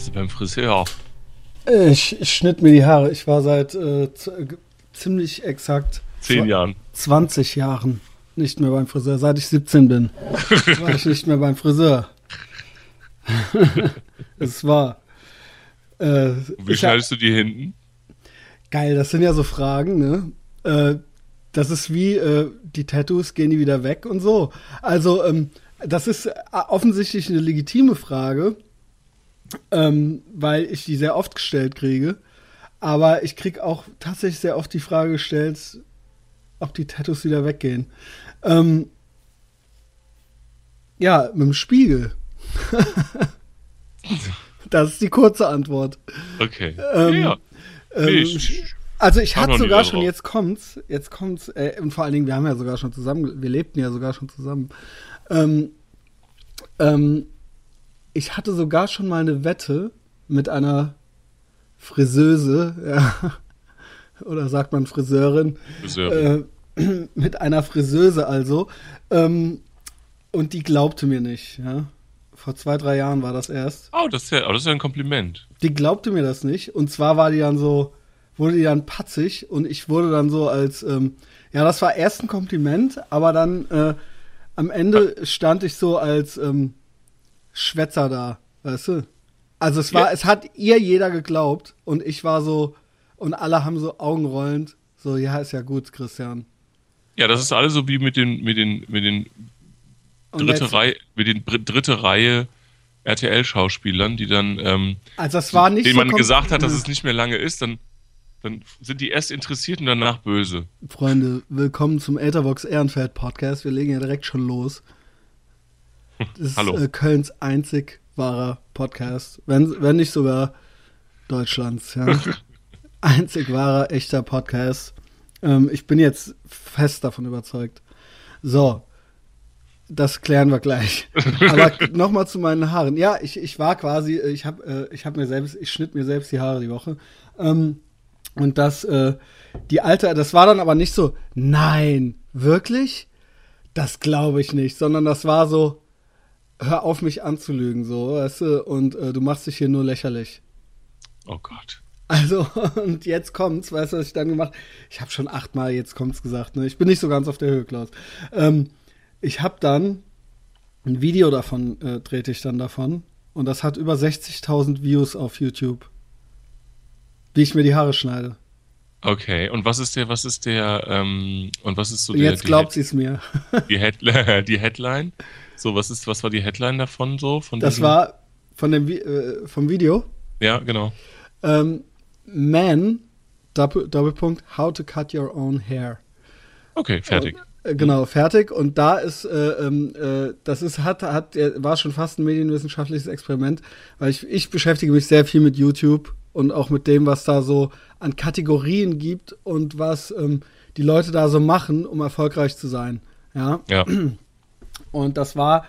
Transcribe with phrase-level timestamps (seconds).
[0.00, 0.84] warst du beim Friseur?
[1.90, 3.10] Ich, ich schnitt mir die Haare.
[3.10, 4.08] Ich war seit äh,
[4.94, 6.74] ziemlich exakt zehn Jahren.
[6.94, 8.00] 20 Jahren
[8.34, 9.18] nicht mehr beim Friseur.
[9.18, 10.10] Seit ich 17 bin,
[10.80, 12.08] war ich nicht mehr beim Friseur.
[14.38, 15.02] es war.
[15.98, 16.30] Äh,
[16.64, 17.74] Wie schneidest du die hinten?
[18.70, 20.32] Geil, das sind ja so Fragen, ne?
[20.62, 20.98] Äh,
[21.52, 24.50] das ist wie äh, die Tattoos, gehen die wieder weg und so.
[24.80, 25.50] Also, ähm,
[25.84, 28.56] das ist äh, offensichtlich eine legitime Frage,
[29.70, 32.18] ähm, weil ich die sehr oft gestellt kriege.
[32.80, 35.80] Aber ich kriege auch tatsächlich sehr oft die Frage gestellt,
[36.60, 37.86] ob die Tattoos wieder weggehen.
[38.42, 38.88] Ähm,
[40.98, 42.14] ja, mit dem Spiegel.
[44.70, 45.98] das ist die kurze Antwort.
[46.38, 46.76] Okay.
[46.94, 47.36] Ähm, ja.
[47.94, 48.40] Ähm,
[48.98, 52.34] also ich hatte sogar schon, jetzt kommt's, jetzt kommt's, äh, und vor allen Dingen, wir
[52.34, 54.68] haben ja sogar schon zusammen, wir lebten ja sogar schon zusammen.
[55.30, 55.70] Ähm,
[56.78, 57.26] ähm,
[58.12, 59.90] ich hatte sogar schon mal eine Wette
[60.28, 60.94] mit einer
[61.78, 63.36] Friseuse, ja,
[64.24, 66.44] oder sagt man Friseurin, Friseurin.
[66.76, 68.68] Äh, mit einer Friseuse also,
[69.10, 69.60] ähm,
[70.32, 71.86] und die glaubte mir nicht, ja.
[72.34, 73.90] Vor zwei, drei Jahren war das erst.
[73.92, 75.46] Oh, das ist ja, oh, das ist ja ein Kompliment.
[75.60, 76.74] Die glaubte mir das nicht.
[76.74, 77.92] Und zwar war die dann so,
[78.38, 81.16] wurde die dann patzig und ich wurde dann so als, ähm,
[81.52, 83.94] ja, das war erst ein Kompliment, aber dann äh,
[84.56, 86.72] am Ende stand ich so als ähm,
[87.52, 89.06] Schwätzer da, weißt du?
[89.58, 90.12] Also es war, ja.
[90.12, 92.74] es hat ihr jeder geglaubt und ich war so,
[93.16, 96.46] und alle haben so augenrollend, so, ja, ist ja gut, Christian.
[97.16, 99.26] Ja, das ist alles so wie mit den, mit den, mit den
[100.32, 102.48] dritte Reihe, mit den dritte Reihe
[103.04, 106.86] RTL-Schauspielern, die dann, ähm, also das war nicht denen so man gesagt hat, dass es
[106.86, 107.78] nicht mehr lange ist, dann,
[108.42, 110.66] dann sind die erst interessiert und danach böse.
[110.88, 113.64] Freunde, willkommen zum Ethervox Ehrenfeld Podcast.
[113.64, 114.82] Wir legen ja direkt schon los.
[116.38, 116.76] Das Hallo.
[116.76, 120.54] ist äh, Kölns einzig wahrer Podcast, wenn, wenn nicht sogar
[121.28, 121.94] Deutschlands.
[121.94, 122.18] Ja.
[123.00, 124.94] einzig wahrer, echter Podcast.
[125.42, 127.82] Ähm, ich bin jetzt fest davon überzeugt.
[128.42, 128.82] So,
[129.88, 131.08] das klären wir gleich.
[131.48, 132.96] Aber nochmal zu meinen Haaren.
[132.96, 135.94] Ja, ich, ich war quasi, äh, ich habe äh, ich hab mir selbst, ich schnitt
[135.94, 136.96] mir selbst die Haare die Woche.
[137.38, 137.80] Ähm,
[138.34, 139.14] und das, äh,
[139.70, 143.08] die alte, das war dann aber nicht so, nein, wirklich?
[143.74, 145.79] Das glaube ich nicht, sondern das war so,
[146.60, 150.42] hör auf mich anzulügen, so, weißt du, und äh, du machst dich hier nur lächerlich.
[151.26, 151.82] Oh Gott.
[152.08, 154.52] Also, und jetzt kommt's, weißt du, was ich dann gemacht
[154.90, 156.66] Ich habe schon achtmal jetzt kommt's gesagt, ne?
[156.66, 157.90] Ich bin nicht so ganz auf der Höhe, Klaus.
[158.32, 158.68] Ähm,
[159.20, 160.02] ich habe dann
[160.84, 163.02] ein Video davon, äh, drehte ich dann davon.
[163.32, 165.88] Und das hat über 60.000 Views auf YouTube.
[167.34, 168.36] Wie ich mir die Haare schneide.
[169.02, 172.22] Okay, und was ist der, was ist der, ähm, und was ist so der.
[172.22, 173.20] Jetzt glaubt sie es mir.
[173.68, 173.98] die, Head
[174.48, 175.12] die Headline?
[175.60, 177.42] So, was ist, was war die Headline davon so?
[177.42, 178.20] Von das war
[178.56, 180.04] von dem, äh, vom Video.
[180.40, 180.92] Ja, genau.
[181.42, 181.84] Ähm,
[182.24, 183.00] Man,
[183.52, 185.98] Doppel, Doppelpunkt, How to Cut Your Own Hair.
[186.74, 187.36] Okay, fertig.
[187.36, 188.50] Und, äh, genau, fertig.
[188.50, 193.06] Und da ist, äh, ähm, äh, das ist, hat, hat, war schon fast ein medienwissenschaftliches
[193.06, 193.60] Experiment,
[193.98, 197.42] weil ich, ich beschäftige mich sehr viel mit YouTube und auch mit dem, was da
[197.42, 200.40] so an Kategorien gibt und was ähm,
[200.78, 203.02] die Leute da so machen, um erfolgreich zu sein.
[203.34, 203.60] Ja.
[203.68, 203.84] ja.
[204.92, 205.64] Und das war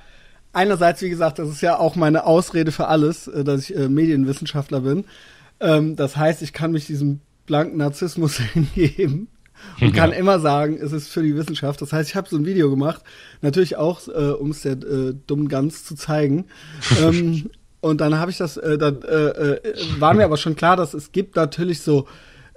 [0.54, 3.90] einerseits, wie gesagt, das ist ja auch meine Ausrede für alles, äh, dass ich äh,
[3.90, 5.06] Medienwissenschaftler bin.
[5.60, 9.28] Ähm, das heißt, ich kann mich diesem blanken Narzissmus hingeben
[9.80, 10.02] und ja.
[10.02, 11.82] kann immer sagen, es ist für die Wissenschaft.
[11.82, 13.04] Das heißt, ich habe so ein Video gemacht,
[13.42, 16.46] natürlich auch, äh, um es der äh, dummen Gans zu zeigen.
[17.02, 17.50] ähm,
[17.80, 20.94] und dann habe ich das, äh, dann äh, äh, war mir aber schon klar, dass
[20.94, 22.08] es gibt natürlich so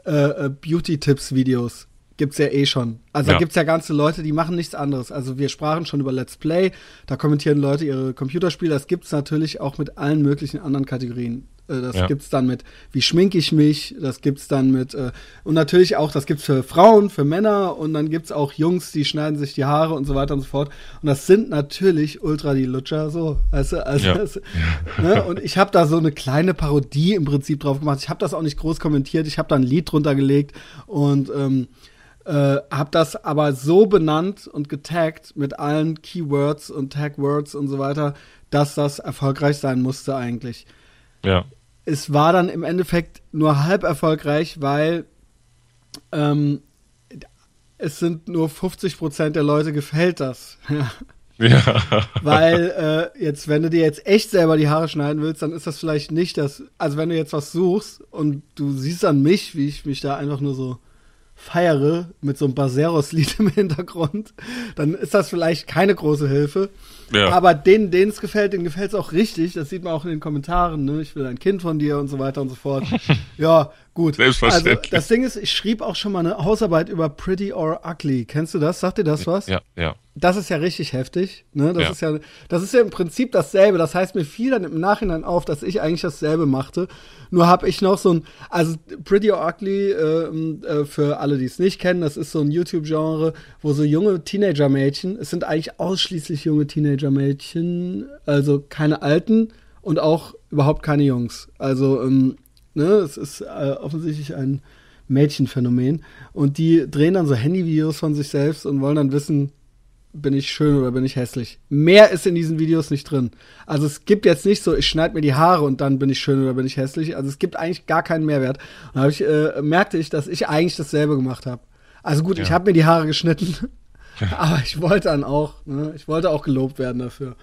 [0.06, 1.88] Beauty-Tipps-Videos.
[2.16, 3.00] Gibt's ja eh schon.
[3.12, 3.34] Also ja.
[3.34, 5.10] da gibt's ja ganze Leute, die machen nichts anderes.
[5.10, 6.70] Also wir sprachen schon über Let's Play,
[7.06, 8.72] da kommentieren Leute ihre Computerspiele.
[8.72, 11.48] Das gibt's natürlich auch mit allen möglichen anderen Kategorien.
[11.68, 12.06] Äh, das ja.
[12.06, 15.12] gibt's dann mit, wie schminke ich mich, das gibt's dann mit, äh,
[15.44, 19.04] und natürlich auch, das gibt's für Frauen, für Männer und dann gibt's auch Jungs, die
[19.04, 20.70] schneiden sich die Haare und so weiter und so fort.
[21.00, 24.14] Und das sind natürlich ultra die Lutscher, so, weißt du, also, ja.
[24.14, 24.40] das,
[25.02, 25.24] ne?
[25.24, 28.00] und ich habe da so eine kleine Parodie im Prinzip drauf gemacht.
[28.02, 30.54] Ich habe das auch nicht groß kommentiert, ich habe da ein Lied drunter gelegt
[30.86, 31.68] und, ähm,
[32.24, 37.78] äh, habe das aber so benannt und getaggt mit allen Keywords und Tagwords und so
[37.78, 38.14] weiter,
[38.50, 40.66] dass das erfolgreich sein musste eigentlich.
[41.24, 41.44] Ja.
[41.84, 45.04] Es war dann im Endeffekt nur halb erfolgreich, weil
[46.12, 46.62] ähm,
[47.76, 50.58] es sind nur 50 Prozent der Leute gefällt das.
[51.36, 51.82] Ja.
[52.22, 55.66] Weil äh, jetzt, wenn du dir jetzt echt selber die Haare schneiden willst, dann ist
[55.66, 56.62] das vielleicht nicht das.
[56.78, 60.16] Also wenn du jetzt was suchst und du siehst an mich, wie ich mich da
[60.16, 60.78] einfach nur so
[61.44, 64.32] feiere mit so einem Baseros-Lied im Hintergrund,
[64.76, 66.70] dann ist das vielleicht keine große Hilfe.
[67.12, 67.30] Ja.
[67.30, 69.52] Aber denen, denen es gefällt, denen gefällt es auch richtig.
[69.52, 70.84] Das sieht man auch in den Kommentaren.
[70.86, 71.02] Ne?
[71.02, 72.84] Ich will ein Kind von dir und so weiter und so fort.
[73.36, 74.18] ja, gut.
[74.18, 78.24] Also das Ding ist, ich schrieb auch schon mal eine Hausarbeit über Pretty or Ugly.
[78.24, 78.80] Kennst du das?
[78.80, 79.46] Sagt dir das was?
[79.46, 79.94] Ja, ja.
[80.16, 81.44] Das ist ja richtig heftig.
[81.52, 81.72] Ne?
[81.72, 81.90] Das ja.
[81.90, 82.18] ist ja,
[82.48, 83.78] das ist ja im Prinzip dasselbe.
[83.78, 86.86] Das heißt, mir fiel dann im Nachhinein auf, dass ich eigentlich dasselbe machte.
[87.30, 89.96] Nur habe ich noch so ein, also Pretty or Ugly, äh,
[90.66, 94.22] äh, für alle, die es nicht kennen, das ist so ein YouTube-Genre, wo so junge
[94.22, 99.48] Teenager-Mädchen, es sind eigentlich ausschließlich junge Teenager-Mädchen, also keine alten
[99.82, 101.48] und auch überhaupt keine Jungs.
[101.58, 102.36] Also, ähm,
[102.74, 104.62] ne, es ist äh, offensichtlich ein
[105.08, 106.04] Mädchenphänomen.
[106.32, 109.52] Und die drehen dann so Handyvideos von sich selbst und wollen dann wissen,
[110.14, 111.58] bin ich schön oder bin ich hässlich.
[111.68, 113.32] Mehr ist in diesen Videos nicht drin.
[113.66, 116.20] Also es gibt jetzt nicht so, ich schneide mir die Haare und dann bin ich
[116.20, 117.16] schön oder bin ich hässlich.
[117.16, 118.58] Also es gibt eigentlich gar keinen Mehrwert.
[118.92, 121.62] Und da ich, äh, merkte ich, dass ich eigentlich dasselbe gemacht habe.
[122.02, 122.44] Also gut, ja.
[122.44, 123.56] ich habe mir die Haare geschnitten,
[124.38, 127.36] aber ich wollte dann auch, ne, ich wollte auch gelobt werden dafür.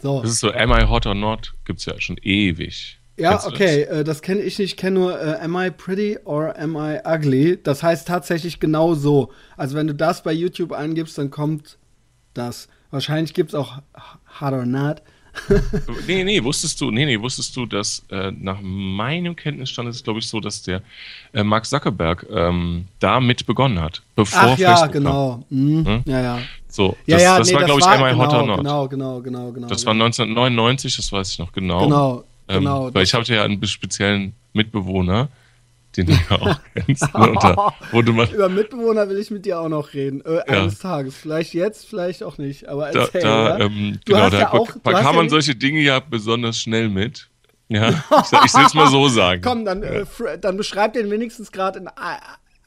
[0.00, 0.22] So.
[0.22, 2.98] Das ist so Am I Hot or Not, gibt's ja schon ewig.
[3.16, 4.72] Ja, okay, das, äh, das kenne ich nicht.
[4.72, 7.60] Ich kenne nur äh, Am I Pretty or Am I Ugly?
[7.62, 9.32] Das heißt tatsächlich genau so.
[9.56, 11.78] Also wenn du das bei YouTube eingibst, dann kommt
[12.34, 12.68] das.
[12.90, 13.78] Wahrscheinlich gibt es auch
[14.26, 15.02] Hard or Not.
[16.06, 20.04] nee, nee, wusstest du, nee, nee, wusstest du, dass äh, nach meinem Kenntnisstand ist es,
[20.04, 20.82] glaube ich, so, dass der
[21.32, 25.42] äh, Mark Zuckerberg ähm, damit begonnen hat, bevor Ach, ja, Facebook genau.
[25.48, 25.86] Mhm.
[25.86, 26.02] Hm?
[26.04, 26.38] Ja, ja.
[26.68, 28.58] So, ja, das, ja, das nee, war, glaube ich, einmal genau, Hot or Not.
[28.58, 29.66] Genau, genau, genau, genau.
[29.68, 31.84] Das war 1999, das weiß ich noch genau.
[31.84, 32.94] Genau, ähm, genau.
[32.94, 35.28] Weil ich hatte ja einen speziellen Mitbewohner,
[35.96, 37.02] den du ja auch kennst.
[37.14, 40.22] Ne, du mal Über Mitbewohner will ich mit dir auch noch reden.
[40.24, 40.42] Äh, ja.
[40.44, 41.16] Eines Tages.
[41.16, 42.68] Vielleicht jetzt, vielleicht auch nicht.
[42.68, 45.80] Aber erzähl, da, da, ähm, genau, da, ja auch, da kann man ja solche Dinge
[45.80, 47.28] ja besonders schnell mit.
[47.68, 49.40] Ja, ich, ich will es mal so sagen.
[49.42, 50.04] Komm, dann, äh,
[50.40, 51.88] dann beschreib den wenigstens gerade in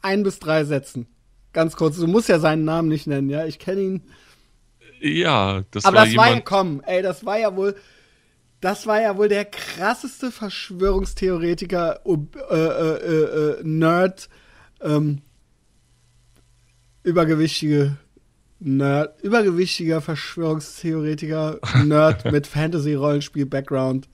[0.01, 1.07] ein bis drei Sätzen.
[1.53, 1.97] Ganz kurz.
[1.97, 3.45] Du musst ja seinen Namen nicht nennen, ja?
[3.45, 4.01] Ich kenne ihn.
[4.99, 6.29] Ja, das Aber war das jemand...
[6.29, 7.75] war ja, komm, ey, das war ja wohl
[8.65, 14.27] das war ja wohl der krasseste Verschwörungstheoretiker, äh, äh, äh, Nerd,
[14.81, 15.21] ähm,
[17.03, 17.97] übergewichtige
[18.59, 24.09] Nerd, übergewichtiger Verschwörungstheoretiker, Nerd mit Fantasy-Rollenspiel-Background.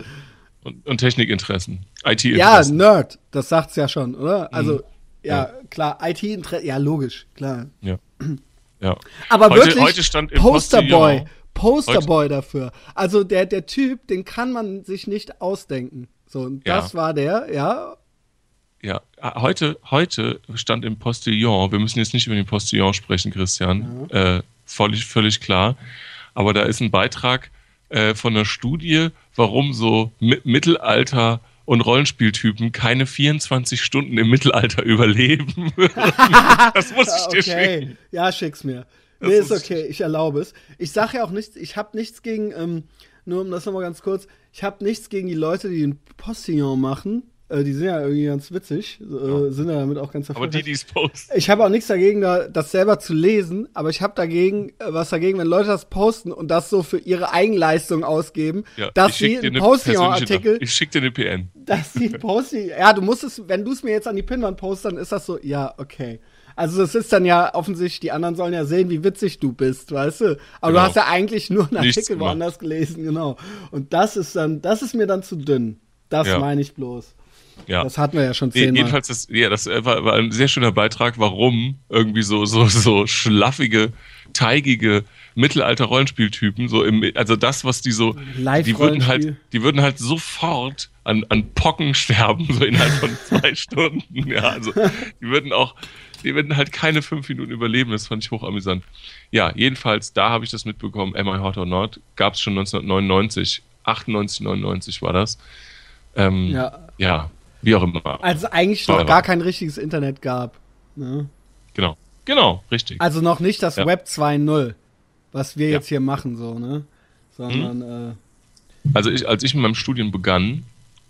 [0.65, 1.85] Und, und Technikinteressen.
[2.03, 2.37] IT-Interessen.
[2.37, 4.53] Ja, Nerd, das sagt's ja schon, oder?
[4.53, 4.79] Also, mhm.
[5.23, 7.67] ja, ja, klar, IT-Interesse, ja, logisch, klar.
[7.79, 7.99] Ja.
[8.81, 8.97] ja.
[9.29, 11.23] Aber heute, wirklich, heute stand im Posterboy.
[11.53, 12.71] Posterboy dafür.
[12.95, 16.07] Also der, der Typ, den kann man sich nicht ausdenken.
[16.27, 16.99] So, und das ja.
[16.99, 17.97] war der, ja.
[18.81, 24.07] Ja, heute, heute stand im Postillon, wir müssen jetzt nicht über den Postillon sprechen, Christian,
[24.11, 24.37] ja.
[24.37, 25.75] äh, völlig, völlig klar.
[26.33, 27.51] Aber da ist ein Beitrag
[27.89, 35.71] äh, von einer Studie, warum so Mittelalter und Rollenspieltypen keine 24 Stunden im Mittelalter überleben.
[36.73, 37.79] das muss ich dir okay.
[37.79, 37.97] schicken.
[38.11, 38.85] Ja, schick's mir.
[39.21, 40.53] Nee, ist okay, ich erlaube es.
[40.77, 42.83] Ich sage ja auch nichts, ich habe nichts gegen, ähm,
[43.25, 46.79] nur um das nochmal ganz kurz, ich habe nichts gegen die Leute, die den Postillon
[46.79, 47.23] machen.
[47.51, 49.51] Äh, die sind ja irgendwie ganz witzig, äh, ja.
[49.51, 50.55] sind ja damit auch ganz erfolgreich.
[50.55, 51.33] Aber die, die es posten.
[51.35, 54.85] Ich habe auch nichts dagegen, da, das selber zu lesen, aber ich habe dagegen, äh,
[54.87, 59.17] was dagegen, wenn Leute das posten und das so für ihre Eigenleistung ausgeben, ja, dass
[59.17, 60.59] sie einen Postillon-Artikel.
[60.61, 61.49] Ich schicke dir eine PN.
[61.53, 64.57] Dass sie Postillon, ja, du musst es, wenn du es mir jetzt an die Pinwand
[64.57, 66.19] postest, dann ist das so, ja, okay.
[66.55, 69.91] Also es ist dann ja offensichtlich, die anderen sollen ja sehen, wie witzig du bist,
[69.91, 70.25] weißt du?
[70.59, 70.71] Aber genau.
[70.71, 73.37] du hast ja eigentlich nur einen Artikel woanders gelesen, genau.
[73.71, 75.79] Und das ist dann, das ist mir dann zu dünn.
[76.09, 76.39] Das ja.
[76.39, 77.15] meine ich bloß.
[77.67, 77.83] Ja.
[77.83, 78.77] Das hatten wir ja schon zehnmal.
[78.77, 83.07] Jedenfalls, das, ja, das war, war, ein sehr schöner Beitrag, warum irgendwie so, so, so
[83.07, 83.93] schlaffige,
[84.33, 85.03] teigige
[85.35, 90.89] Mittelalter-Rollenspieltypen, so im, also das, was die so, die würden halt, die würden halt sofort
[91.03, 94.29] an, an Pocken sterben, so innerhalb von zwei Stunden.
[94.29, 95.75] Ja, also die würden auch,
[96.23, 97.91] die werden halt keine fünf Minuten überleben.
[97.91, 98.83] Das fand ich hochamüsant.
[99.31, 101.15] Ja, jedenfalls, da habe ich das mitbekommen.
[101.15, 103.63] Am I Hot or Not gab es schon 1999.
[103.83, 105.37] 98, 99 war das.
[106.15, 106.87] Ähm, ja.
[106.97, 108.23] ja, wie auch immer.
[108.23, 110.59] Also eigentlich noch gar kein richtiges Internet gab.
[110.95, 111.27] Ne?
[111.73, 113.01] Genau, genau, richtig.
[113.01, 113.85] Also noch nicht das ja.
[113.85, 114.75] Web 2.0,
[115.31, 115.73] was wir ja.
[115.77, 116.85] jetzt hier machen, so, ne?
[117.37, 118.11] Sondern, hm.
[118.85, 120.65] äh, Also ich, als ich mit meinem Studium begann,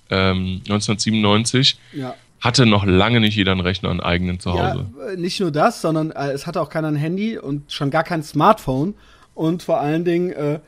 [0.09, 4.87] ähm, 1997, ja hatte noch lange nicht jeder einen Rechner, einen eigenen zu Hause.
[4.97, 7.91] Ja, äh, nicht nur das, sondern äh, es hatte auch keiner ein Handy und schon
[7.91, 8.95] gar kein Smartphone.
[9.35, 10.59] Und vor allen Dingen äh,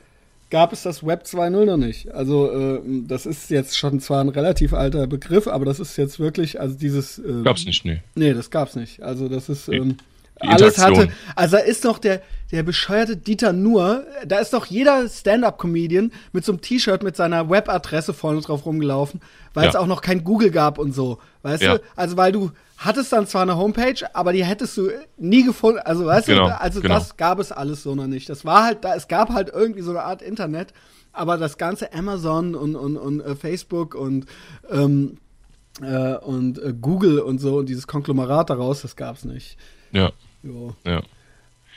[0.51, 2.13] gab es das Web 2.0 noch nicht.
[2.13, 6.19] Also äh, das ist jetzt schon zwar ein relativ alter Begriff, aber das ist jetzt
[6.19, 7.17] wirklich, also dieses...
[7.17, 8.01] Ähm, gab's nicht, nee.
[8.13, 9.01] Nee, das gab's nicht.
[9.01, 9.67] Also das ist...
[9.67, 9.97] Ähm,
[10.39, 12.21] alles hatte, also da ist noch der,
[12.53, 17.49] der bescheuerte Dieter Nur, da ist doch jeder Stand-Up-Comedian mit so einem T-Shirt mit seiner
[17.49, 19.21] Webadresse vorne drauf rumgelaufen,
[19.55, 19.79] weil es ja.
[19.79, 21.17] auch noch kein Google gab und so.
[21.41, 21.77] Weißt ja.
[21.77, 21.83] du?
[21.95, 25.79] Also, weil du hattest dann zwar eine Homepage, aber die hättest du nie gefunden.
[25.83, 26.93] Also, weißt genau, du, also genau.
[26.93, 28.29] das gab es alles so noch nicht.
[28.29, 30.73] Das war halt, da, es gab halt irgendwie so eine Art Internet,
[31.11, 34.27] aber das ganze Amazon und, und, und uh, Facebook und
[34.69, 35.17] ähm,
[35.81, 39.57] äh, und äh, Google und so und dieses Konglomerat daraus, das gab's nicht.
[39.91, 40.11] Ja.
[40.43, 40.75] Jo.
[40.85, 41.01] Ja.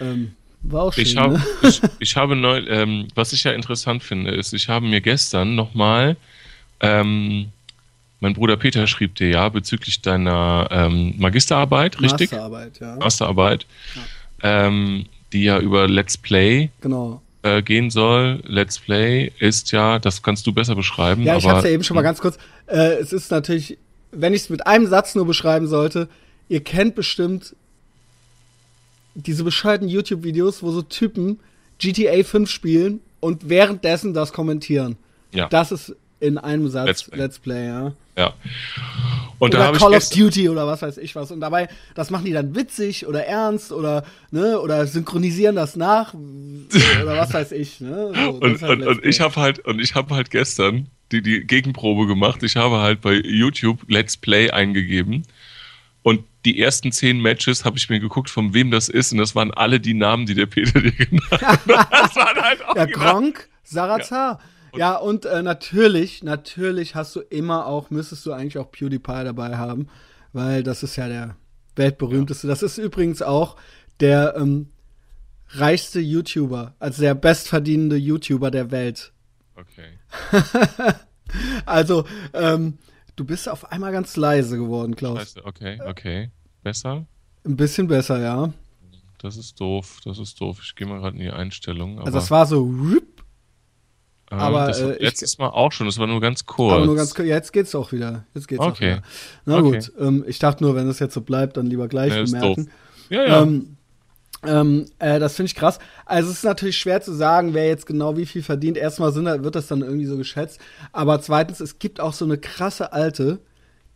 [0.00, 0.32] Ähm,
[0.72, 1.04] war auch schön.
[1.04, 1.42] Ich, hab, ne?
[1.62, 5.54] ich, ich, habe neu, ähm, was ich ja interessant finde, ist, ich habe mir gestern
[5.54, 6.16] nochmal,
[6.80, 7.48] ähm,
[8.20, 12.30] mein Bruder Peter schrieb dir ja bezüglich deiner ähm, Magisterarbeit, richtig?
[12.30, 12.96] Masterarbeit, ja.
[12.96, 14.66] Masterarbeit, ja.
[14.66, 17.20] Ähm, die ja über Let's Play genau.
[17.42, 18.40] äh, gehen soll.
[18.46, 21.22] Let's Play ist ja, das kannst du besser beschreiben.
[21.22, 22.38] Ja, ich habe es ja eben schon mal ganz kurz.
[22.66, 23.78] Äh, es ist natürlich,
[24.12, 26.08] wenn ich es mit einem Satz nur beschreiben sollte,
[26.48, 27.54] ihr kennt bestimmt
[29.16, 31.40] diese bescheuerten YouTube-Videos, wo so Typen
[31.78, 34.96] GTA 5 spielen und währenddessen das kommentieren.
[35.32, 35.48] Ja.
[35.48, 37.92] Das ist in einem Satz Let's Play, Let's Play ja.
[38.16, 38.34] Ja.
[39.38, 41.30] Und oder Call of Duty oder was weiß ich was.
[41.30, 46.14] Und dabei, das machen die dann witzig oder ernst oder, ne, oder synchronisieren das nach
[47.02, 48.12] oder was weiß ich, ne.
[48.14, 51.40] So, und, halt und, und ich habe halt, und ich habe halt gestern die, die
[51.40, 52.42] Gegenprobe gemacht.
[52.42, 55.24] Ich habe halt bei YouTube Let's Play eingegeben
[56.46, 59.12] die ersten zehn Matches habe ich mir geguckt, von wem das ist.
[59.12, 61.60] Und das waren alle die Namen, die der Peter dir genannt hat.
[61.66, 64.38] das waren halt auch ja, Gronk, Sarazar.
[64.72, 64.78] Ja.
[64.78, 69.56] ja, und äh, natürlich, natürlich hast du immer auch, müsstest du eigentlich auch PewDiePie dabei
[69.56, 69.88] haben,
[70.32, 71.36] weil das ist ja der
[71.74, 72.46] weltberühmteste.
[72.46, 72.52] Ja.
[72.52, 73.56] Das ist übrigens auch
[73.98, 74.68] der ähm,
[75.48, 79.12] reichste YouTuber, also der bestverdienende YouTuber der Welt.
[79.56, 79.98] Okay.
[81.66, 82.78] also, ähm,
[83.16, 85.18] Du bist auf einmal ganz leise geworden, Klaus.
[85.18, 86.30] Scheiße, okay, okay.
[86.62, 87.06] Besser?
[87.44, 88.52] Ein bisschen besser, ja.
[89.18, 90.60] Das ist doof, das ist doof.
[90.62, 91.98] Ich gehe mal gerade in die Einstellungen.
[91.98, 93.24] Also das war so rip,
[94.30, 96.74] ähm, aber das äh, letztes Mal auch schon, das war nur ganz kurz.
[96.74, 97.28] Aber nur ganz kurz.
[97.28, 98.24] Ja, jetzt geht's auch wieder.
[98.34, 98.70] Jetzt geht's okay.
[98.70, 99.02] auch wieder.
[99.44, 99.78] Na okay.
[99.78, 102.70] gut, ähm, ich dachte nur, wenn es jetzt so bleibt, dann lieber gleich nee, bemerken.
[103.08, 103.42] Ja, ja.
[103.42, 103.76] Ähm,
[104.44, 105.78] ähm, äh, das finde ich krass.
[106.04, 108.76] Also es ist natürlich schwer zu sagen, wer jetzt genau wie viel verdient.
[108.76, 110.60] Erstmal sind, wird das dann irgendwie so geschätzt.
[110.92, 113.40] Aber zweitens, es gibt auch so eine krasse Alte,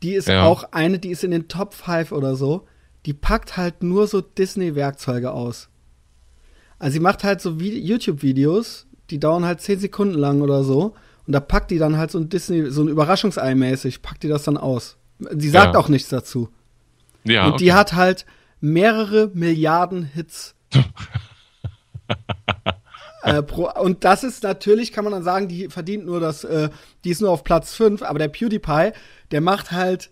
[0.03, 0.45] die ist ja.
[0.45, 2.67] auch eine, die ist in den Top 5 oder so.
[3.07, 5.69] Die packt halt nur so Disney-Werkzeuge aus.
[6.79, 10.95] Also sie macht halt so YouTube-Videos, die dauern halt 10 Sekunden lang oder so.
[11.27, 14.29] Und da packt die dann halt so ein Disney, so ein Überraschungsei mäßig, packt die
[14.29, 14.97] das dann aus.
[15.19, 15.81] Sie sagt ja.
[15.81, 16.49] auch nichts dazu.
[17.25, 17.45] Ja.
[17.45, 17.65] Und okay.
[17.65, 18.25] die hat halt
[18.61, 20.55] mehrere Milliarden Hits.
[23.23, 26.71] äh, pro, und das ist natürlich, kann man dann sagen, die verdient nur das, äh,
[27.05, 28.93] die ist nur auf Platz 5, aber der PewDiePie,
[29.31, 30.11] der macht halt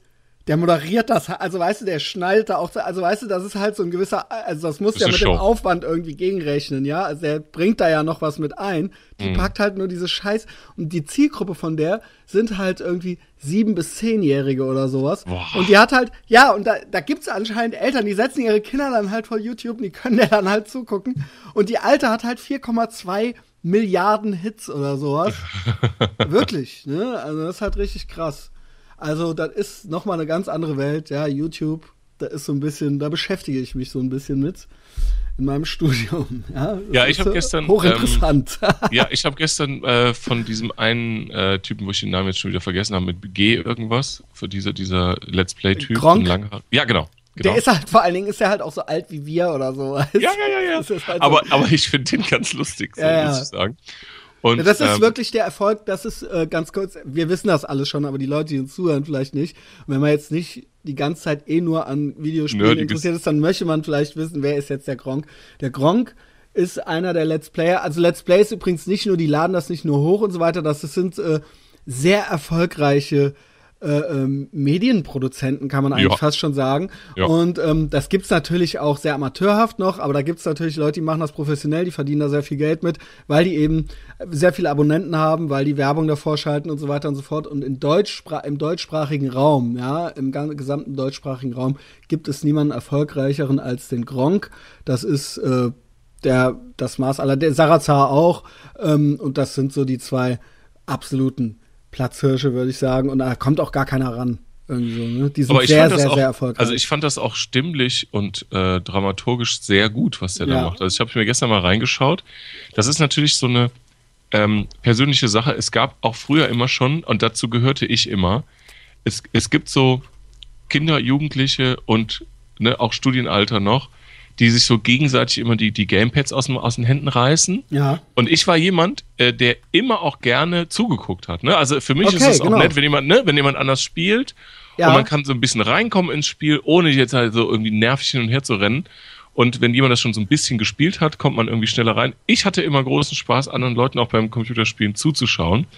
[0.48, 3.54] der moderiert das, also weißt du, der schneidet da auch, also weißt du, das ist
[3.54, 5.32] halt so ein gewisser, also das muss ja mit Show.
[5.32, 8.90] dem Aufwand irgendwie gegenrechnen, ja, also der bringt da ja noch was mit ein,
[9.20, 9.34] die mhm.
[9.34, 10.46] packt halt nur diese Scheiß
[10.78, 15.46] und die Zielgruppe von der sind halt irgendwie sieben bis zehnjährige oder sowas Boah.
[15.54, 18.90] und die hat halt, ja, und da, da gibt's anscheinend Eltern, die setzen ihre Kinder
[18.90, 22.24] dann halt vor YouTube und die können der dann halt zugucken und die Alte hat
[22.24, 25.34] halt 4,2 Milliarden Hits oder sowas.
[26.28, 27.18] Wirklich, ne?
[27.18, 28.50] Also das ist halt richtig krass.
[28.98, 31.08] Also, das ist nochmal eine ganz andere Welt.
[31.08, 34.66] Ja, YouTube, da ist so ein bisschen, da beschäftige ich mich so ein bisschen mit
[35.38, 36.44] in meinem Studium.
[36.52, 38.58] Ja, ja ich habe gestern hochinteressant.
[38.60, 42.26] Ähm, ja, ich habe gestern äh, von diesem einen äh, Typen, wo ich den Namen
[42.26, 46.28] jetzt schon wieder vergessen habe, mit G irgendwas, für dieser dieser Let's Play Typ, Gronk.
[46.70, 47.08] Ja, genau.
[47.38, 47.52] Genau.
[47.52, 49.72] Der ist halt, vor allen Dingen ist er halt auch so alt wie wir oder
[49.72, 49.96] so.
[49.96, 51.06] Ja, ja, ja, ja.
[51.06, 51.54] Halt aber, so.
[51.54, 53.76] aber ich finde den ganz lustig, so, ja, muss ich sagen.
[54.48, 57.64] Und, das ist ähm, wirklich der Erfolg, das ist äh, ganz kurz, wir wissen das
[57.64, 59.56] alles schon, aber die Leute, die uns zuhören, vielleicht nicht.
[59.86, 62.90] Und wenn man jetzt nicht die ganze Zeit eh nur an Videospielen Nerdiges.
[62.90, 65.26] interessiert ist, dann möchte man vielleicht wissen, wer ist jetzt der Gronk.
[65.60, 66.14] Der Gronk
[66.54, 67.82] ist einer der Let's Player.
[67.82, 70.62] Also Let's Plays übrigens nicht nur, die laden das nicht nur hoch und so weiter,
[70.62, 71.40] das sind äh,
[71.86, 73.34] sehr erfolgreiche
[73.80, 76.16] äh, ähm, Medienproduzenten, kann man eigentlich ja.
[76.16, 76.90] fast schon sagen.
[77.16, 77.26] Ja.
[77.26, 81.00] Und ähm, das gibt's natürlich auch sehr amateurhaft noch, aber da gibt's natürlich Leute, die
[81.00, 83.86] machen das professionell, die verdienen da sehr viel Geld mit, weil die eben
[84.30, 87.46] sehr viele Abonnenten haben, weil die Werbung davor schalten und so weiter und so fort.
[87.46, 91.76] Und in Deutschspra im deutschsprachigen Raum, ja, im gesamten deutschsprachigen Raum
[92.08, 94.50] gibt es niemanden erfolgreicheren als den Gronk.
[94.84, 95.70] Das ist äh,
[96.24, 98.44] der das Maß aller, der Sarazar auch.
[98.78, 100.40] Ähm, und das sind so die zwei
[100.86, 103.08] absoluten Platzhirsche, würde ich sagen.
[103.08, 104.38] Und da kommt auch gar keiner ran.
[104.68, 105.30] Irgendwie so, ne?
[105.30, 106.60] Die sind Aber sehr, sehr, auch, sehr erfolgreich.
[106.60, 110.54] Also ich fand das auch stimmlich und äh, dramaturgisch sehr gut, was der ja.
[110.54, 110.82] da macht.
[110.82, 112.22] Also ich habe mir gestern mal reingeschaut.
[112.74, 113.70] Das ist natürlich so eine
[114.30, 115.52] ähm, persönliche Sache.
[115.52, 118.44] Es gab auch früher immer schon, und dazu gehörte ich immer,
[119.04, 120.02] es, es gibt so
[120.68, 122.26] Kinder, Jugendliche und
[122.58, 123.88] ne, auch Studienalter noch,
[124.38, 127.64] die sich so gegenseitig immer die, die Gamepads aus, aus den Händen reißen.
[127.70, 128.00] Ja.
[128.14, 131.42] Und ich war jemand, äh, der immer auch gerne zugeguckt hat.
[131.42, 131.56] Ne?
[131.56, 132.56] Also für mich Okay, ist es genau.
[132.56, 134.34] auch nett, wenn jemand, ne, wenn jemand anders spielt
[134.76, 134.88] Ja.
[134.88, 138.10] und man kann so ein bisschen reinkommen ins Spiel, ohne jetzt halt so irgendwie nervig
[138.10, 138.84] hin und her zu rennen.
[139.38, 142.12] Und wenn jemand das schon so ein bisschen gespielt hat, kommt man irgendwie schneller rein.
[142.26, 145.68] Ich hatte immer großen Spaß, anderen Leuten auch beim Computerspielen zuzuschauen.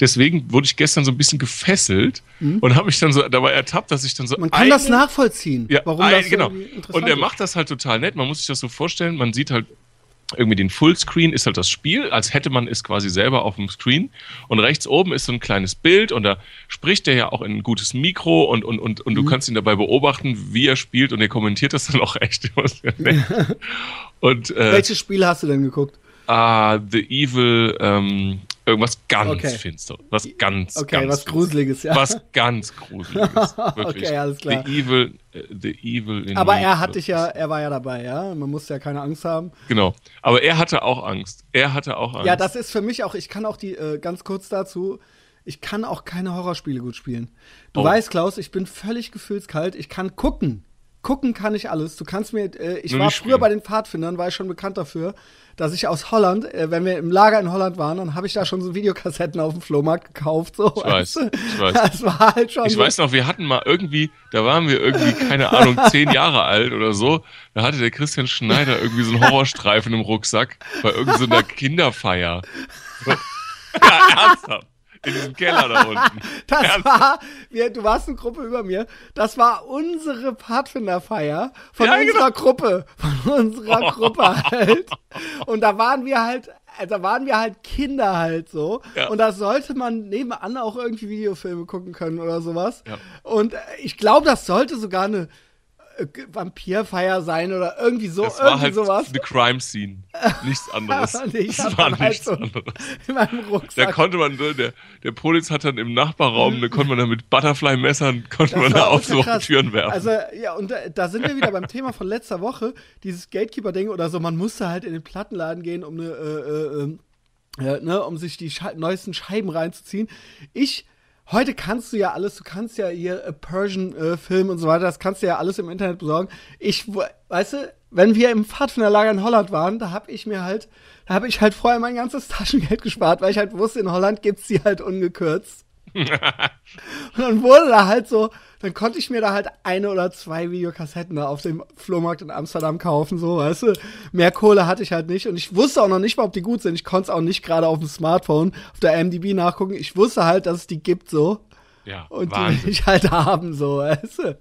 [0.00, 3.90] Deswegen wurde ich gestern so ein bisschen gefesselt und habe mich dann so dabei ertappt,
[3.90, 4.40] dass ich dann so Mhm.
[4.42, 6.52] Man kann das eine- nachvollziehen, ja, warum ein, das genau.
[6.92, 8.16] Und er macht das halt total nett.
[8.16, 9.16] Man muss sich das so vorstellen.
[9.16, 9.64] Man sieht halt
[10.36, 13.68] irgendwie den Fullscreen ist halt das Spiel, als hätte man es quasi selber auf dem
[13.68, 14.10] Screen.
[14.48, 17.52] Und rechts oben ist so ein kleines Bild und da spricht er ja auch in
[17.58, 19.26] ein gutes Mikro und, und, und, und du Mhm.
[19.26, 22.50] kannst ihn dabei beobachten, wie er spielt und er kommentiert das dann auch echt
[24.20, 25.96] und äh, Welches Spiel hast du denn geguckt?
[26.26, 29.48] ah, The Evil, ähm, irgendwas ganz Okay.
[29.56, 29.96] finster.
[30.10, 31.94] Was ganz, Okay, ganz was Gruseliges, ja.
[31.96, 33.56] Was ganz Gruseliges.
[33.76, 34.04] Wirklich.
[34.04, 34.64] Okay, alles klar.
[34.66, 38.02] The Evil, äh, The Evil in Aber er hat dich ja, er war ja dabei,
[38.02, 38.34] ja.
[38.34, 39.52] Man musste ja keine Angst haben.
[39.68, 39.94] Genau.
[40.20, 41.44] Aber er hatte auch Angst.
[41.52, 42.26] Er hatte auch Angst.
[42.26, 44.98] Ja, das ist für mich auch, ich kann auch die, äh, ganz kurz dazu,
[45.44, 47.30] ich kann auch keine Horrorspiele gut spielen.
[47.72, 47.84] Du Oh.
[47.84, 49.76] weißt, Klaus, ich bin völlig gefühlskalt.
[49.76, 50.64] Ich kann gucken.
[51.06, 51.94] Gucken kann ich alles.
[51.94, 54.76] Du kannst mir, äh, ich Nur war früher bei den Pfadfindern, war ich schon bekannt
[54.76, 55.14] dafür,
[55.54, 58.32] dass ich aus Holland, äh, wenn wir im Lager in Holland waren, dann habe ich
[58.32, 60.56] da schon so Videokassetten auf dem Flohmarkt gekauft.
[60.56, 61.74] So, Ich weiß, ich weiß.
[61.74, 62.80] Das war halt schon Ich so.
[62.80, 66.72] weiß noch, wir hatten mal irgendwie, da waren wir irgendwie, keine Ahnung, zehn Jahre alt
[66.72, 67.24] oder so.
[67.54, 72.42] Da hatte der Christian Schneider irgendwie so einen Horrorstreifen im Rucksack bei irgendeiner Kinderfeier.
[73.80, 74.66] Ja, ernsthaft.
[75.06, 76.20] In diesem Keller da unten.
[76.46, 77.18] Das war,
[77.50, 78.86] wir, du warst eine Gruppe über mir.
[79.14, 82.12] Das war unsere Pfadfinderfeier von Ja, genau.
[82.12, 82.86] unserer Gruppe,
[83.24, 84.90] von unserer Gruppe halt.
[85.46, 86.48] Und da waren wir halt,
[86.78, 88.82] äh, da waren wir halt Kinder halt so.
[88.94, 89.08] Ja.
[89.08, 92.82] Und da sollte man nebenan auch irgendwie Videofilme gucken können oder sowas.
[92.86, 92.98] Ja.
[93.22, 95.28] Und äh, ich glaube, das sollte sogar eine
[96.32, 99.08] Vampirfeier sein oder irgendwie so, Das irgendwie war halt sowas.
[99.08, 99.98] eine Crime Scene.
[100.44, 101.14] Nichts anderes.
[101.32, 102.64] Ich Das war halt nichts so- anderes.
[103.08, 103.92] In meinem Da Rucksack.
[103.94, 104.72] konnte man, der,
[105.02, 108.72] der Polizist hat dann im Nachbarraum, da konnte man dann mit Butterfly-Messern, konnte Das man
[108.72, 109.22] da auf so.
[109.40, 109.92] Türen werfen.
[109.92, 110.10] Also,
[110.40, 114.10] ja, und da, da sind wir wieder beim Thema von letzter Woche, dieses Gatekeeper-Ding oder
[114.10, 118.18] so, man musste halt in den Plattenladen gehen, um eine, äh, äh, äh, ne, um
[118.18, 120.08] sich die Schei neuesten Scheiben reinzuziehen.
[120.52, 120.84] Ich,
[121.32, 124.98] heute kannst du ja alles, du kannst ja hier äh, Persian-Film und so weiter, das
[124.98, 126.28] kannst du ja alles im Internet besorgen.
[126.58, 126.90] Ich,
[127.28, 130.68] weißt du, wenn wir im Pfadfinderlager in Holland waren, da habe ich mir halt,
[131.06, 134.22] da habe ich halt vorher mein ganzes Taschengeld gespart, weil ich halt wusste, in Holland
[134.22, 135.64] gibt's die halt ungekürzt.
[135.94, 136.10] Und
[137.16, 141.16] dann wurde da halt so, dann konnte ich mir da halt eine oder zwei Videokassetten
[141.16, 143.72] da auf dem Flohmarkt in Amsterdam kaufen, so, weißt du.
[144.12, 146.42] Mehr Kohle hatte ich halt nicht und ich wusste auch noch nicht mal, ob die
[146.42, 146.74] gut sind.
[146.74, 149.74] Ich konnte es auch nicht gerade auf dem Smartphone, auf der MDB nachgucken.
[149.74, 151.40] Ich wusste halt, dass es die gibt, so.
[151.84, 152.70] ja, Und die will Wahnsinn.
[152.70, 154.38] ich halt haben, so, weißt du.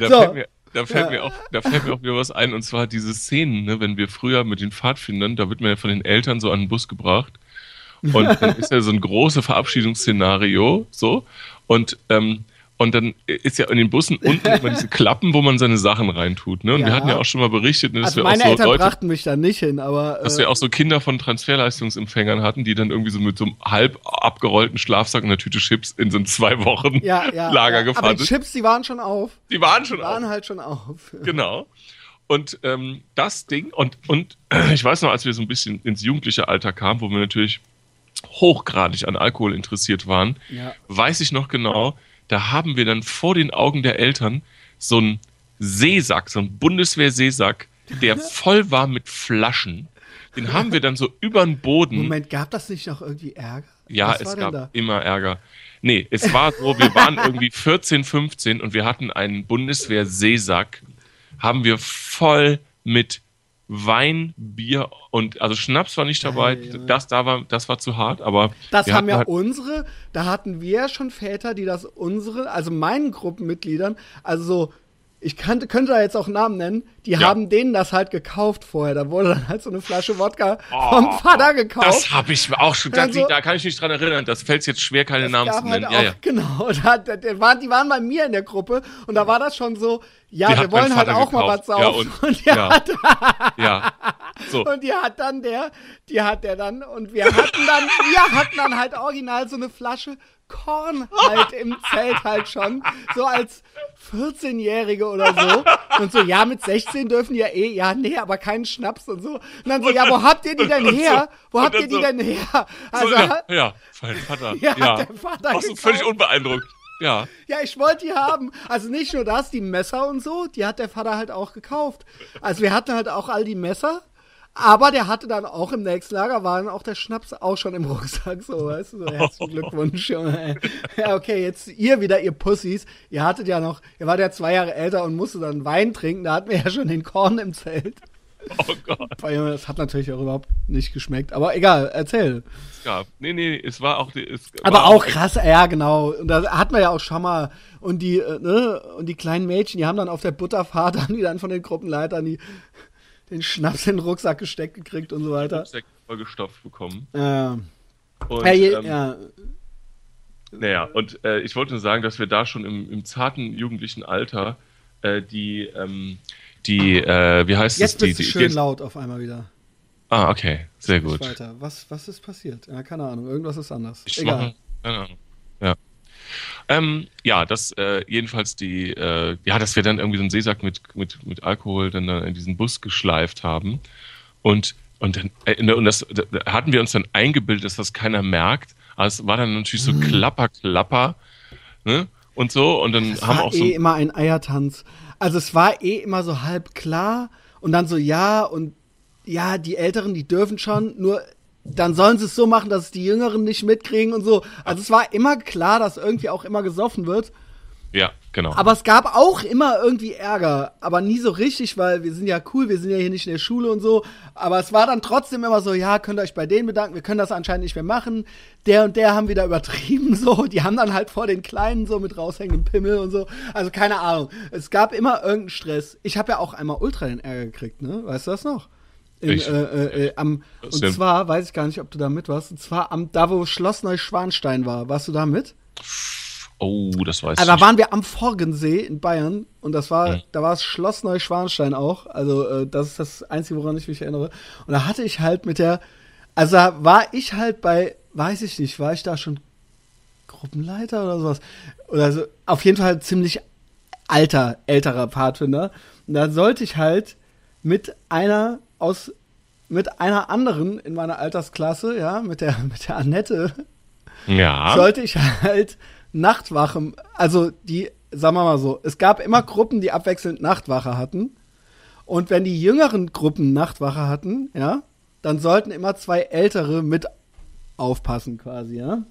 [0.00, 0.18] Da So.
[0.20, 1.10] fällt, mir, da, fällt Ja.
[1.10, 3.96] mir auch, da fällt mir auch wieder was ein, und zwar diese Szenen, ne, wenn
[3.96, 6.68] wir früher mit den Pfadfindern, da wird man ja von den Eltern so an den
[6.68, 7.32] Bus gebracht.
[8.02, 11.24] Und dann ist ja so ein großes Verabschiedungsszenario, so.
[11.66, 12.44] Und, ähm,
[12.78, 16.10] und dann ist ja in den Bussen unten immer diese Klappen, wo man seine Sachen
[16.10, 16.62] reintut.
[16.62, 16.74] Ne?
[16.74, 16.94] Und wir Ja.
[16.94, 18.84] hatten ja auch schon mal berichtet, ne, dass Also wir auch meine so Eltern Leute,
[18.84, 20.20] brachten mich da nicht hin, aber.
[20.22, 23.44] dass äh, wir auch so Kinder von Transferleistungsempfängern hatten, die dann irgendwie so mit so
[23.46, 27.50] einem halb abgerollten Schlafsack und einer Tüte Chips in so ein zwei Wochen ja, ja,
[27.52, 27.82] Lager ja.
[27.82, 28.28] gefahren Aber die sind.
[28.28, 29.30] Chips, die waren schon auf.
[29.50, 30.10] Die waren schon Die auf.
[30.10, 30.86] waren halt schon auf.
[31.24, 31.66] Genau.
[32.28, 34.36] Und ähm, das Ding, und, und
[34.74, 37.60] ich weiß noch, als wir so ein bisschen ins jugendliche Alter kamen, wo wir natürlich
[38.26, 40.36] hochgradig an Alkohol interessiert waren,
[40.88, 41.96] weiß ich noch genau,
[42.28, 44.42] da haben wir dann vor den Augen der Eltern
[44.78, 45.20] so einen
[45.58, 47.68] Seesack, so einen Bundeswehr-Seesack,
[48.02, 49.88] der voll war mit Flaschen.
[50.36, 51.96] Den haben wir dann so über den Boden.
[51.96, 53.66] Moment, gab das nicht noch irgendwie Ärger?
[53.88, 54.70] Ja, Was es gab da?
[54.72, 55.38] immer Ärger.
[55.80, 60.82] Nee, es war so, wir waren irgendwie 14, 15 und wir hatten einen Bundeswehr-Seesack,
[61.38, 63.22] haben wir voll mit
[63.68, 66.50] Wein, Bier und also Schnaps war nicht dabei.
[66.52, 66.86] Ei, Junge.
[66.86, 70.60] Das da war, das war zu hart, aber Das haben ja halt- unsere, da hatten
[70.60, 74.72] wir ja schon Väter, die das unsere, also meinen Gruppenmitgliedern, also so,
[75.18, 77.20] ich kannte, könnte da jetzt auch Namen nennen, die Ja.
[77.20, 78.94] haben denen das halt gekauft vorher.
[78.94, 80.58] Da wurde dann halt so eine Flasche Wodka
[80.90, 81.86] vom Vater gekauft.
[81.88, 82.92] Oh, Das habe ich auch schon.
[82.92, 84.24] Da, Also- da kann ich mich dran erinnern.
[84.24, 85.84] Das fällt jetzt schwer, keine Namen zu halt nennen.
[85.86, 86.12] auch, ja, ja.
[86.20, 89.76] Genau, da, da, die waren bei mir in der Gruppe und da war das schon
[89.76, 91.80] so, ja, Die wir wollen halt auch mal was gekauft.
[91.80, 92.12] Ja, saufen.
[92.20, 92.70] und- und, ja.
[92.70, 92.90] hat
[93.56, 93.92] ja.
[94.50, 94.64] So.
[94.64, 95.70] Und die hat dann der,
[96.08, 99.70] die hat der dann, und wir hatten dann, wir hatten dann halt original so eine
[99.70, 100.16] Flasche
[100.48, 102.82] Korn halt im Zelt halt schon,
[103.16, 103.62] so als
[104.12, 105.64] 14-Jährige oder so.
[106.02, 109.22] Und so, ja, mit 16 dürfen die ja eh, ja, nee, aber keinen Schnaps und
[109.22, 109.34] so.
[109.34, 111.28] Und dann so, Und ja, wo habt ihr die denn und her?
[111.50, 112.66] Wo habt ihr die so- denn her?
[112.90, 114.54] Also, so, ja, ja, mein Vater.
[114.60, 115.78] Ja, Ja, der Vater so gekauft.
[115.80, 116.66] völlig unbeeindruckt.
[117.00, 117.26] Ja.
[117.46, 118.52] Ja, ich wollte die haben.
[118.68, 122.06] Also nicht nur das, die Messer und so, die hat der Vater halt auch gekauft.
[122.40, 124.00] Also wir hatten halt auch all die Messer,
[124.58, 127.74] aber der hatte dann auch im nächsten Lager, war dann auch der Schnaps auch schon
[127.74, 130.56] im Rucksack, so, weißt du, so herzlichen Glückwunsch, Junge.
[130.96, 132.86] Ja, okay, jetzt ihr wieder, ihr Pussys.
[133.10, 136.24] Ihr hattet ja noch, ihr wart ja zwei Jahre älter und musste dann Wein trinken,
[136.24, 137.96] da hatten wir ja schon den Korn im Zelt.
[138.58, 139.10] Oh Gott.
[139.22, 141.32] Das hat natürlich auch überhaupt nicht geschmeckt.
[141.32, 142.44] Aber egal, erzähl.
[142.70, 143.06] Es gab.
[143.18, 144.14] Nee, nee, es war auch.
[144.14, 146.12] Es Aber auch krass, ja, genau.
[146.12, 147.50] Und da hatten wir ja auch schon mal.
[147.80, 151.16] Und die, äh, ne, und die kleinen Mädchen, die haben dann auf der Butterfahrt, haben
[151.16, 152.38] die dann von den Gruppenleitern die,
[153.30, 155.60] den Schnaps in den Rucksack gesteckt gekriegt und so weiter.
[155.60, 157.06] Rucksack vollgestopft bekommen.
[157.14, 157.58] Ja.
[158.28, 159.16] Und, ja, je, ähm, ja.
[160.52, 164.02] Naja, und äh, ich wollte nur sagen, dass wir da schon im, im zarten jugendlichen
[164.04, 164.56] Alter
[165.02, 166.18] äh, die, ähm,
[166.66, 168.08] die, äh, wie heißt Jetzt es?
[168.08, 169.50] Jetzt bist du schön laut auf einmal wieder.
[170.08, 171.20] Ah, okay, sehr gut.
[171.20, 171.56] Weiter.
[171.58, 172.68] Was, was ist passiert?
[172.68, 174.04] Ja, keine Ahnung, irgendwas ist anders.
[174.06, 174.38] Ich Egal.
[174.38, 175.18] Mache, keine Ahnung.
[175.60, 175.74] Ja.
[176.68, 180.62] Ähm, ja, das äh, jedenfalls die, äh, ja, dass wir dann irgendwie so einen Seesack
[180.62, 183.80] mit, mit, mit Alkohol dann in diesen Bus geschleift haben.
[184.42, 188.22] Und, und dann, äh, und das da hatten wir uns dann eingebildet, dass das keiner
[188.22, 188.74] merkt.
[188.96, 190.00] Aber es war dann natürlich so mhm.
[190.00, 191.16] klapper, klapper,
[191.84, 192.08] ne?
[192.34, 192.82] Und so.
[192.82, 193.64] Und dann das haben war auch eh so.
[193.64, 194.84] immer ein Eiertanz.
[195.18, 198.74] Also es war eh immer so halb klar und dann so ja und
[199.24, 201.20] ja, die Älteren, die dürfen schon, nur
[201.74, 204.42] dann sollen sie es so machen, dass es die Jüngeren nicht mitkriegen und so.
[204.64, 207.32] Also es war immer klar, dass irgendwie auch immer gesoffen wird.
[207.92, 208.52] Ja, genau.
[208.54, 212.42] Aber es gab auch immer irgendwie Ärger, aber nie so richtig, weil wir sind ja
[212.52, 214.04] cool, wir sind ja hier nicht in der Schule und so.
[214.34, 217.00] Aber es war dann trotzdem immer so, ja, könnt ihr euch bei denen bedanken, wir
[217.00, 218.26] können das anscheinend nicht mehr machen.
[218.66, 220.44] Der und der haben wieder übertrieben so.
[220.44, 223.26] Die haben dann halt vor den Kleinen so mit raushängendem Pimmel und so.
[223.54, 224.28] Also keine Ahnung.
[224.50, 225.98] Es gab immer irgendeinen Stress.
[226.02, 228.02] Ich habe ja auch einmal ultra den Ärger gekriegt, ne?
[228.04, 228.68] Weißt du das noch?
[229.20, 232.28] In, äh, äh, äh, am, und zwar, weiß ich gar nicht, ob du da mit
[232.28, 234.88] warst, und zwar am, da wo Schloss Neuschwanstein war.
[234.88, 235.54] Warst du da mit?
[236.58, 237.58] Oh, das weiß also, ich.
[237.58, 240.22] Da waren wir am Forgensee in Bayern und das war, mhm.
[240.32, 242.06] da war es Schloss Neuschwanstein auch.
[242.06, 244.30] Also, äh, das ist das Einzige, woran ich mich erinnere.
[244.66, 245.80] Und da hatte ich halt mit der,
[246.34, 249.40] also da war ich halt bei, weiß ich nicht, war ich da schon
[250.26, 251.40] Gruppenleiter oder sowas?
[251.88, 253.40] Oder so, auf jeden Fall ziemlich
[254.08, 255.72] alter, älterer Pfadfinder.
[256.06, 257.16] Und da sollte ich halt
[257.62, 259.12] mit einer aus,
[259.68, 263.52] mit einer anderen in meiner Altersklasse, ja, mit der, mit der Annette,
[264.26, 264.74] ja.
[264.76, 265.78] sollte ich halt
[266.12, 271.36] Nachtwache, also die, sagen wir mal so, es gab immer Gruppen, die abwechselnd Nachtwache hatten.
[272.04, 274.82] Und wenn die jüngeren Gruppen Nachtwache hatten, ja,
[275.22, 277.06] dann sollten immer zwei ältere mit
[277.76, 279.02] aufpassen quasi, ja.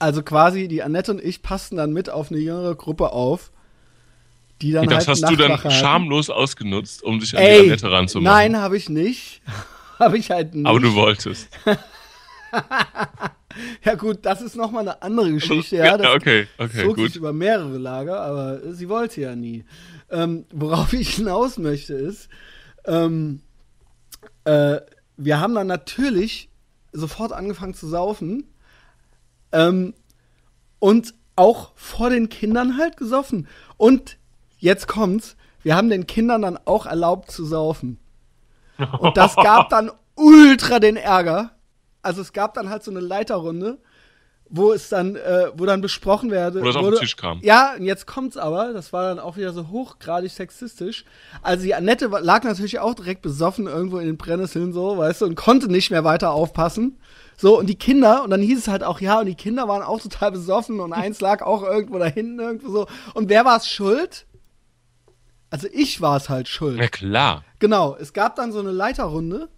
[0.00, 3.52] Also quasi die Annette und ich passten dann mit auf eine jüngere Gruppe auf,
[4.64, 7.66] die dann und das halt hast du dann schamlos ausgenutzt, um dich an Ey, die
[7.66, 8.34] Annette ranzumachen.
[8.34, 9.42] Nein, habe ich nicht.
[9.98, 10.66] habe ich halt nicht.
[10.66, 11.50] Aber du wolltest.
[13.84, 15.76] ja gut, das ist nochmal eine andere Geschichte.
[15.76, 17.08] Ja, das okay, okay, zog gut.
[17.08, 19.66] sich über mehrere Lager, aber sie wollte ja nie.
[20.10, 22.30] Ähm, worauf ich hinaus möchte ist,
[22.86, 23.42] ähm,
[24.44, 24.78] äh,
[25.18, 26.48] wir haben dann natürlich
[26.92, 28.44] sofort angefangen zu saufen
[29.52, 29.92] ähm,
[30.78, 33.46] und auch vor den Kindern halt gesoffen.
[33.76, 34.16] Und
[34.64, 37.98] jetzt kommt's, wir haben den Kindern dann auch erlaubt zu saufen.
[38.98, 41.52] Und das gab dann ultra den Ärger,
[42.02, 43.78] also es gab dann halt so eine Leiterrunde,
[44.50, 46.60] wo es dann, äh, wo dann besprochen werde.
[46.60, 47.40] Wo das wurde, auf den Tisch kam.
[47.42, 51.04] Ja, und jetzt kommt's aber, das war dann auch wieder so hochgradig sexistisch.
[51.42, 55.26] Also die Annette lag natürlich auch direkt besoffen irgendwo in den Brennnesseln so, weißt du,
[55.26, 56.98] und konnte nicht mehr weiter aufpassen.
[57.36, 59.82] So, und die Kinder, und dann hieß es halt auch, ja, und die Kinder waren
[59.82, 62.86] auch total besoffen und eins lag auch irgendwo da hinten irgendwo so.
[63.14, 64.26] Und wer war es schuld?
[65.54, 66.80] Also ich war es halt schuld.
[66.80, 67.44] Ja, klar.
[67.60, 69.48] Genau, es gab dann so eine Leiterrunde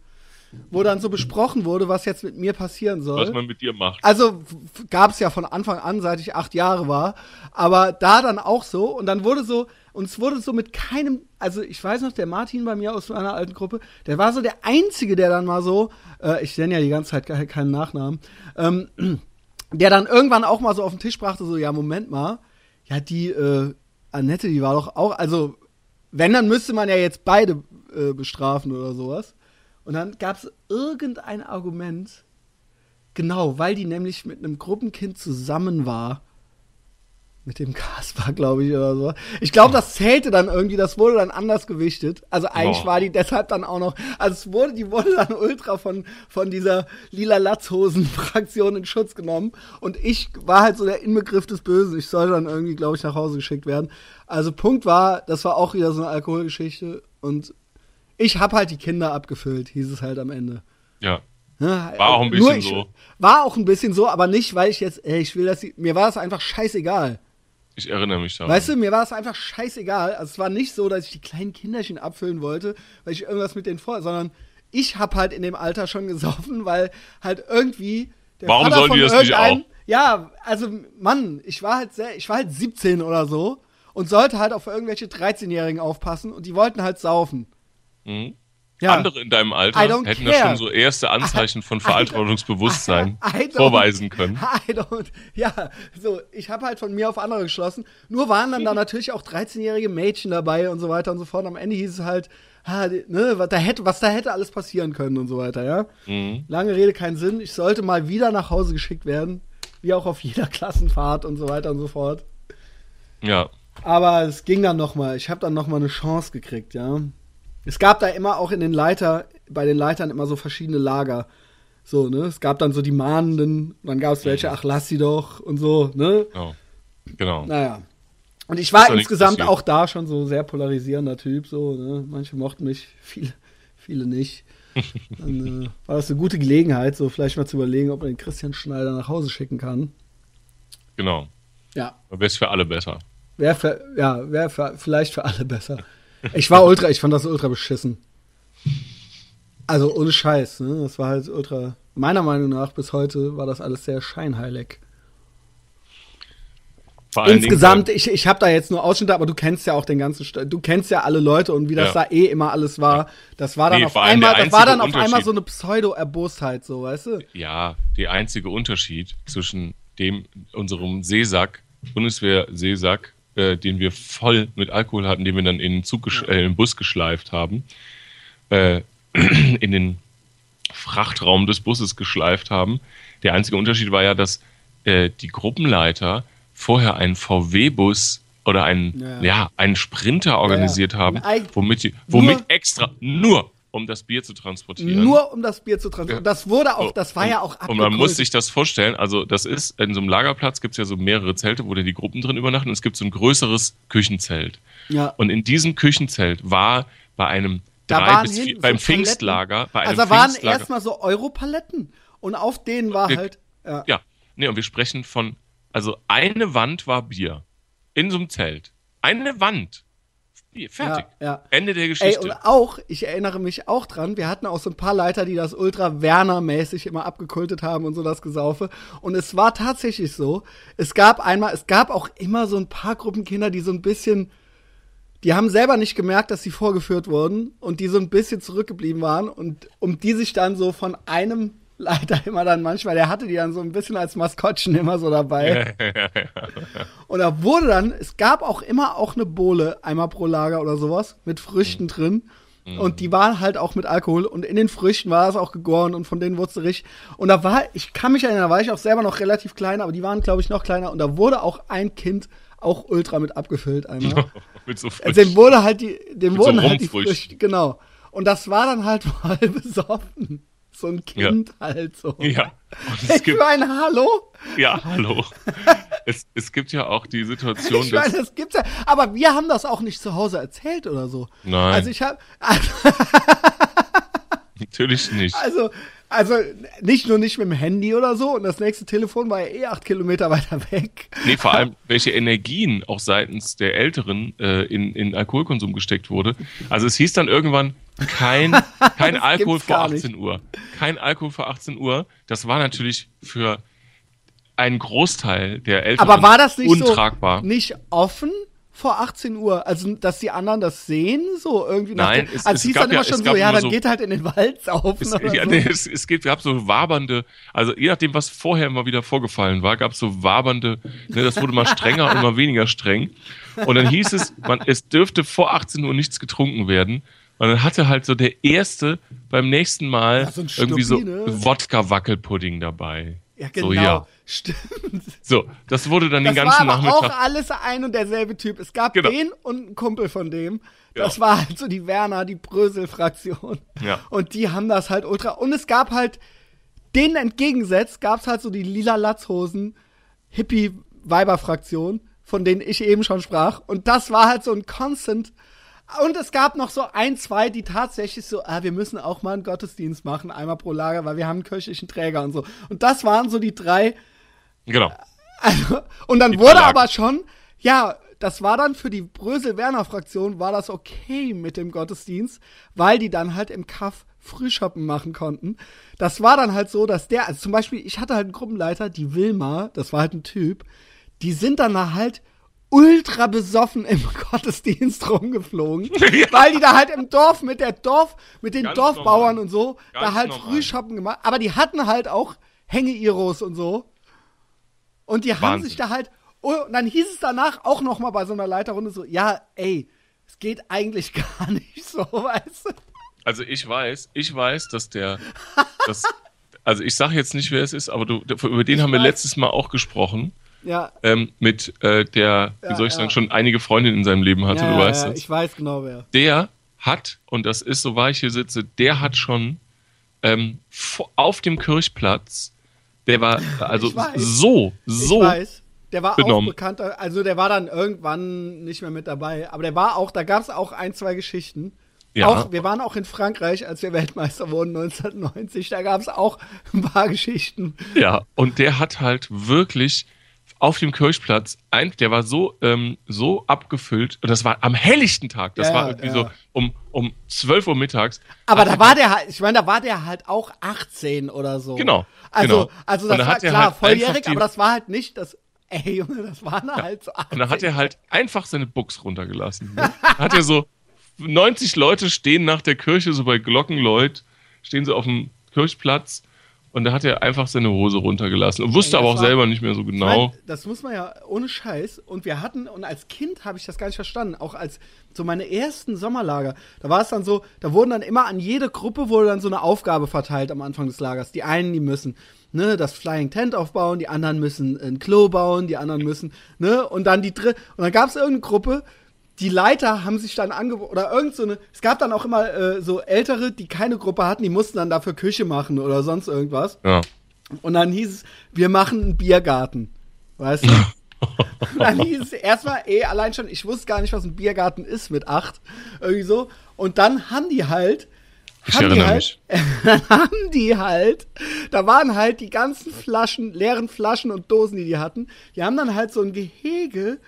[0.71, 3.21] wo dann so besprochen wurde, was jetzt mit mir passieren soll.
[3.21, 4.03] Was man mit dir macht.
[4.03, 4.43] Also
[4.91, 7.15] gab es ja von Anfang an, seit ich acht Jahre war,
[7.53, 11.23] aber da dann auch so und dann wurde so, und es wurde so mit keinem,
[11.39, 14.41] also ich weiß noch, der Martin bei mir aus meiner alten Gruppe, der war so
[14.41, 15.91] der Einzige, der dann mal so,
[16.23, 18.21] äh, ich nenne ja die ganze Zeit keinen Nachnamen,
[18.57, 18.89] ähm,
[19.73, 22.39] der dann irgendwann auch mal so auf den Tisch brachte, so, ja, Moment mal,
[22.85, 23.75] ja, die äh,
[24.13, 25.57] Annette, die war doch auch, also
[26.19, 27.63] wenn, dann müsste man ja jetzt beide
[27.95, 29.35] äh, bestrafen oder sowas.
[29.85, 32.25] Und dann gab es irgendein Argument,
[33.15, 36.23] genau, weil die nämlich mit einem Gruppenkind zusammen war.
[37.47, 39.13] Mit dem Kaspar, glaube ich, oder so.
[39.41, 42.23] Ich glaube, das zählte dann irgendwie, das wurde dann anders gewichtet.
[42.29, 42.87] Also eigentlich oh.
[42.87, 46.51] war die deshalb dann auch noch, also es wurde, die wurde dann ultra von, von
[46.51, 49.53] dieser lila Latzhosen-Fraktion in Schutz genommen.
[49.79, 51.97] Und ich war halt so der Inbegriff des Bösen.
[51.97, 53.93] Ich sollte dann irgendwie, glaube ich, nach Hause geschickt werden.
[54.27, 57.05] Also Punkt war, das war auch wieder so eine Alkoholgeschichte.
[57.21, 57.55] Und
[58.19, 60.65] ich habe halt die Kinder abgefüllt, hieß es halt am Ende.
[60.99, 61.21] Ja.
[61.61, 61.93] Ne?
[61.97, 62.87] War auch ein bisschen ich, so.
[63.21, 65.75] War auch ein bisschen so, aber nicht, weil ich jetzt, ey, ich will, dass sie,
[65.77, 67.21] mir war es einfach scheißegal.
[67.77, 68.53] Ich erinnere mich daran.
[68.53, 70.15] Weißt du, mir war es einfach scheißegal.
[70.15, 73.55] Also es war nicht so, dass ich die kleinen Kinderchen abfüllen wollte, weil ich irgendwas
[73.55, 74.31] mit denen vor, sondern
[74.71, 76.91] ich habe halt in dem Alter schon gesoffen, weil
[77.23, 79.59] halt irgendwie der Warum Vater sollen die das nicht auch?
[79.87, 83.63] Ja, also Mann, ich war halt sehr, ich war halt 17 oder so
[83.93, 87.47] und sollte halt auf irgendwelche 13-Jährigen aufpassen und die wollten halt saufen.
[88.05, 88.37] Mhm.
[88.81, 88.95] Ja.
[88.95, 93.19] Andere in deinem Alter hätten da schon so erste Anzeichen von Verantwortungsbewusstsein
[93.55, 94.39] vorweisen können.
[95.35, 97.85] Ja, so, ich habe halt von mir auf andere geschlossen.
[98.09, 101.47] Nur waren dann da natürlich auch 13-jährige Mädchen dabei und so weiter und so fort.
[101.47, 102.29] Am Ende hieß es halt,
[102.67, 105.87] ha, ne, was da, hätte, was da hätte alles passieren können und so weiter, ja.
[106.07, 106.45] Mhm.
[106.49, 107.41] Lange Rede, keinen Sinn.
[107.41, 109.41] Ich sollte mal wieder nach Hause geschickt werden.
[109.83, 112.25] Wie auch auf jeder Klassenfahrt und so weiter und so fort.
[113.23, 113.51] Ja.
[113.83, 115.17] Aber es ging dann noch mal.
[115.17, 117.01] Ich habe dann noch mal eine Chance gekriegt, ja.
[117.67, 121.27] Es gab da immer auch in den Leiter, bei den Leitern immer so verschiedene Lager.
[121.85, 122.19] So, ne?
[122.21, 125.59] Es gab dann so die Mahnenden, dann gab es welche, ach lass sie doch und
[125.59, 126.27] so, ne?
[126.33, 126.55] Genau.
[127.17, 127.47] genau.
[127.47, 127.83] Naja.
[128.47, 132.05] Und ich war insgesamt auch da schon so sehr polarisierender Typ, so, ne?
[132.09, 133.33] Manche mochten mich, viele,
[133.77, 134.45] viele nicht.
[135.19, 138.17] Dann äh, war das eine gute Gelegenheit, so vielleicht mal zu überlegen, ob man den
[138.17, 139.93] Christian Schneider nach Hause schicken kann.
[140.97, 141.29] Genau.
[141.75, 142.01] Ja.
[142.11, 142.99] Wäre es für alle besser.
[143.37, 145.79] Wäre ja, wäre vielleicht für alle besser.
[146.35, 147.99] Ich war ultra, ich fand das ultra beschissen.
[149.67, 150.83] Also ohne Scheiß, ne?
[150.83, 151.77] Das war halt ultra.
[151.95, 154.81] Meiner Meinung nach bis heute war das alles sehr scheinheilig.
[157.25, 159.99] Insgesamt, Dingen, ich, ich habe da jetzt nur Ausschnitte, aber du kennst ja auch den
[159.99, 162.05] ganzen, St du kennst ja alle Leute und wie das ja.
[162.05, 163.09] da eh immer alles war.
[163.39, 166.83] Das war dann nee, auf einmal, das war dann auf einmal so eine Pseudo-Erbostheit, so,
[166.83, 167.19] weißt du?
[167.33, 171.63] Ja, der einzige Unterschied zwischen dem, unserem Seesack,
[171.95, 176.33] Bundeswehr-Seesack äh, den wir voll mit Alkohol hatten, den wir dann in den, Zug äh,
[176.33, 177.65] in den Bus geschleift haben,
[178.51, 178.81] äh,
[179.13, 179.99] in den
[180.73, 182.81] Frachtraum des Busses geschleift haben.
[183.23, 184.43] Der einzige Unterschied war ja, dass
[184.85, 189.23] äh, die Gruppenleiter vorher einen VW-Bus oder einen, ja.
[189.23, 189.51] ja.
[189.57, 191.05] einen Sprinter organisiert ja, ja.
[191.05, 195.05] haben, womit, die, womit extra nur um das Bier zu transportieren.
[195.05, 196.25] Nur um das Bier zu transportieren.
[196.25, 197.71] Das wurde auch, das war und, ja auch abgekult.
[197.71, 200.79] Und man muss sich das vorstellen, also das ist, in so einem Lagerplatz gibt es
[200.79, 203.11] ja so mehrere Zelte, wo dann die Gruppen drin übernachten und es gibt so ein
[203.11, 204.61] größeres Küchenzelt.
[204.89, 205.09] Ja.
[205.17, 209.81] Und in diesem Küchenzelt war bei einem da drei bis vier, beim so Pfingstlager, bei
[209.81, 213.39] einem Also da waren erstmal so Europaletten und auf denen war halt.
[213.65, 213.85] Ja.
[213.87, 214.01] ja,
[214.37, 215.37] nee, und wir sprechen von,
[215.73, 217.43] also eine Wand war Bier.
[217.95, 218.73] In so einem Zelt.
[219.01, 219.86] Eine Wand.
[220.71, 221.07] Fertig.
[221.21, 221.43] Ja, ja.
[221.51, 222.19] Ende der Geschichte.
[222.21, 225.25] Ey, und auch, ich erinnere mich auch dran, wir hatten auch so ein paar Leiter,
[225.25, 228.71] die das Ultra Werner-mäßig immer abgekultet haben und so das Gesaufe.
[229.01, 230.43] Und es war tatsächlich so,
[230.77, 234.31] es gab einmal, es gab auch immer so ein paar Gruppenkinder, die so ein bisschen,
[235.25, 239.03] die haben selber nicht gemerkt, dass sie vorgeführt wurden und die so ein bisschen zurückgeblieben
[239.03, 243.27] waren und um die sich dann so von einem leider immer dann manchmal, der hatte
[243.27, 245.75] die dann so ein bisschen als Maskottchen immer so dabei.
[247.07, 250.77] und da wurde dann, es gab auch immer auch eine Bohle, einmal pro Lager oder
[250.77, 251.89] sowas, mit Früchten mhm.
[251.89, 252.23] drin.
[252.65, 252.81] Mhm.
[252.81, 255.95] Und die waren halt auch mit Alkohol und in den Früchten war es auch gegoren
[255.95, 256.85] und von denen wurde es richtig.
[257.17, 259.81] Und da war, ich kann mich erinnern, da war ich auch selber noch relativ klein,
[259.81, 260.91] aber die waren, glaube ich, noch kleiner.
[260.91, 264.27] Und da wurde auch ein Kind auch ultra mit abgefüllt einmal.
[264.67, 267.79] mit so also dem wurde halt die, dem wurden so halt die Früchte, genau.
[268.11, 270.43] Und das war dann halt voll besoffen
[270.77, 271.55] so ein Kind ja.
[271.61, 272.17] halt so.
[272.21, 272.53] Ja.
[272.89, 274.33] Und es gibt, ein Hallo?
[274.57, 275.25] Ja, hallo.
[276.05, 279.49] es, es gibt ja auch die Situation, ich meine, das gibt's ja, aber wir haben
[279.49, 281.29] das auch nicht zu Hause erzählt oder so.
[281.45, 281.75] Nein.
[281.75, 282.19] Also ich habe
[284.59, 285.35] Natürlich nicht.
[285.35, 285.71] Also
[286.09, 286.35] also
[286.81, 289.67] nicht nur nicht mit dem Handy oder so und das nächste Telefon war ja eh
[289.67, 291.09] acht Kilometer weiter weg.
[291.25, 296.37] Nee, vor allem, welche Energien auch seitens der Älteren äh, in, in Alkoholkonsum gesteckt wurde.
[296.71, 298.53] Also es hieß dann irgendwann, kein,
[298.99, 300.17] kein Alkohol vor 18 nicht.
[300.17, 300.41] Uhr.
[300.79, 302.07] Kein Alkohol vor 18 Uhr.
[302.27, 303.59] Das war natürlich für
[304.57, 307.41] einen Großteil der Älteren Aber war das nicht untragbar.
[307.41, 308.31] So nicht offen?
[308.77, 309.67] vor 18 Uhr.
[309.67, 311.95] Also, dass die anderen das sehen, so irgendwie.
[311.95, 314.03] Nein, es, also es hieß dann immer ja, schon so, ja, dann so, geht halt
[314.03, 314.99] in den Wald saufen.
[315.01, 315.51] Es, oder ja, so.
[315.51, 319.63] nee, es, es gibt, gab so wabernde, also je nachdem, was vorher immer wieder vorgefallen
[319.63, 320.79] war, gab es so wabernde,
[321.09, 323.11] ne, das wurde mal strenger und mal weniger streng.
[323.65, 327.03] Und dann hieß es, man, es dürfte vor 18 Uhr nichts getrunken werden.
[327.39, 331.25] Und dann hatte halt so der Erste beim nächsten Mal ja, so irgendwie so ne?
[331.27, 333.21] Wodka-Wackelpudding dabei.
[333.37, 333.69] Ja, genau.
[333.69, 334.07] So, ja.
[334.25, 334.57] Stimmt.
[335.23, 337.11] So, das wurde dann das den ganzen war aber Nachmittag.
[337.11, 338.59] auch alles ein und derselbe Typ.
[338.59, 339.11] Es gab genau.
[339.11, 340.61] den und einen Kumpel von dem.
[340.95, 343.59] Das war halt so die Werner, die Brösel-Fraktion.
[343.83, 344.01] Ja.
[344.09, 345.33] Und die haben das halt ultra.
[345.33, 346.19] Und es gab halt,
[346.95, 349.77] denen entgegensetzt, gab es halt so die lila Latzhosen,
[350.31, 353.61] Hippie-Weiber-Fraktion, von denen ich eben schon sprach.
[353.67, 355.35] Und das war halt so ein Constant
[356.03, 359.35] Und es gab noch so ein, zwei, die tatsächlich so, ah, wir müssen auch mal
[359.35, 362.45] einen Gottesdienst machen, einmal pro Lager, weil wir haben einen kirchlichen Träger und so.
[362.69, 363.95] Und das waren so die drei.
[364.67, 364.93] Genau.
[365.39, 367.23] Also, und dann die wurde aber schon,
[367.59, 372.41] ja, das war dann für die Brösel-Werner-Fraktion, war das okay mit dem Gottesdienst,
[372.75, 375.57] weil die dann halt im Kaff Frühshoppen machen konnten.
[375.99, 378.89] Das war dann halt so, dass der, also zum Beispiel, ich hatte halt einen Gruppenleiter,
[378.89, 380.65] die Wilma, das war halt ein Typ,
[381.23, 382.23] die sind dann halt
[382.71, 386.27] ultra besoffen im Gottesdienst rumgeflogen, ja.
[386.31, 389.39] weil die da halt im Dorf mit der Dorf, mit den Ganz Dorfbauern normal.
[389.39, 390.49] und so, Ganz da halt normal.
[390.49, 392.35] Frühshoppen gemacht, aber die hatten halt auch
[392.67, 393.93] Hänge-Iros und so.
[395.05, 395.49] Und die Wahnsinn.
[395.49, 398.33] haben sich da halt, oh, und dann hieß es danach auch noch mal bei so
[398.33, 399.89] einer Leiterrunde so, ja, ey,
[400.27, 402.71] es geht eigentlich gar nicht so, weißt du.
[403.25, 405.19] Also ich weiß, ich weiß, dass der,
[405.87, 406.05] dass,
[406.65, 409.01] also ich sage jetzt nicht, wer es ist, aber du, über den ich haben wir
[409.01, 410.33] letztes Mal auch gesprochen.
[410.63, 410.93] Ja.
[411.03, 414.65] Ähm, mit äh, der, wie soll ich sagen, schon einige Freundinnen in seinem Leben hatte,
[414.65, 415.19] du weißt ja, das.
[415.19, 416.05] Ich weiß genau wer.
[416.13, 419.59] Der hat, und das ist, so wahr ich hier sitze, der hat schon
[420.23, 420.59] ähm,
[421.15, 422.53] auf dem Kirchplatz,
[423.07, 425.23] der war also so, so.
[425.23, 425.63] Ich weiß.
[425.93, 426.49] Der war benommen.
[426.49, 430.11] auch bekannter, also der war dann irgendwann nicht mehr mit dabei, aber der war auch,
[430.11, 431.73] da gab es auch ein, zwei Geschichten.
[432.13, 432.29] Ja.
[432.29, 435.69] Auch, wir waren auch in Frankreich, als wir Weltmeister wurden 1990.
[435.69, 436.39] Da gab es auch
[436.73, 437.75] ein paar Geschichten.
[437.95, 440.07] Ja, und der hat halt wirklich
[440.59, 445.29] auf dem Kirchplatz, ein, der war so, ähm, so abgefüllt, und das war am helllichten
[445.29, 446.13] Tag, das ja, war irgendwie ja.
[446.13, 448.21] so um, um 12 Uhr mittags.
[448.47, 451.75] Aber da war der halt, ich meine, da war der halt auch 18 oder so.
[451.75, 452.07] Genau.
[452.31, 452.71] Also, genau.
[452.87, 455.37] also das war klar, halt volljährig, aber das war halt nicht das,
[455.69, 456.83] ey Junge, das waren ja.
[456.83, 457.33] halt so 18.
[457.33, 459.75] Und dann hat er halt einfach seine Buchs runtergelassen.
[459.75, 459.93] Ne?
[460.03, 460.67] hat er so,
[461.19, 464.25] 90 Leute stehen nach der Kirche, so bei Glockenläut,
[464.63, 466.23] stehen sie auf dem Kirchplatz
[466.77, 469.47] und da hat er einfach seine Hose runtergelassen und wusste ja, aber auch war, selber
[469.47, 470.05] nicht mehr so genau.
[470.05, 472.01] Meine, das muss man ja ohne Scheiß.
[472.01, 474.79] Und wir hatten, und als Kind habe ich das gar nicht verstanden, auch als
[475.15, 478.69] so meine ersten Sommerlager, da war es dann so, da wurden dann immer an jede
[478.69, 481.33] Gruppe wurde dann so eine Aufgabe verteilt am Anfang des Lagers.
[481.33, 482.15] Die einen, die müssen
[482.53, 486.87] ne, das Flying Tent aufbauen, die anderen müssen ein Klo bauen, die anderen müssen, ne,
[486.87, 488.83] und dann die dritte, und dann gab es irgendeine Gruppe,
[489.39, 492.53] die Leiter haben sich dann angeboten, oder irgend so eine, es gab dann auch immer
[492.53, 496.29] äh, so Ältere, die keine Gruppe hatten, die mussten dann dafür Küche machen oder sonst
[496.29, 496.79] irgendwas.
[496.85, 497.03] Ja.
[497.63, 499.93] Und dann hieß es, wir machen einen Biergarten.
[500.39, 500.69] Weißt du?
[501.79, 505.11] dann hieß es erstmal, eh, allein schon, ich wusste gar nicht, was ein Biergarten ist
[505.11, 505.61] mit acht.
[506.01, 506.49] Irgendwie so.
[506.77, 508.09] Und dann haben die halt,
[508.67, 509.39] ich haben die halt,
[509.85, 511.27] dann haben die halt,
[511.71, 515.77] da waren halt die ganzen Flaschen, leeren Flaschen und Dosen, die die hatten, die haben
[515.77, 517.19] dann halt so ein Gehege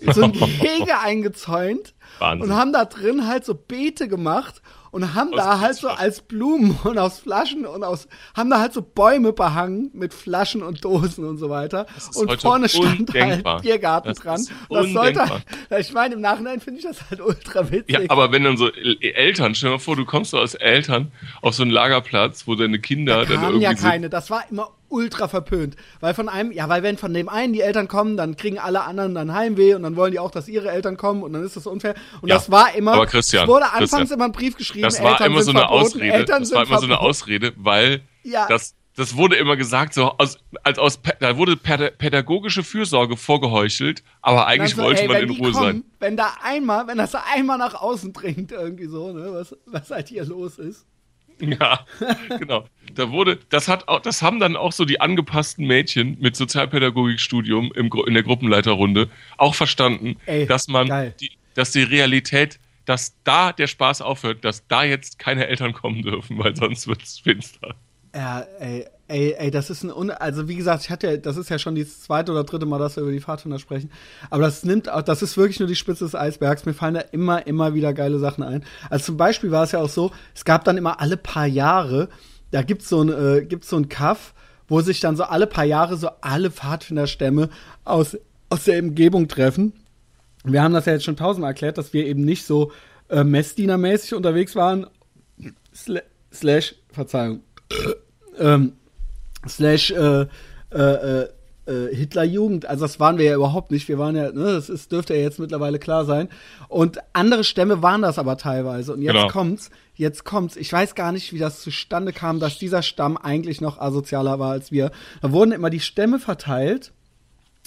[0.00, 2.50] so ein Gehege eingezäunt Wahnsinn.
[2.50, 6.22] und haben da drin halt so Beete gemacht und haben aus da halt so als
[6.22, 10.84] Blumen und aus Flaschen und aus haben da halt so Bäume behangen mit Flaschen und
[10.84, 13.54] Dosen und so weiter und vorne stand undenkbar.
[13.54, 14.46] halt Biergarten das dran.
[14.70, 15.44] Das sollte halt,
[15.78, 17.98] ich meine im Nachhinein finde ich das halt ultra witzig.
[17.98, 21.12] Ja, aber wenn dann so Eltern, stell dir mal vor, du kommst so als Eltern
[21.42, 24.70] auf so einen Lagerplatz, wo deine Kinder da dann irgendwie ja keine, das war immer
[24.88, 25.76] ultra verpönt.
[26.00, 28.82] Weil von einem, ja, weil wenn von dem einen die Eltern kommen, dann kriegen alle
[28.82, 31.56] anderen dann Heimweh und dann wollen die auch, dass ihre Eltern kommen und dann ist
[31.56, 31.94] das unfair.
[32.20, 34.84] Und ja, das war immer, aber Christian, es wurde anfangs Christian, immer ein Brief geschrieben,
[34.84, 36.88] das war Eltern immer so eine verboten, Ausrede, Eltern das war immer verboten.
[36.88, 38.46] so eine Ausrede, weil ja.
[38.48, 44.46] das, das wurde immer gesagt, so aus, als aus, da wurde pädagogische Fürsorge vorgeheuchelt, aber
[44.46, 45.84] eigentlich also, wollte ey, man in Ruhe kommen, sein.
[46.00, 50.08] Wenn da einmal, wenn das einmal nach außen dringt, irgendwie so, ne, was, was halt
[50.08, 50.86] hier los ist.
[51.60, 51.86] Ja,
[52.38, 52.66] genau.
[52.94, 57.72] Da wurde, das hat auch, das haben dann auch so die angepassten Mädchen mit Sozialpädagogikstudium
[57.74, 63.52] im, in der Gruppenleiterrunde auch verstanden, Ey, dass man, die, dass die Realität, dass da
[63.52, 67.74] der Spaß aufhört, dass da jetzt keine Eltern kommen dürfen, weil sonst wird es finster.
[68.14, 71.48] Ja, ey, ey, ey, das ist ein, Un also wie gesagt, ich hatte das ist
[71.48, 73.90] ja schon das zweite oder dritte Mal, dass wir über die Pfadfinder sprechen.
[74.30, 76.66] Aber das nimmt, das ist wirklich nur die Spitze des Eisbergs.
[76.66, 78.64] Mir fallen da immer, immer wieder geile Sachen ein.
[78.90, 82.08] Also zum Beispiel war es ja auch so, es gab dann immer alle paar Jahre,
[82.50, 84.34] da gibt's so ein, äh, gibt's so ein Kaff,
[84.68, 87.48] wo sich dann so alle paar Jahre so alle Pfadfinderstämme
[87.84, 88.16] aus,
[88.50, 89.72] aus der Umgebung treffen.
[90.44, 92.72] Wir haben das ja jetzt schon tausendmal erklärt, dass wir eben nicht so
[93.08, 94.86] äh, Messdienermäßig unterwegs waren.
[96.32, 97.40] Slash, Verzeihung.
[98.38, 98.72] ähm,
[99.48, 100.26] slash äh,
[100.70, 101.28] äh,
[101.68, 102.66] äh, Hitlerjugend.
[102.66, 103.88] Also das waren wir ja überhaupt nicht.
[103.88, 106.28] Wir waren ja, ne, das ist, dürfte ja jetzt mittlerweile klar sein.
[106.68, 108.94] Und andere Stämme waren das aber teilweise.
[108.94, 109.28] Und jetzt genau.
[109.28, 110.56] kommt's, jetzt kommt's.
[110.56, 114.52] Ich weiß gar nicht, wie das zustande kam, dass dieser Stamm eigentlich noch asozialer war
[114.52, 114.90] als wir.
[115.20, 116.92] Da wurden immer die Stämme verteilt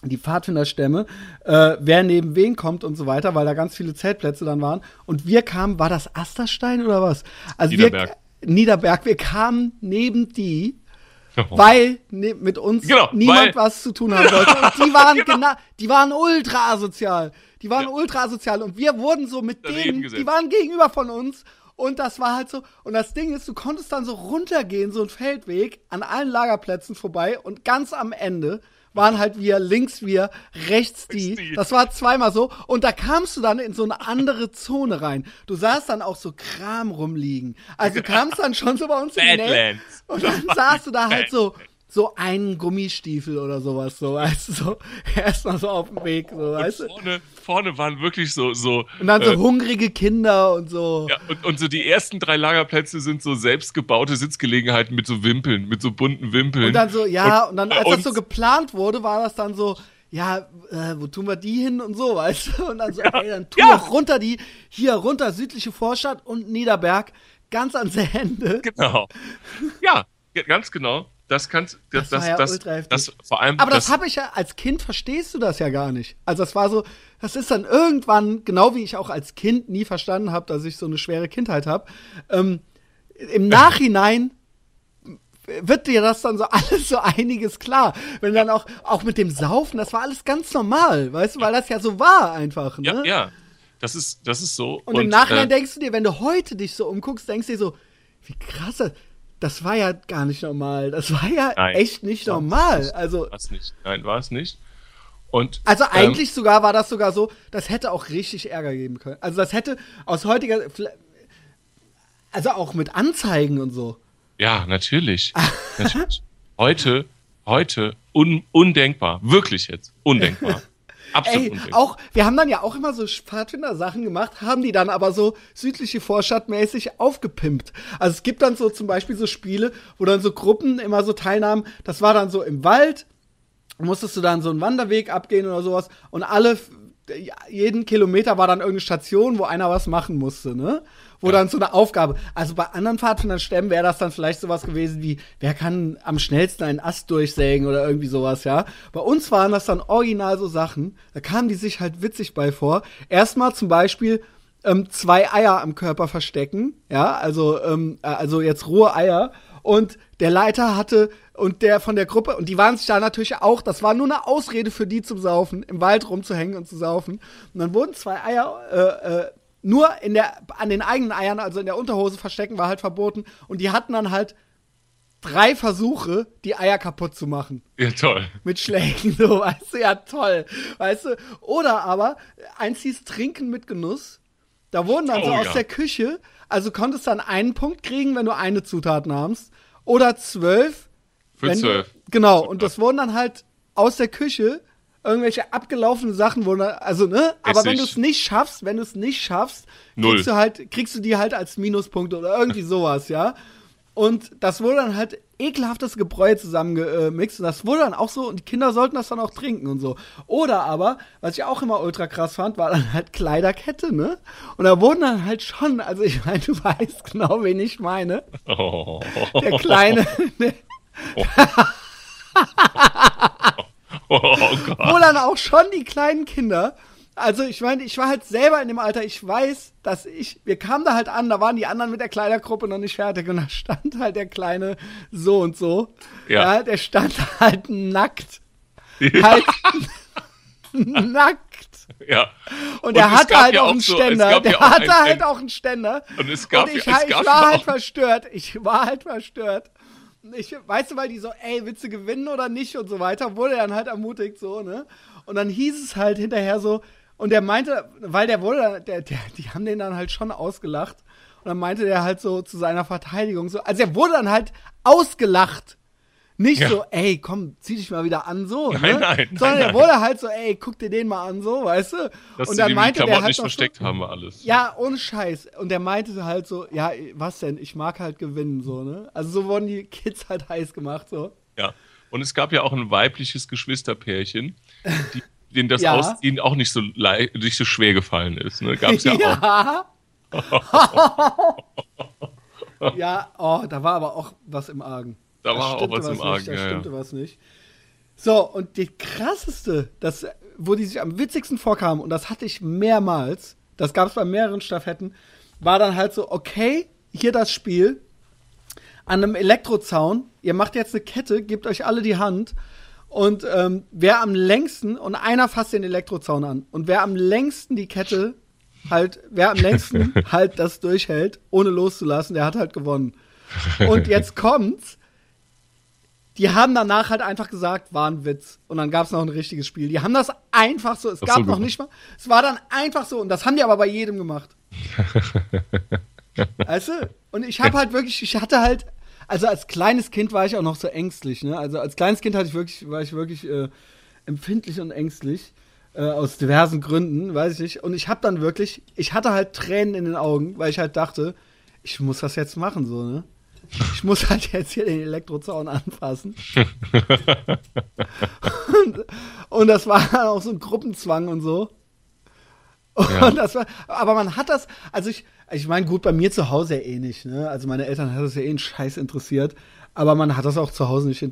[0.03, 1.05] die Pfadfinderstämme,
[1.45, 4.82] äh, wer neben wen kommt und so weiter, weil da ganz viele Zeltplätze dann waren.
[5.05, 7.23] Und wir kamen, war das Asterstein oder was?
[7.55, 8.17] Also Niederberg.
[8.39, 10.80] Wir, Niederberg, wir kamen neben die.
[11.49, 14.51] Weil ne, mit uns genau, niemand was zu tun haben wollte.
[14.51, 17.32] Und die waren genau, die waren ultra asozial.
[17.61, 17.89] Die waren ja.
[17.89, 21.43] ultra asozial und wir wurden so mit denen, die waren gegenüber von uns
[21.82, 22.61] und das war halt so.
[22.84, 26.93] Und das Ding ist, du konntest dann so runtergehen, so ein Feldweg, an allen Lagerplätzen
[26.93, 27.39] vorbei.
[27.39, 28.61] Und ganz am Ende
[28.93, 30.29] waren halt wir, links wir,
[30.69, 31.53] rechts die.
[31.55, 32.51] Das war zweimal so.
[32.67, 35.25] Und da kamst du dann in so eine andere Zone rein.
[35.45, 37.55] Du sahst dann auch so Kram rumliegen.
[37.77, 39.79] Also du kamst dann schon so bei uns in die Nähe.
[40.07, 41.55] Und dann sahst du da halt so
[41.93, 44.77] so einen Gummistiefel oder sowas, so, weißt du, so,
[45.15, 46.87] erstmal so auf dem Weg, so, weißt du.
[46.87, 48.85] Vorne, vorne waren wirklich so, so.
[49.01, 51.07] Und dann so äh, hungrige Kinder und so.
[51.09, 55.67] Ja, und, und so die ersten drei Lagerplätze sind so selbstgebaute Sitzgelegenheiten mit so Wimpeln,
[55.67, 56.67] mit so bunten Wimpeln.
[56.67, 59.53] Und dann so, ja, und, und dann, als das so geplant wurde, war das dann
[59.53, 59.77] so,
[60.11, 62.67] ja, äh, wo tun wir die hin und so, weißt du?
[62.67, 63.75] Und dann so, ja, okay, dann wir ja.
[63.75, 64.37] runter die,
[64.69, 67.11] hier runter, südliche Vorstadt und Niederberg,
[67.49, 68.61] ganz ans Ende.
[68.61, 69.09] Genau.
[69.81, 70.05] Ja,
[70.47, 73.57] ganz genau das kannst das, das, ja das, das, das, vor allem.
[73.57, 76.17] Aber das, das habe ich ja, als Kind verstehst du das ja gar nicht.
[76.25, 76.84] Also das war so,
[77.21, 80.75] das ist dann irgendwann, genau wie ich auch als Kind nie verstanden habe, dass ich
[80.75, 81.86] so eine schwere Kindheit habe.
[82.29, 82.59] Ähm,
[83.34, 84.32] Im Nachhinein
[85.61, 87.93] wird dir das dann so alles so einiges klar.
[88.19, 91.53] Wenn dann auch, auch mit dem Saufen, das war alles ganz normal, weißt du, weil
[91.53, 92.88] das ja so war einfach, ne?
[92.88, 93.32] Ja, ja.
[93.79, 94.82] Das ist, das ist so.
[94.84, 97.47] Und, und im Nachhinein äh, denkst du dir, wenn du heute dich so umguckst, denkst
[97.47, 97.77] du dir so,
[98.25, 98.91] wie krass das
[99.41, 100.91] das war ja gar nicht normal.
[100.91, 102.79] Das war ja Nein, echt nicht normal.
[102.79, 103.73] Nicht, also war es nicht.
[103.83, 104.57] Nein, war es nicht.
[105.31, 108.99] Und, also eigentlich ähm, sogar war das sogar so, das hätte auch richtig Ärger geben
[108.99, 109.17] können.
[109.19, 110.59] Also das hätte aus heutiger,
[112.31, 113.97] also auch mit Anzeigen und so.
[114.37, 115.33] Ja, natürlich.
[115.77, 116.21] natürlich.
[116.57, 117.05] Heute,
[117.45, 120.61] heute un, undenkbar, wirklich jetzt undenkbar.
[121.14, 121.51] Absolut.
[121.51, 125.12] Ey, auch, wir haben dann ja auch immer so Pfadfinder-Sachen gemacht, haben die dann aber
[125.12, 127.74] so südliche Vorstadtmäßig aufgepimpt.
[127.99, 131.14] Also es gibt dann so zum Beispiel so Spiele, wo dann so Gruppen immer so
[131.14, 131.66] teilnahmen.
[131.84, 133.05] Das war dann so im Wald,
[133.78, 136.57] musstest du dann so einen Wanderweg abgehen oder sowas und alle
[137.49, 140.84] jeden Kilometer war dann irgendeine Station, wo einer was machen musste, ne?
[141.22, 141.34] Wo ja.
[141.34, 142.15] dann so eine Aufgabe.
[142.34, 146.63] Also bei anderen Pfadfinderstämmen wäre das dann vielleicht sowas gewesen wie, wer kann am schnellsten
[146.63, 148.65] einen Ast durchsägen oder irgendwie sowas, ja?
[148.91, 152.51] Bei uns waren das dann original so Sachen, da kamen die sich halt witzig bei
[152.51, 152.82] vor.
[153.09, 154.22] Erstmal zum Beispiel
[154.63, 157.15] ähm, zwei Eier am Körper verstecken, ja?
[157.17, 159.32] Also, ähm, äh, also jetzt rohe Eier.
[159.63, 163.36] Und der Leiter hatte und der von der Gruppe, und die waren sich da natürlich
[163.38, 166.78] auch, das war nur eine Ausrede für die zum Saufen, im Wald rumzuhängen und zu
[166.78, 167.19] saufen.
[167.53, 169.32] Und dann wurden zwei Eier äh, äh,
[169.62, 173.26] nur in der, an den eigenen Eiern, also in der Unterhose verstecken, war halt verboten.
[173.47, 174.36] Und die hatten dann halt
[175.22, 177.62] drei Versuche, die Eier kaputt zu machen.
[177.78, 178.28] Ja, toll.
[178.43, 180.45] Mit Schlägen, so, weißt du, ja, toll.
[180.78, 182.18] Weißt du, oder aber,
[182.57, 184.20] eins hieß Trinken mit Genuss.
[184.72, 185.53] Da wurden dann oh, so aus ja.
[185.53, 189.51] der Küche, also konntest dann einen Punkt kriegen, wenn du eine Zutat nahmst.
[189.86, 190.89] Oder zwölf,
[191.36, 191.93] für zwölf.
[192.09, 192.49] Genau, Super.
[192.49, 193.45] und das wurden dann halt
[193.76, 194.62] aus der Küche
[195.04, 198.95] irgendwelche abgelaufene Sachen wurden, also ne, aber wenn du es nicht schaffst, wenn du es
[198.95, 200.16] nicht schaffst, Null.
[200.16, 203.36] kriegst du halt, kriegst du die halt als Minuspunkte oder irgendwie sowas, ja.
[203.93, 208.39] Und das wurde dann halt ekelhaftes Gebräu zusammengemixt und das wurde dann auch so und
[208.39, 209.97] die Kinder sollten das dann auch trinken und so.
[210.28, 214.18] Oder aber, was ich auch immer ultra krass fand, war dann halt Kleiderkette, ne?
[214.56, 218.24] Und da wurden dann halt schon, also ich meine, du weißt genau, wen ich meine.
[218.47, 219.02] Oh.
[219.41, 220.08] Der kleine,
[220.39, 220.54] der,
[221.16, 221.24] Oh.
[224.12, 224.78] oh Gott.
[224.80, 226.76] Wo dann auch schon die kleinen Kinder.
[227.16, 230.57] Also ich meine, ich war halt selber in dem Alter, ich weiß, dass ich, wir
[230.57, 233.38] kamen da halt an, da waren die anderen mit der Kleidergruppe noch nicht fertig und
[233.38, 234.78] da stand halt der kleine
[235.12, 235.93] so und so.
[236.28, 236.55] Ja.
[236.55, 238.41] ja der stand halt nackt.
[238.99, 239.24] Ja.
[239.24, 239.45] Halt
[240.74, 241.88] nackt.
[242.07, 242.32] Ja.
[242.82, 244.34] Und, er hatte halt ja auch einen Ständer.
[244.36, 246.03] So, der hatte ein, halt auch einen Ständer.
[246.18, 248.26] Und es gab und ich, es ich war halt verstört.
[248.32, 249.70] Ich war halt verstört
[250.36, 253.36] ich, weißt du, weil die so, ey, willst du gewinnen oder nicht und so weiter,
[253.36, 254.86] wurde er dann halt ermutigt so, ne?
[255.26, 256.82] Und dann hieß es halt hinterher so,
[257.17, 260.97] und der meinte, weil der wurde, der, der, die haben den dann halt schon ausgelacht.
[261.43, 264.53] Und dann meinte der halt so zu seiner Verteidigung so, also er wurde dann halt
[264.84, 265.78] ausgelacht.
[266.41, 266.69] Nicht ja.
[266.69, 268.71] so, ey, komm, zieh dich mal wieder an, so.
[268.71, 268.99] Nein, ne?
[268.99, 271.93] nein, Sondern nein, er wurde halt so, ey, guck dir den mal an, so, weißt
[271.93, 272.11] du?
[272.37, 274.43] Dass und dann meinte der halt nicht versteckt so, haben wir alles.
[274.43, 275.49] Ja, ohne Scheiß.
[275.59, 277.57] Und der meinte halt so, ja, was denn?
[277.59, 279.11] Ich mag halt gewinnen, so, ne?
[279.13, 281.35] Also so wurden die Kids halt heiß gemacht, so.
[281.57, 281.73] Ja.
[282.09, 284.55] Und es gab ja auch ein weibliches Geschwisterpärchen,
[285.13, 285.23] die,
[285.53, 285.95] denen das ja.
[285.95, 288.77] Ausziehen auch nicht so, nicht so schwer gefallen ist, ne?
[288.77, 289.85] Gab's ja, ja.
[290.31, 291.55] auch.
[292.95, 295.17] ja, oh, da war aber auch was im Argen.
[295.43, 296.45] Da war auch was, was im Argen.
[296.45, 296.95] Da ja, stimmte ja.
[296.95, 297.39] was nicht.
[298.15, 300.25] So, und die krasseste, das,
[300.57, 304.25] wo die sich am witzigsten vorkamen, und das hatte ich mehrmals, das gab es bei
[304.25, 305.15] mehreren Staffetten,
[305.59, 308.01] war dann halt so, okay, hier das Spiel.
[309.05, 310.25] an einem Elektrozaun.
[310.41, 312.53] Ihr macht jetzt eine Kette, gebt euch alle die Hand.
[313.09, 316.65] Und ähm, wer am längsten, und einer fasst den Elektrozaun an.
[316.71, 318.35] Und wer am längsten die Kette
[318.89, 323.13] halt, wer am längsten halt das durchhält, ohne loszulassen, der hat halt gewonnen.
[323.89, 324.97] Und jetzt kommt's.
[326.38, 328.59] Die haben danach halt einfach gesagt, war ein Witz.
[328.67, 329.89] Und dann gab's noch ein richtiges Spiel.
[329.89, 333.05] Die haben das einfach so, es gab so noch nicht mal, es war dann einfach
[333.05, 333.19] so.
[333.19, 334.49] Und das haben die aber bei jedem gemacht.
[336.57, 337.09] weißt du?
[337.32, 338.86] Und ich habe halt wirklich, ich hatte halt,
[339.27, 341.57] also als kleines Kind war ich auch noch so ängstlich, ne?
[341.57, 343.69] Also als kleines Kind hatte ich wirklich, war ich wirklich äh,
[344.25, 345.53] empfindlich und ängstlich.
[345.93, 347.84] Äh, aus diversen Gründen, weiß ich nicht.
[347.84, 350.95] Und ich habe dann wirklich, ich hatte halt Tränen in den Augen, weil ich halt
[350.95, 351.36] dachte,
[351.84, 353.23] ich muss das jetzt machen, so, ne?
[353.93, 356.36] Ich muss halt jetzt hier den Elektrozaun anfassen.
[358.86, 359.05] und,
[359.49, 361.69] und, das war dann auch so ein Gruppenzwang und so.
[362.93, 363.32] Und ja.
[363.32, 366.76] das war, aber man hat das, also ich, ich meine, gut, bei mir zu Hause
[366.76, 367.49] ja eh nicht, ne?
[367.49, 369.55] Also meine Eltern hat das ja eh einen Scheiß interessiert,
[369.93, 371.30] aber man hat das auch zu Hause nicht, äh,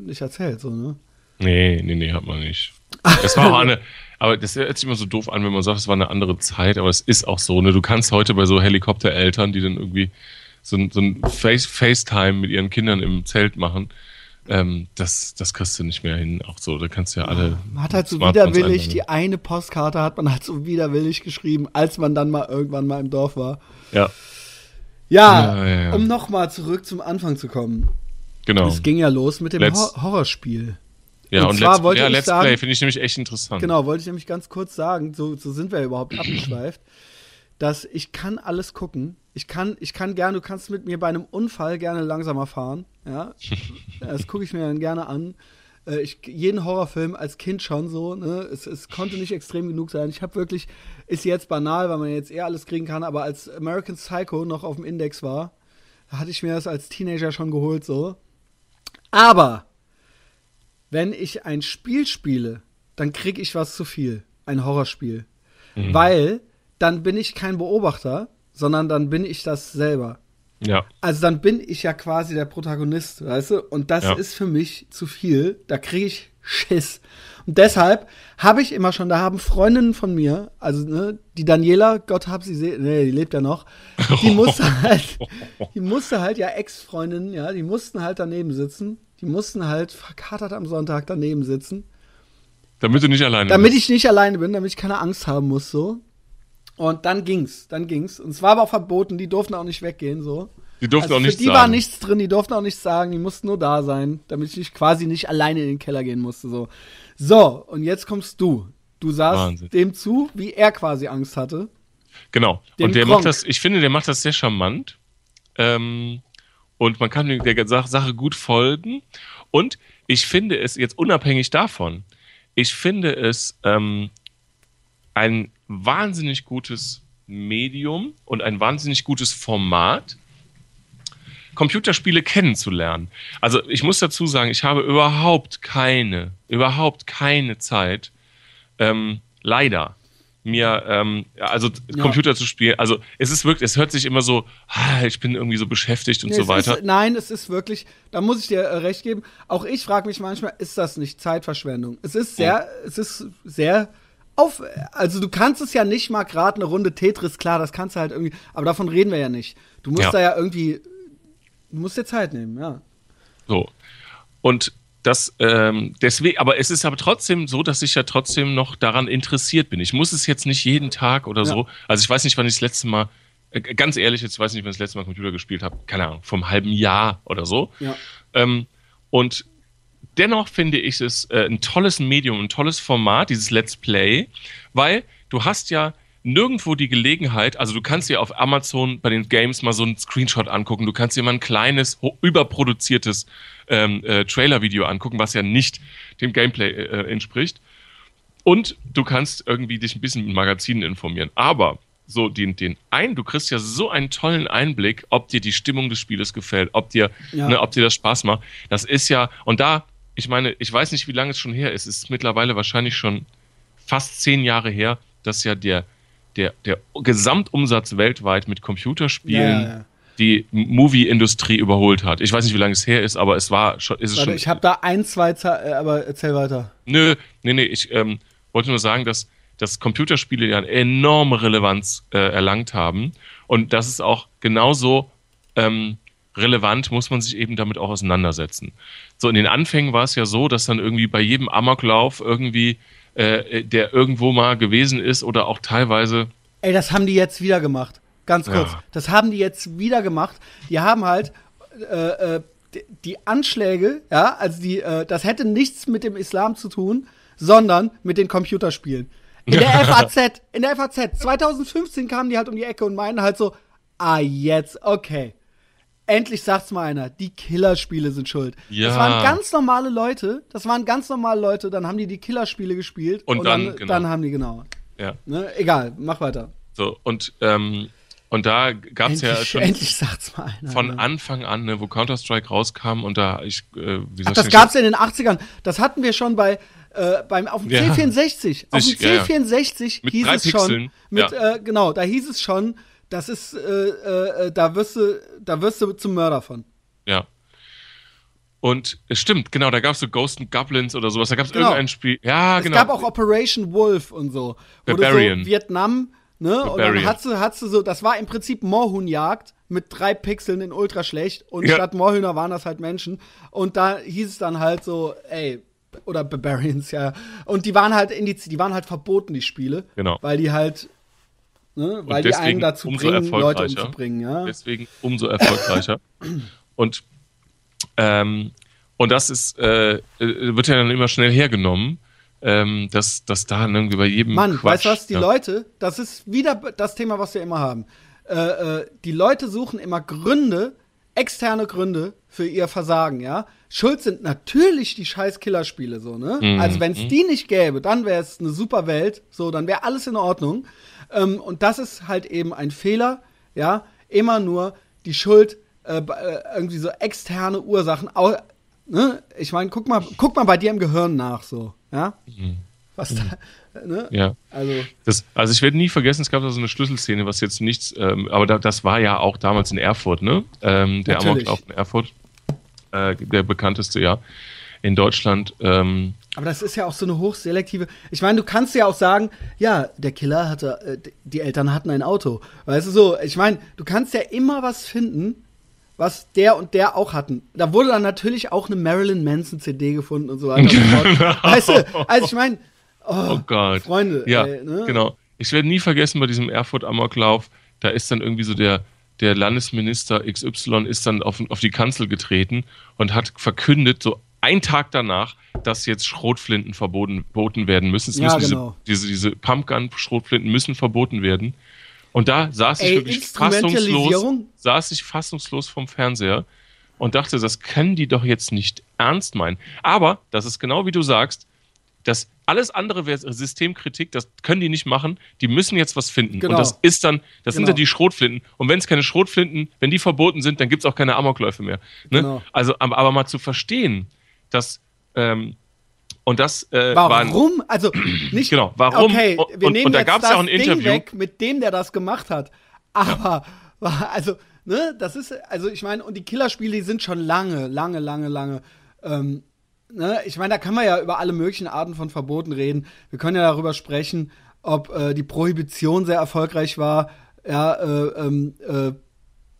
[0.00, 0.96] nicht erzählt, so, ne?
[1.38, 2.72] Nee, nee, nee, hat man nicht.
[3.02, 3.78] Das war auch eine,
[4.18, 6.38] aber das hört sich immer so doof an, wenn man sagt, es war eine andere
[6.38, 7.72] Zeit, aber es ist auch so, ne?
[7.72, 10.10] Du kannst heute bei so Helikoptereltern, die dann irgendwie
[10.66, 13.90] so ein, so ein Face, FaceTime mit ihren Kindern im Zelt machen,
[14.48, 16.42] ähm, das, das kriegst du nicht mehr hin.
[16.42, 17.58] Auch so, da kannst du ja alle.
[17.72, 21.98] Man hat halt so widerwillig, die eine Postkarte hat man halt so widerwillig geschrieben, als
[21.98, 23.60] man dann mal irgendwann mal im Dorf war.
[23.92, 24.10] Ja.
[25.08, 25.94] Ja, ja, ja, ja.
[25.94, 27.88] um nochmal zurück zum Anfang zu kommen.
[28.44, 28.66] Genau.
[28.68, 30.78] Es ging ja los mit dem Hor Horrorspiel.
[31.30, 33.18] Ja, und, und zwar Let's, wollte ja, ich Let's sagen, Play finde ich nämlich echt
[33.18, 33.60] interessant.
[33.60, 36.80] Genau, wollte ich nämlich ganz kurz sagen, so, so sind wir überhaupt abgeschweift,
[37.58, 39.16] dass ich kann alles gucken.
[39.36, 42.86] Ich kann, ich kann gerne, du kannst mit mir bei einem Unfall gerne langsamer fahren.
[43.04, 43.34] Ja,
[44.00, 45.34] das gucke ich mir dann gerne an.
[45.86, 48.48] Äh, ich, jeden Horrorfilm als Kind schon so, ne?
[48.50, 50.08] es, es konnte nicht extrem genug sein.
[50.08, 50.68] Ich habe wirklich,
[51.06, 54.64] ist jetzt banal, weil man jetzt eher alles kriegen kann, aber als American Psycho noch
[54.64, 55.52] auf dem Index war,
[56.08, 58.16] hatte ich mir das als Teenager schon geholt so.
[59.10, 59.66] Aber
[60.88, 62.62] wenn ich ein Spiel spiele,
[62.96, 64.22] dann kriege ich was zu viel.
[64.46, 65.26] Ein Horrorspiel.
[65.74, 65.92] Mhm.
[65.92, 66.40] Weil
[66.78, 70.18] dann bin ich kein Beobachter, sondern dann bin ich das selber.
[70.60, 70.86] Ja.
[71.00, 73.60] Also dann bin ich ja quasi der Protagonist, weißt du?
[73.62, 74.14] Und das ja.
[74.14, 75.60] ist für mich zu viel.
[75.66, 77.00] Da kriege ich Schiss.
[77.46, 81.98] Und deshalb habe ich immer schon, da haben Freundinnen von mir, also ne, die Daniela,
[81.98, 83.66] Gott hab sie nee, die lebt ja noch,
[84.22, 85.18] die musste halt,
[85.74, 90.52] die musste halt ja Ex-Freundinnen, ja, die mussten halt daneben sitzen die mussten halt verkatert
[90.52, 91.84] am Sonntag daneben sitzen.
[92.80, 93.74] Damit du nicht alleine damit bist.
[93.74, 96.00] Damit ich nicht alleine bin, damit ich keine Angst haben muss, so.
[96.76, 98.20] Und dann ging's, dann ging's.
[98.20, 100.50] Und es war aber auch verboten, die durften auch nicht weggehen, so.
[100.80, 101.50] Die durften also auch nichts sagen.
[101.50, 104.54] Die war nichts drin, die durften auch nichts sagen, die mussten nur da sein, damit
[104.56, 106.68] ich quasi nicht alleine in den Keller gehen musste, so.
[107.16, 108.68] So, und jetzt kommst du.
[109.00, 109.68] Du sahst Wahnsinn.
[109.70, 111.68] dem zu, wie er quasi Angst hatte.
[112.32, 112.62] Genau.
[112.80, 113.18] und der Gronk.
[113.18, 114.98] macht das, ich finde, der macht das sehr charmant.
[115.58, 116.22] Ähm,
[116.78, 119.02] und man kann der Sache gut folgen.
[119.50, 122.04] Und ich finde es jetzt unabhängig davon,
[122.54, 124.10] ich finde es ähm,
[125.14, 130.16] ein wahnsinnig gutes Medium und ein wahnsinnig gutes Format,
[131.54, 133.08] Computerspiele kennenzulernen.
[133.40, 138.12] Also ich muss dazu sagen, ich habe überhaupt keine, überhaupt keine Zeit,
[138.78, 139.96] ähm, leider
[140.46, 142.02] mir, ähm, also ja.
[142.02, 142.78] Computer zu spielen.
[142.78, 146.22] Also es ist wirklich, es hört sich immer so, ah, ich bin irgendwie so beschäftigt
[146.22, 146.76] und nee, so weiter.
[146.76, 149.24] Ist, nein, es ist wirklich, da muss ich dir äh, recht geben.
[149.48, 151.98] Auch ich frage mich manchmal, ist das nicht Zeitverschwendung?
[152.02, 152.86] Es ist sehr, oh.
[152.86, 153.88] es ist sehr
[154.36, 154.62] auf,
[154.92, 158.00] also du kannst es ja nicht mal gerade eine Runde Tetris, klar, das kannst du
[158.00, 159.56] halt irgendwie, aber davon reden wir ja nicht.
[159.82, 160.10] Du musst ja.
[160.12, 160.80] da ja irgendwie,
[161.70, 162.82] du musst dir Zeit nehmen, ja.
[163.48, 163.68] So.
[164.42, 164.72] Und
[165.02, 169.08] das, ähm, deswegen, aber es ist aber trotzdem so, dass ich ja trotzdem noch daran
[169.08, 169.80] interessiert bin.
[169.80, 171.46] Ich muss es jetzt nicht jeden Tag oder ja.
[171.46, 171.66] so.
[171.86, 173.08] Also ich weiß nicht, wann ich das letzte Mal,
[173.50, 175.78] äh, ganz ehrlich, jetzt weiß ich nicht, wann ich das letzte Mal Computer gespielt habe.
[175.86, 177.72] Keine Ahnung, vom halben Jahr oder so.
[177.78, 177.96] Ja.
[178.34, 178.66] Ähm,
[179.10, 179.46] und
[180.16, 184.28] dennoch finde ich es äh, ein tolles Medium, ein tolles Format, dieses Let's Play,
[184.72, 189.28] weil du hast ja nirgendwo die Gelegenheit, also du kannst dir auf Amazon bei den
[189.28, 193.26] Games mal so einen Screenshot angucken, du kannst dir mal ein kleines, überproduziertes
[193.68, 195.80] ähm, äh, Trailer-Video angucken, was ja nicht
[196.20, 197.60] dem Gameplay äh, äh, entspricht.
[198.42, 201.30] Und du kannst irgendwie dich ein bisschen mit Magazinen informieren.
[201.34, 205.52] Aber so den, den ein, du kriegst ja so einen tollen Einblick, ob dir die
[205.52, 207.48] Stimmung des Spieles gefällt, ob dir, ja.
[207.48, 208.42] ne, ob dir das Spaß macht.
[208.68, 209.84] Das ist ja, und da,
[210.16, 211.86] ich meine, ich weiß nicht, wie lange es schon her ist.
[211.86, 213.26] Es ist mittlerweile wahrscheinlich schon
[213.76, 215.84] fast zehn Jahre her, dass ja der
[216.36, 219.84] der, der Gesamtumsatz weltweit mit Computerspielen ja, ja.
[220.18, 222.20] die Movie-Industrie überholt hat.
[222.20, 223.98] Ich weiß nicht, wie lange es her ist, aber es war schon.
[223.98, 226.72] Ist es Warte, schon ich habe da ein, zwei, äh, aber erzähl weiter.
[226.84, 228.18] Nö, nee, nee, ich ähm,
[228.52, 233.12] wollte nur sagen, dass, dass Computerspiele ja eine enorme Relevanz äh, erlangt haben
[233.46, 235.10] und dass es auch genauso
[235.56, 235.98] ähm,
[236.36, 238.72] relevant, muss man sich eben damit auch auseinandersetzen.
[239.18, 242.78] So, in den Anfängen war es ja so, dass dann irgendwie bei jedem Amoklauf irgendwie,
[243.14, 246.28] äh, der irgendwo mal gewesen ist oder auch teilweise.
[246.60, 248.00] Ey, das haben die jetzt wieder gemacht.
[248.26, 248.72] Ganz kurz.
[248.72, 248.82] Ja.
[248.92, 250.36] Das haben die jetzt wieder gemacht.
[250.68, 251.32] Die haben halt
[251.80, 252.40] äh, äh,
[253.04, 257.06] die Anschläge, ja, also die, äh, das hätte nichts mit dem Islam zu tun,
[257.36, 259.10] sondern mit den Computerspielen.
[259.46, 263.22] In der FAZ, in der FAZ, 2015 kamen die halt um die Ecke und meinen
[263.22, 263.54] halt so,
[263.98, 265.34] ah, jetzt, okay.
[266.06, 268.54] Endlich sagt's mal einer, die Killerspiele sind schuld.
[268.70, 268.88] Ja.
[268.88, 272.76] Das waren ganz normale Leute, das waren ganz normale Leute, dann haben die die Killerspiele
[272.76, 273.92] gespielt und, und dann, dann, genau.
[273.92, 274.64] dann, haben die genau.
[274.98, 275.14] Ja.
[275.26, 275.50] Ne?
[275.56, 276.52] Egal, mach weiter.
[276.74, 277.88] So, und ähm,
[278.28, 280.98] und da gab es ja schon endlich sagt's mal einer, von ne?
[280.98, 284.74] Anfang an, ne, wo Counter-Strike rauskam und da ich äh, wie soll Ach, das gab's
[284.74, 285.38] in den 80ern.
[285.62, 286.58] Das hatten wir schon bei
[286.94, 287.82] äh, beim auf dem ja.
[287.82, 288.66] C64.
[288.70, 290.52] Auf dem C64 ja, hieß es Pixeln.
[290.52, 292.76] schon mit äh, genau, da hieß es schon,
[293.08, 296.64] das ist äh, äh, da wirst du da wirst du zum Mörder von.
[297.06, 297.26] Ja.
[298.60, 301.28] Und es stimmt, genau, da gab es so Ghost and Goblins oder sowas.
[301.28, 301.66] Da gab es genau.
[301.66, 302.18] irgendein Spiel.
[302.22, 302.76] Ja, es genau.
[302.76, 304.56] Es gab auch Operation Wolf und so.
[304.84, 305.40] Barbarian.
[305.40, 306.64] So Vietnam Ne?
[306.64, 310.60] Und dann hat sie, hat sie so, das war im Prinzip Moorhuhnjagd mit drei Pixeln
[310.60, 311.74] in ultra schlecht und ja.
[311.74, 313.20] statt Moorhühner waren das halt Menschen.
[313.50, 315.62] Und da hieß es dann halt so, ey,
[316.04, 317.14] oder Barbarians, ja.
[317.46, 319.84] Und die waren halt in die, die waren halt verboten, die Spiele.
[319.96, 320.18] Genau.
[320.20, 320.90] Weil die halt,
[321.76, 324.44] ne, weil die einen dazu bringen, Leute umzubringen, ja.
[324.44, 326.00] Deswegen umso erfolgreicher.
[326.74, 327.04] und,
[327.96, 328.50] ähm,
[328.96, 331.98] und das ist, äh, wird ja dann immer schnell hergenommen
[332.42, 334.34] ähm, dass, dass da irgendwie bei jedem.
[334.34, 335.06] Mann, Quatsch, weißt du was?
[335.06, 335.20] Die ja.
[335.20, 337.86] Leute, das ist wieder das Thema, was wir immer haben.
[338.28, 340.76] Äh, äh, die Leute suchen immer Gründe,
[341.14, 343.46] externe Gründe für ihr Versagen, ja.
[343.68, 346.38] Schuld sind natürlich die scheiß Killerspiele, so, ne?
[346.40, 346.60] Mhm.
[346.60, 347.08] Also, wenn es mhm.
[347.08, 350.66] die nicht gäbe, dann wäre es eine super Welt, so, dann wäre alles in Ordnung.
[351.12, 353.22] Ähm, und das ist halt eben ein Fehler,
[353.54, 353.84] ja.
[354.08, 358.08] Immer nur die Schuld, äh, äh irgendwie so externe Ursachen.
[358.14, 358.36] Auch,
[358.86, 359.22] ne?
[359.36, 361.74] Ich meine, guck mal, guck mal bei dir im Gehirn nach, so.
[361.90, 362.14] Ja?
[362.26, 362.58] Mhm.
[362.96, 363.24] Was da,
[363.86, 364.08] ne?
[364.10, 364.34] Ja.
[364.50, 364.72] Also,
[365.04, 367.94] das, also ich werde nie vergessen, es gab da so eine Schlüsselszene, was jetzt nichts,
[367.96, 370.44] ähm, aber da, das war ja auch damals in Erfurt, ne?
[370.62, 372.12] Ähm, der Amoklauf in Erfurt,
[372.92, 374.18] äh, der bekannteste, ja,
[374.80, 375.54] in Deutschland.
[375.60, 377.86] Ähm, aber das ist ja auch so eine hochselektive.
[378.10, 381.90] Ich meine, du kannst ja auch sagen, ja, der Killer hatte, äh, die Eltern hatten
[381.90, 382.40] ein Auto.
[382.66, 383.18] Weißt du so?
[383.20, 385.46] Ich meine, du kannst ja immer was finden,
[385.96, 387.42] was der und der auch hatten.
[387.54, 390.68] Da wurde dann natürlich auch eine Marilyn Manson CD gefunden und so weiter.
[391.42, 392.58] weißt du, also ich meine,
[393.06, 393.82] oh, oh, Gott.
[393.82, 394.24] Freunde.
[394.26, 394.84] Ja, ey, ne?
[394.86, 395.16] genau.
[395.38, 398.84] Ich werde nie vergessen bei diesem Erfurt-Amoklauf, da ist dann irgendwie so der,
[399.20, 402.64] der Landesminister XY ist dann auf, auf die Kanzel getreten
[402.96, 405.34] und hat verkündet, so ein Tag danach,
[405.64, 408.10] dass jetzt Schrotflinten verboten, verboten werden müssen.
[408.10, 408.76] Es ja, müssen genau.
[408.86, 411.54] diese, diese, diese Pumpgun-Schrotflinten müssen verboten werden.
[412.12, 416.44] Und da saß Ey, ich wirklich fassungslos, saß ich fassungslos vom Fernseher
[416.98, 419.58] und dachte, das können die doch jetzt nicht ernst meinen.
[419.82, 421.46] Aber, das ist genau wie du sagst,
[422.04, 425.18] das alles andere wäre Systemkritik, das können die nicht machen.
[425.40, 426.38] Die müssen jetzt was finden.
[426.38, 426.52] Genau.
[426.52, 427.66] Und das ist dann, das genau.
[427.66, 428.42] sind ja die Schrotflinten.
[428.56, 431.64] Und wenn es keine Schrotflinten, wenn die verboten sind, dann gibt es auch keine Amokläufe
[431.64, 431.80] mehr.
[432.10, 432.22] Ne?
[432.22, 432.42] Genau.
[432.52, 434.06] Also, aber, aber, mal zu verstehen,
[434.50, 434.80] dass
[435.14, 435.56] ähm,
[436.24, 437.58] und das äh, warum?
[437.58, 437.90] War also
[438.32, 438.50] nicht.
[438.50, 438.72] Genau.
[438.76, 439.12] Warum?
[439.12, 441.40] Okay, wir nehmen und, und da gab es ja auch ein Ding Interview weg, mit
[441.40, 442.50] dem, der das gemacht hat.
[442.92, 443.44] Aber
[443.80, 444.10] ja.
[444.12, 448.00] also ne, das ist also ich meine und die Killerspiele, die sind schon lange, lange,
[448.00, 448.62] lange, lange.
[449.02, 449.44] Ähm,
[449.92, 452.86] ne, ich meine, da kann man ja über alle möglichen Arten von Verboten reden.
[453.10, 454.32] Wir können ja darüber sprechen,
[454.62, 457.10] ob äh, die Prohibition sehr erfolgreich war.
[457.48, 458.92] Ja, äh, ähm, äh,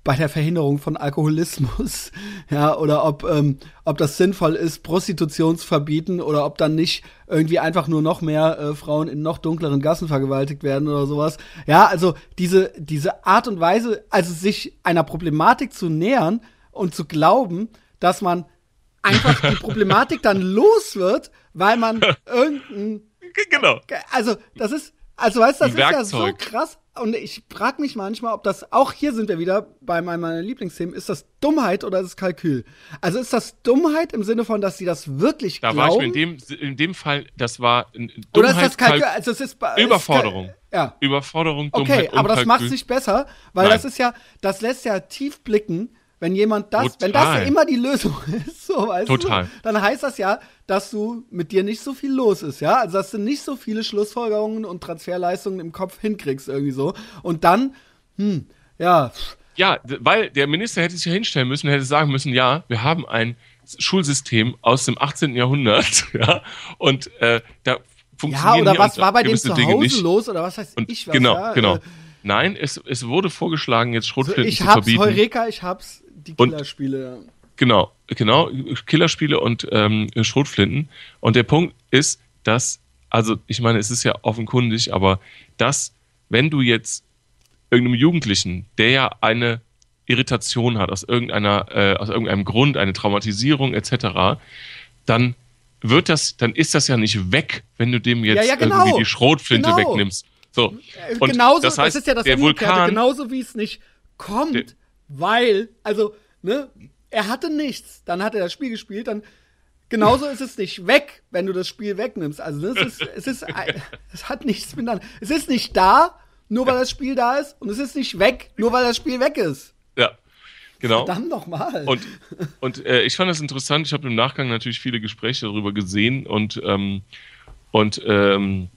[0.07, 2.13] bei der Verhinderung von Alkoholismus,
[2.51, 7.03] ja, oder ob, ähm, ob das sinnvoll ist, Prostitution zu verbieten oder ob dann nicht
[7.27, 11.39] irgendwie einfach nur noch mehr äh, Frauen in noch dunkleren Gassen vergewaltigt werden oder sowas.
[11.67, 16.41] Ja, also diese, diese Art und Weise, also sich einer Problematik zu nähern
[16.71, 18.45] und zu glauben, dass man
[19.03, 23.03] einfach die Problematik dann los wird, weil man irgendein.
[23.51, 23.81] Genau.
[24.13, 26.79] Also, das ist, also weißt du, das ist ja so krass.
[26.99, 30.95] Und ich frage mich manchmal, ob das, auch hier sind wir wieder bei meiner Lieblingsthemen,
[30.95, 32.65] ist das Dummheit oder ist es Kalkül?
[33.03, 35.91] Also ist das Dummheit im Sinne von, dass sie das wirklich da glauben?
[35.91, 39.05] Da war ich in dem, in dem Fall, das war Dummheit, Oder ist das Kalkül?
[39.05, 40.47] Also es ist, Überforderung.
[40.47, 40.97] Ist, ja.
[41.01, 43.77] Überforderung, Dummheit Okay, aber das macht sich besser, weil Nein.
[43.77, 47.01] das ist ja, das lässt ja tief blicken, wenn jemand das, Total.
[47.01, 49.45] wenn das immer die Lösung ist, so weißt Total.
[49.45, 52.77] du, dann heißt das ja, dass du mit dir nicht so viel los ist, ja?
[52.81, 56.95] Also dass du nicht so viele Schlussfolgerungen und Transferleistungen im Kopf hinkriegst irgendwie so.
[57.23, 57.75] Und dann,
[58.17, 58.47] hm,
[58.79, 59.13] ja.
[59.57, 63.07] Ja, weil der Minister hätte sich ja hinstellen müssen, hätte sagen müssen, ja, wir haben
[63.07, 63.37] ein
[63.79, 65.35] Schulsystem aus dem 18.
[65.35, 66.43] Jahrhundert, ja,
[66.79, 67.79] und äh, da
[68.17, 71.07] funktionieren Ja, oder was war bei dem zu Hause los oder was heißt und ich
[71.07, 71.53] was, Genau, ja?
[71.53, 71.77] genau.
[71.77, 71.81] Äh,
[72.23, 74.91] Nein, es, es wurde vorgeschlagen, jetzt Schrotflinten so, zu verbieten.
[74.91, 77.21] Ich hab's, Heureka, ich hab's die Killerspiele.
[77.57, 78.51] Genau, genau,
[78.87, 80.89] Killerspiele und ähm, Schrotflinten.
[81.21, 85.21] Und der Punkt ist, dass, also ich meine, es ist ja offenkundig, aber
[85.57, 85.93] dass,
[86.29, 87.05] wenn du jetzt
[87.71, 89.61] irgendeinem Jugendlichen, der ja eine
[90.07, 94.39] Irritation hat aus irgendeiner, äh, aus irgendeinem Grund, eine Traumatisierung etc.,
[95.05, 95.35] dann
[95.81, 98.85] wird das, dann ist das ja nicht weg, wenn du dem jetzt ja, ja, genau.
[98.85, 99.91] irgendwie die Schrotflinte genau.
[99.91, 100.27] wegnimmst.
[100.53, 100.77] So.
[101.09, 103.81] Äh, und genauso, das, heißt, das ist ja das der Vulkan, genauso wie es nicht
[104.17, 104.65] kommt, der,
[105.09, 106.71] weil, also, ne,
[107.11, 109.23] er hatte nichts, dann hat er das Spiel gespielt, dann
[109.89, 112.41] genauso ist es nicht weg, wenn du das Spiel wegnimmst.
[112.41, 113.45] Also es ist, es ist,
[114.13, 115.05] es hat nichts miteinander.
[115.21, 118.51] Es ist nicht da, nur weil das Spiel da ist, und es ist nicht weg,
[118.57, 119.75] nur weil das Spiel weg ist.
[119.97, 120.13] Ja.
[120.79, 121.07] Genau.
[121.07, 121.85] Verdammt nochmal.
[121.87, 122.03] Und,
[122.61, 123.87] und äh, ich fand das interessant.
[123.87, 127.03] Ich habe im Nachgang natürlich viele Gespräche darüber gesehen und, ähm,
[127.71, 128.69] und ähm,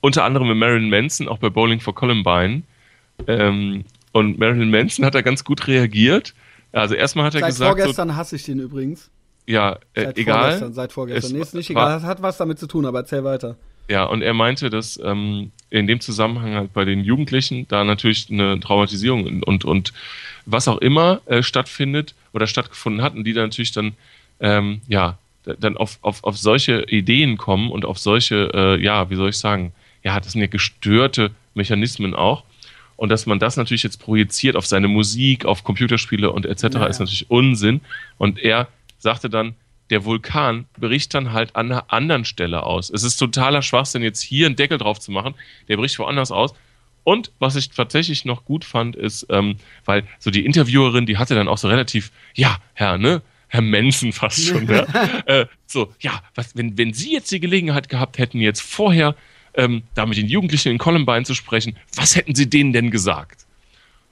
[0.00, 2.62] unter anderem mit Marilyn Manson, auch bei Bowling for Columbine.
[3.26, 6.34] Ähm, und Marilyn Manson hat da ganz gut reagiert.
[6.70, 7.76] Also erstmal hat er seit gesagt.
[7.76, 9.10] Seit vorgestern so, hasse ich den übrigens.
[9.44, 10.40] Ja, äh, seit egal.
[10.42, 11.32] Vorgestern, seit vorgestern.
[11.32, 11.92] Nee, ist nicht egal.
[11.92, 13.56] Das hat was damit zu tun, aber erzähl weiter.
[13.88, 18.30] Ja, und er meinte, dass ähm, in dem Zusammenhang halt bei den Jugendlichen da natürlich
[18.30, 19.92] eine Traumatisierung und, und
[20.46, 23.94] was auch immer äh, stattfindet oder stattgefunden hat und die dann natürlich dann,
[24.38, 29.16] ähm, ja, dann auf, auf, auf solche Ideen kommen und auf solche, äh, ja, wie
[29.16, 29.72] soll ich sagen,
[30.04, 32.44] ja, das sind ja gestörte Mechanismen auch.
[32.96, 36.62] Und dass man das natürlich jetzt projiziert auf seine Musik, auf Computerspiele und etc.
[36.74, 37.80] Ja, ist natürlich Unsinn.
[38.18, 38.68] Und er
[38.98, 39.54] sagte dann,
[39.90, 42.90] der Vulkan bricht dann halt an einer anderen Stelle aus.
[42.90, 45.34] Es ist totaler Schwachsinn, jetzt hier einen Deckel drauf zu machen.
[45.68, 46.54] Der bricht woanders aus.
[47.04, 51.34] Und was ich tatsächlich noch gut fand, ist, ähm, weil so die Interviewerin, die hatte
[51.34, 53.20] dann auch so relativ, ja, Herr, ne?
[53.48, 54.86] Herr Mensen fast schon, ja?
[55.26, 59.14] äh, so, ja, was, wenn, wenn Sie jetzt die Gelegenheit gehabt hätten, jetzt vorher
[59.54, 63.46] ähm, da mit den Jugendlichen in Columbine zu sprechen, was hätten Sie denen denn gesagt?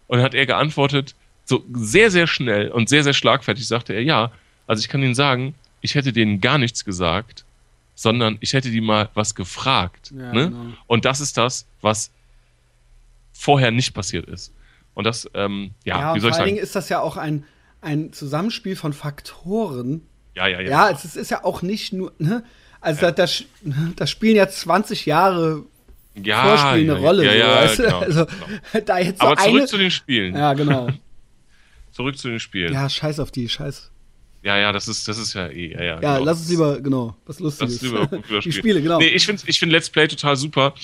[0.06, 1.14] Und dann hat er geantwortet,
[1.44, 4.30] so sehr, sehr schnell und sehr, sehr schlagfertig sagte er, ja,
[4.66, 7.44] also ich kann Ihnen sagen, ich hätte denen gar nichts gesagt,
[7.94, 10.12] sondern ich hätte die mal was gefragt.
[10.16, 10.50] Ja, ne?
[10.50, 10.72] genau.
[10.86, 12.10] Und das ist das, was
[13.32, 14.52] vorher nicht passiert ist.
[14.94, 16.34] Und das, ähm, ja, ja wie soll ich sagen?
[16.34, 17.44] Vor allen Dingen ist das ja auch ein,
[17.80, 20.02] ein Zusammenspiel von Faktoren.
[20.34, 20.70] Ja, ja, ja.
[20.70, 22.44] Ja, es ist, ja auch nicht nur, ne?
[22.82, 23.12] Also ja.
[23.12, 23.26] da,
[23.96, 25.62] da, spielen ja 20 Jahre
[26.14, 27.24] ja, Vorspiel eine ja, Rolle.
[27.24, 28.84] Ja, ja, so, genau, also, genau.
[28.84, 30.34] Da jetzt so Aber zurück eine, zu den Spielen.
[30.34, 30.88] Ja, genau.
[31.92, 32.72] zurück zu den Spielen.
[32.72, 33.90] Ja, scheiß auf die, scheiß.
[34.42, 36.00] Ja, ja, das ist, das ist ja eh, ja, ja.
[36.00, 36.24] Ja, genau.
[36.24, 37.80] lass uns lieber, genau, was Lustiges.
[37.82, 38.98] Lass uns lieber die Spiele, genau.
[38.98, 40.74] Nee, ich finde ich find Let's Play total super.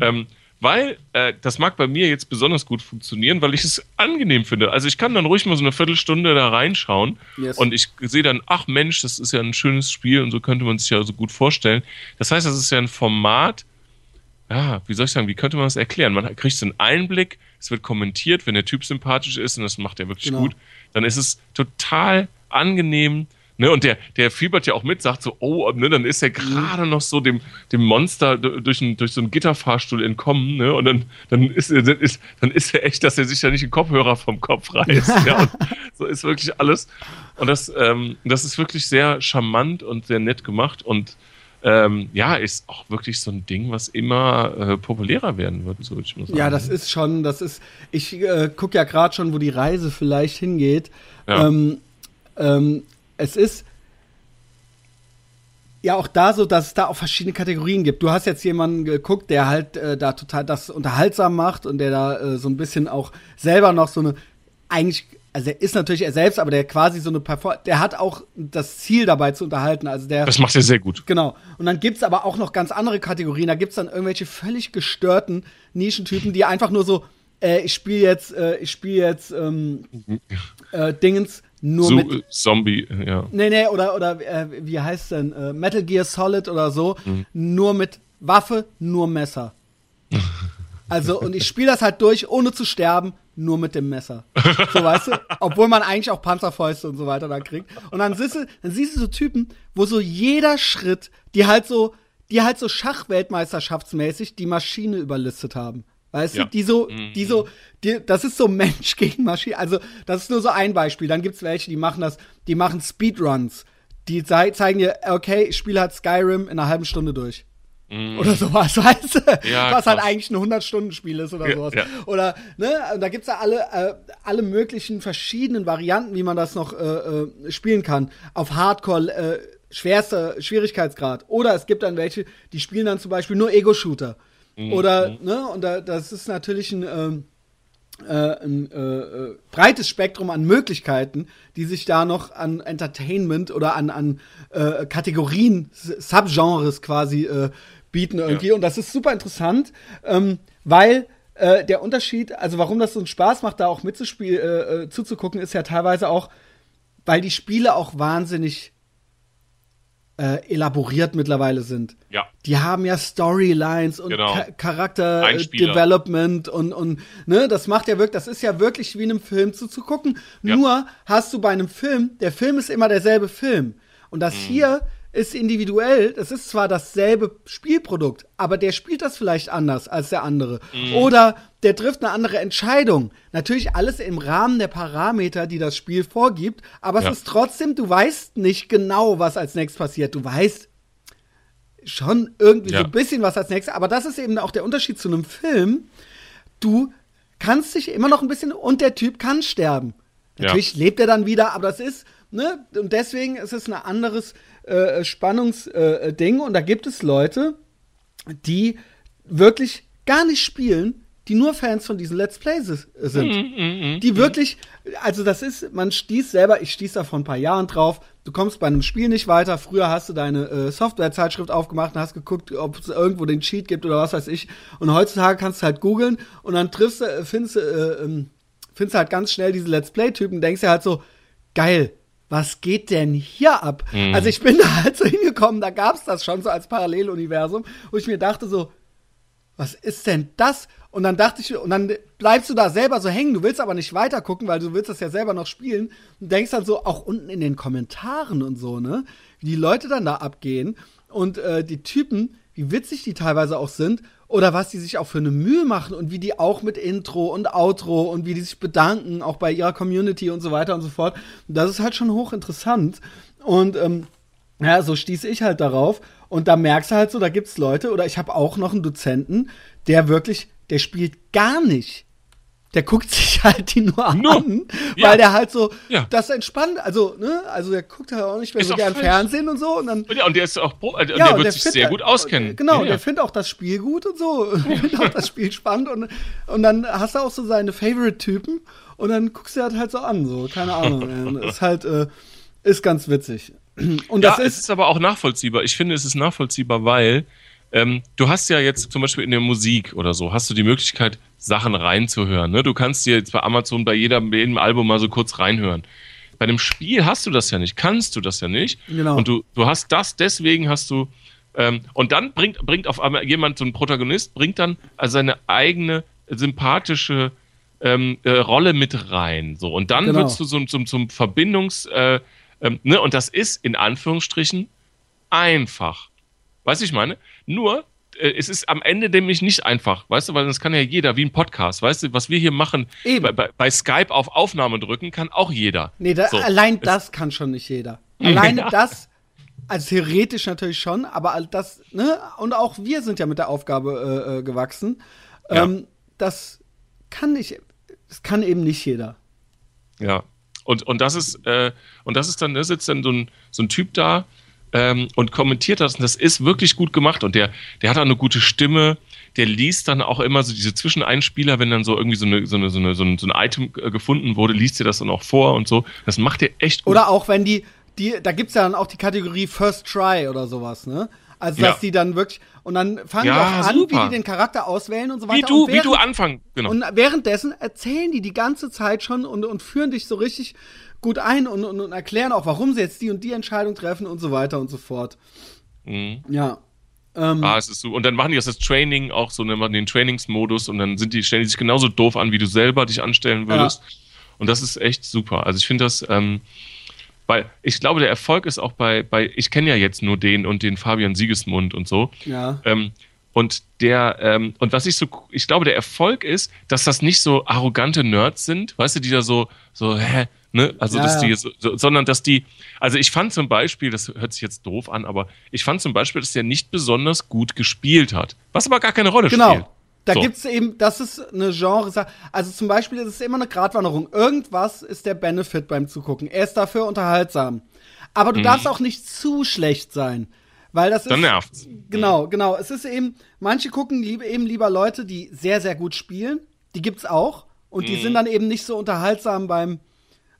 [0.00, 0.28] Ähm,
[0.60, 4.72] weil äh, das mag bei mir jetzt besonders gut funktionieren, weil ich es angenehm finde.
[4.72, 7.58] Also ich kann dann ruhig mal so eine Viertelstunde da reinschauen yes.
[7.58, 10.64] und ich sehe dann, ach Mensch, das ist ja ein schönes Spiel und so könnte
[10.64, 11.82] man sich ja so gut vorstellen.
[12.18, 13.64] Das heißt, das ist ja ein Format,
[14.50, 16.12] ja, wie soll ich sagen, wie könnte man das erklären?
[16.12, 19.78] Man kriegt so einen Einblick, es wird kommentiert, wenn der Typ sympathisch ist und das
[19.78, 20.40] macht er wirklich genau.
[20.40, 20.56] gut,
[20.92, 23.26] dann ist es total angenehm
[23.60, 26.30] Ne, und der, der fiebert ja auch mit, sagt so, oh, ne, dann ist er
[26.30, 27.40] gerade noch so dem,
[27.72, 30.72] dem Monster durch, ein, durch so einen Gitterfahrstuhl entkommen, ne?
[30.72, 33.62] Und dann, dann, ist, er, ist, dann ist er echt, dass er sich ja nicht
[33.62, 35.26] einen Kopfhörer vom Kopf reißt.
[35.26, 35.48] ja,
[35.94, 36.86] so ist wirklich alles.
[37.34, 41.16] Und das, ähm, das ist wirklich sehr charmant und sehr nett gemacht und
[41.64, 45.98] ähm, ja, ist auch wirklich so ein Ding, was immer äh, populärer werden wird, so
[45.98, 46.38] ich muss sagen.
[46.38, 49.90] Ja, das ist schon, das ist, ich äh, gucke ja gerade schon, wo die Reise
[49.90, 50.92] vielleicht hingeht.
[51.26, 51.48] Ja.
[51.48, 51.78] Ähm,
[52.36, 52.84] ähm,
[53.18, 53.64] es ist
[55.82, 58.02] ja auch da so, dass es da auch verschiedene Kategorien gibt.
[58.02, 61.90] Du hast jetzt jemanden geguckt, der halt äh, da total das unterhaltsam macht und der
[61.90, 64.14] da äh, so ein bisschen auch selber noch so eine
[64.68, 67.94] eigentlich also er ist natürlich er selbst, aber der quasi so eine Perform der hat
[67.94, 69.86] auch das Ziel dabei zu unterhalten.
[69.86, 71.06] Also der Das macht er sehr gut.
[71.06, 71.36] Genau.
[71.58, 73.46] Und dann gibt's aber auch noch ganz andere Kategorien.
[73.46, 75.44] Da gibt's dann irgendwelche völlig gestörten
[75.74, 77.04] Nischentypen, die einfach nur so
[77.40, 79.84] äh, ich spiele jetzt äh, ich spiele jetzt ähm,
[80.72, 83.26] äh, Dingens nur so, mit Zombie, ja.
[83.30, 85.32] Nee, nee, oder, oder äh, wie heißt denn?
[85.32, 86.96] Äh, Metal Gear Solid oder so.
[87.04, 87.26] Mhm.
[87.32, 89.54] Nur mit Waffe, nur Messer.
[90.88, 94.24] also, und ich spiele das halt durch, ohne zu sterben, nur mit dem Messer.
[94.72, 95.20] So, weißt du?
[95.40, 97.70] Obwohl man eigentlich auch Panzerfäuste und so weiter da kriegt.
[97.92, 101.66] Und dann siehst du, dann siehst du so Typen, wo so jeder Schritt, die halt
[101.66, 101.94] so,
[102.30, 105.84] die halt so Schachweltmeisterschaftsmäßig die Maschine überlistet haben.
[106.12, 106.44] Weißt ja.
[106.44, 107.12] du, die so, mhm.
[107.14, 107.48] die so,
[107.84, 109.58] die, das ist so Mensch gegen Maschine.
[109.58, 111.08] Also, das ist nur so ein Beispiel.
[111.08, 113.64] Dann gibt's welche, die machen das, die machen Speedruns.
[114.08, 117.44] Die zeigen dir, okay, ich spiele halt Skyrim in einer halben Stunde durch.
[117.90, 118.18] Mm.
[118.18, 119.48] Oder sowas, weißt du?
[119.48, 121.74] Ja, Was halt eigentlich ein 100-Stunden-Spiel ist oder sowas.
[121.74, 121.86] Ja.
[122.06, 123.94] Oder, ne, da gibt's ja alle, äh,
[124.24, 128.10] alle möglichen verschiedenen Varianten, wie man das noch äh, äh, spielen kann.
[128.34, 129.38] Auf Hardcore, äh,
[129.70, 131.24] schwerster Schwierigkeitsgrad.
[131.28, 134.16] Oder es gibt dann welche, die spielen dann zum Beispiel nur Ego-Shooter.
[134.58, 134.72] Mhm.
[134.72, 135.24] Oder, mhm.
[135.24, 137.24] ne, und da, das ist natürlich ein, ähm,
[138.06, 143.76] äh, ein äh, äh, breites Spektrum an Möglichkeiten, die sich da noch an Entertainment oder
[143.76, 147.50] an, an äh, Kategorien, Subgenres quasi äh,
[147.92, 148.48] bieten irgendwie.
[148.48, 148.54] Ja.
[148.54, 149.72] Und das ist super interessant,
[150.04, 154.40] ähm, weil äh, der Unterschied, also warum das so einen Spaß macht, da auch mitzuspielen,
[154.40, 156.30] äh, äh, zuzugucken, ist ja teilweise auch,
[157.06, 158.72] weil die Spiele auch wahnsinnig
[160.18, 161.96] äh, elaboriert mittlerweile sind.
[162.10, 162.26] Ja.
[162.44, 164.36] Die haben ja Storylines und genau.
[164.56, 169.20] Charakter-Development und, und, ne, das macht ja wirklich, das ist ja wirklich wie in einem
[169.20, 170.18] Film zuzugucken.
[170.42, 170.56] Ja.
[170.56, 173.74] Nur hast du bei einem Film, der Film ist immer derselbe Film.
[174.10, 174.38] Und das mhm.
[174.38, 174.80] hier
[175.18, 180.22] ist individuell, das ist zwar dasselbe Spielprodukt, aber der spielt das vielleicht anders als der
[180.22, 180.60] andere.
[180.72, 180.94] Mhm.
[180.94, 183.10] Oder der trifft eine andere Entscheidung.
[183.32, 187.10] Natürlich alles im Rahmen der Parameter, die das Spiel vorgibt, aber ja.
[187.10, 190.14] es ist trotzdem, du weißt nicht genau, was als nächstes passiert.
[190.14, 190.68] Du weißt
[191.84, 192.80] schon irgendwie ja.
[192.80, 195.24] so ein bisschen was als nächstes, aber das ist eben auch der Unterschied zu einem
[195.24, 195.88] Film.
[196.60, 196.92] Du
[197.40, 199.94] kannst dich immer noch ein bisschen und der Typ kann sterben.
[200.38, 200.84] Natürlich ja.
[200.84, 204.34] lebt er dann wieder, aber das ist, ne, und deswegen ist es ein anderes
[204.68, 206.38] äh, Spannungsding.
[206.38, 207.54] Äh, und da gibt es Leute,
[208.46, 208.78] die
[209.24, 213.28] wirklich gar nicht spielen, die nur Fans von diesen Let's Plays sind.
[213.28, 214.56] Mm, mm, mm, die wirklich,
[215.02, 218.32] also das ist, man stieß selber, ich stieß da vor ein paar Jahren drauf, du
[218.32, 219.58] kommst bei einem Spiel nicht weiter.
[219.58, 223.68] Früher hast du deine äh, Softwarezeitschrift aufgemacht und hast geguckt, ob es irgendwo den Cheat
[223.68, 224.48] gibt oder was weiß ich.
[224.80, 228.30] Und heutzutage kannst du halt googeln und dann triffst du, äh, findest du, äh, ähm,
[228.72, 231.02] findest halt ganz schnell diese Let's Play-Typen, denkst dir halt so,
[231.54, 231.92] geil,
[232.28, 233.84] was geht denn hier ab?
[233.92, 234.14] Mhm.
[234.14, 237.96] Also ich bin da halt so hingekommen, da gab's das schon so als Paralleluniversum, wo
[237.96, 238.72] ich mir dachte so,
[239.56, 240.68] was ist denn das?
[240.90, 243.74] Und dann dachte ich, und dann bleibst du da selber so hängen, du willst aber
[243.74, 246.84] nicht weiter gucken, weil du willst das ja selber noch spielen und denkst dann so,
[246.84, 249.04] auch unten in den Kommentaren und so, ne,
[249.40, 250.76] wie die Leute dann da abgehen
[251.08, 255.06] und äh, die Typen, wie witzig die teilweise auch sind oder was die sich auch
[255.06, 258.42] für eine Mühe machen und wie die auch mit Intro und Outro und wie die
[258.42, 261.16] sich bedanken, auch bei ihrer Community und so weiter und so fort.
[261.48, 263.00] Das ist halt schon hochinteressant.
[263.42, 264.06] Und ähm,
[264.60, 266.02] ja, so stieß ich halt darauf.
[266.28, 268.82] Und da merkst du halt so, da gibt's Leute, oder ich habe auch noch einen
[268.82, 269.48] Dozenten,
[269.86, 272.04] der wirklich, der spielt gar nicht
[272.78, 274.40] der guckt sich halt die nur an, no.
[275.00, 276.06] weil der halt so ja.
[276.10, 279.04] das entspannt, also ne, also der guckt halt auch nicht mehr ist so gern falsch.
[279.04, 281.62] Fernsehen und so und dann ja, und der ist auch also ja, der wird sich
[281.64, 282.54] sehr gut auskennen.
[282.54, 282.90] Genau, ja.
[282.90, 286.08] der findet auch das Spiel gut und so, findet auch das Spiel spannend und
[286.46, 288.60] und dann hast du auch so seine Favorite Typen
[288.96, 292.06] und dann guckst du halt halt so an, so keine Ahnung, ist halt äh,
[292.62, 293.52] ist ganz witzig.
[294.08, 295.62] Und das ja, ist, es ist aber auch nachvollziehbar.
[295.62, 297.24] Ich finde, es ist nachvollziehbar, weil
[297.72, 300.62] ähm, du hast ja jetzt zum Beispiel in der Musik oder so, hast du die
[300.62, 302.50] Möglichkeit, Sachen reinzuhören.
[302.50, 302.62] Ne?
[302.62, 305.82] Du kannst dir jetzt bei Amazon bei jedem, jedem Album mal so kurz reinhören.
[306.38, 308.78] Bei einem Spiel hast du das ja nicht, kannst du das ja nicht.
[308.86, 309.16] Genau.
[309.16, 311.08] Und du, du hast das, deswegen hast du.
[311.54, 315.36] Ähm, und dann bringt, bringt auf einmal jemand, so ein Protagonist, bringt dann also seine
[315.46, 317.32] eigene sympathische
[317.80, 319.56] ähm, äh, Rolle mit rein.
[319.56, 319.72] So.
[319.74, 320.20] Und dann genau.
[320.20, 321.86] wirst du so, zum, zum Verbindungs.
[321.86, 322.20] Äh,
[322.60, 323.00] ähm, ne?
[323.00, 324.68] Und das ist in Anführungsstrichen
[325.30, 326.10] einfach.
[326.68, 327.16] Weißt du, ich meine?
[327.46, 327.86] Nur,
[328.18, 331.16] äh, es ist am Ende nämlich nicht einfach, weißt du, weil das kann ja jeder,
[331.16, 334.78] wie ein Podcast, weißt du, was wir hier machen, bei, bei, bei, Skype auf Aufnahme
[334.78, 335.92] drücken, kann auch jeder.
[335.98, 336.36] Nee, da, so.
[336.36, 338.00] allein das kann schon nicht jeder.
[338.18, 338.68] Alleine ja.
[338.68, 339.08] das,
[339.66, 344.26] also theoretisch natürlich schon, aber das, ne, und auch wir sind ja mit der Aufgabe
[344.28, 345.00] äh, äh gewachsen.
[345.48, 345.64] Ja.
[345.64, 345.86] Ähm,
[346.18, 346.60] das
[347.08, 347.62] kann nicht,
[348.10, 349.16] das kann eben nicht jeder.
[350.00, 350.22] Ja.
[350.64, 351.72] Und, und das ist, äh,
[352.04, 354.26] und das ist dann, da sitzt dann so ein, so ein Typ da,
[354.72, 355.94] ähm, und kommentiert das.
[355.94, 357.24] Und das ist wirklich gut gemacht.
[357.24, 357.50] Und der,
[357.82, 358.98] der hat auch eine gute Stimme.
[359.36, 362.56] Der liest dann auch immer so diese Zwischeneinspieler, wenn dann so irgendwie so, eine, so,
[362.56, 365.10] eine, so, eine, so, ein, so ein Item äh, gefunden wurde, liest er das dann
[365.10, 365.84] auch vor und so.
[366.06, 366.92] Das macht er echt gut.
[366.92, 367.64] Oder auch wenn die,
[367.98, 371.08] die da gibt's ja dann auch die Kategorie First Try oder sowas, ne?
[371.40, 371.80] Also, dass ja.
[371.80, 373.96] die dann wirklich, und dann fangen ja, die auch an, super.
[373.96, 375.38] wie die den Charakter auswählen und so weiter.
[375.38, 376.70] Wie du, während, wie du anfangen, genau.
[376.70, 380.56] Und währenddessen erzählen die die ganze Zeit schon und, und führen dich so richtig
[381.00, 384.06] gut ein und, und, und erklären auch, warum sie jetzt die und die Entscheidung treffen
[384.06, 385.16] und so weiter und so fort.
[385.84, 386.22] Mhm.
[386.28, 386.58] Ja.
[387.14, 387.92] Ähm, ah, es ist so.
[387.92, 390.98] Und dann machen die das, das Training auch so, dann machen den Trainingsmodus und dann
[390.98, 393.82] sind die, stellen die sich genauso doof an, wie du selber dich anstellen würdest.
[393.82, 393.96] Ja.
[394.38, 395.46] Und das ist echt super.
[395.46, 396.40] Also ich finde das, ähm,
[397.26, 400.46] weil ich glaube, der Erfolg ist auch bei, bei ich kenne ja jetzt nur den
[400.46, 402.10] und den Fabian Siegesmund und so.
[402.24, 402.60] Ja.
[402.64, 402.92] Ähm,
[403.32, 407.20] und der, ähm, und was ich so, ich glaube, der Erfolg ist, dass das nicht
[407.20, 410.74] so arrogante Nerds sind, weißt du, die da so, so, hä, Ne?
[410.78, 412.46] Also, ja, dass die, so, sondern dass die,
[412.80, 415.92] also ich fand zum Beispiel, das hört sich jetzt doof an, aber ich fand zum
[415.92, 418.36] Beispiel, dass der nicht besonders gut gespielt hat.
[418.52, 419.50] Was aber gar keine Rolle genau.
[419.50, 419.64] spielt.
[419.64, 419.74] Genau.
[420.04, 420.22] Da so.
[420.22, 424.08] es eben, das ist eine Genre, also zum Beispiel ist es immer eine Gratwanderung.
[424.10, 426.28] Irgendwas ist der Benefit beim Zugucken.
[426.28, 427.60] Er ist dafür unterhaltsam.
[428.14, 428.44] Aber du mhm.
[428.44, 430.28] darfst auch nicht zu schlecht sein.
[430.72, 431.10] Weil das ist.
[431.10, 431.66] Dann nervt's.
[431.90, 432.56] Genau, genau.
[432.56, 436.40] Es ist eben, manche gucken lieb, eben lieber Leute, die sehr, sehr gut spielen.
[436.74, 437.46] Die gibt's auch.
[437.68, 437.86] Und mhm.
[437.86, 439.80] die sind dann eben nicht so unterhaltsam beim,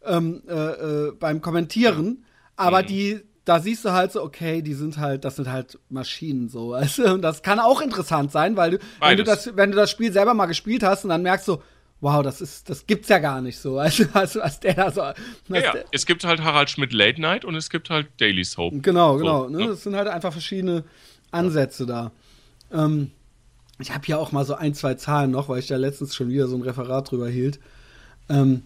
[0.09, 2.25] ähm, äh, äh, beim Kommentieren,
[2.57, 2.87] aber mhm.
[2.87, 6.75] die, da siehst du halt so, okay, die sind halt, das sind halt Maschinen so.
[6.75, 9.91] Also, und das kann auch interessant sein, weil du, wenn du, das, wenn du das
[9.91, 11.59] Spiel selber mal gespielt hast und dann merkst du,
[12.01, 13.79] wow, das ist, das gibt's ja gar nicht so.
[13.79, 15.01] Also, also als der da so.
[15.01, 15.15] Ja,
[15.49, 15.75] ja.
[15.91, 18.83] es gibt halt Harald Schmidt Late Night und es gibt halt Daily Soap.
[18.83, 19.45] Genau, genau.
[19.45, 19.59] So, ne?
[19.59, 19.67] ne?
[19.69, 20.85] Das sind halt einfach verschiedene
[21.31, 22.13] Ansätze da.
[22.73, 23.11] Ähm,
[23.81, 26.29] ich habe hier auch mal so ein, zwei Zahlen noch, weil ich da letztens schon
[26.29, 27.61] wieder so ein Referat drüber hielt.
[28.29, 28.63] Ähm,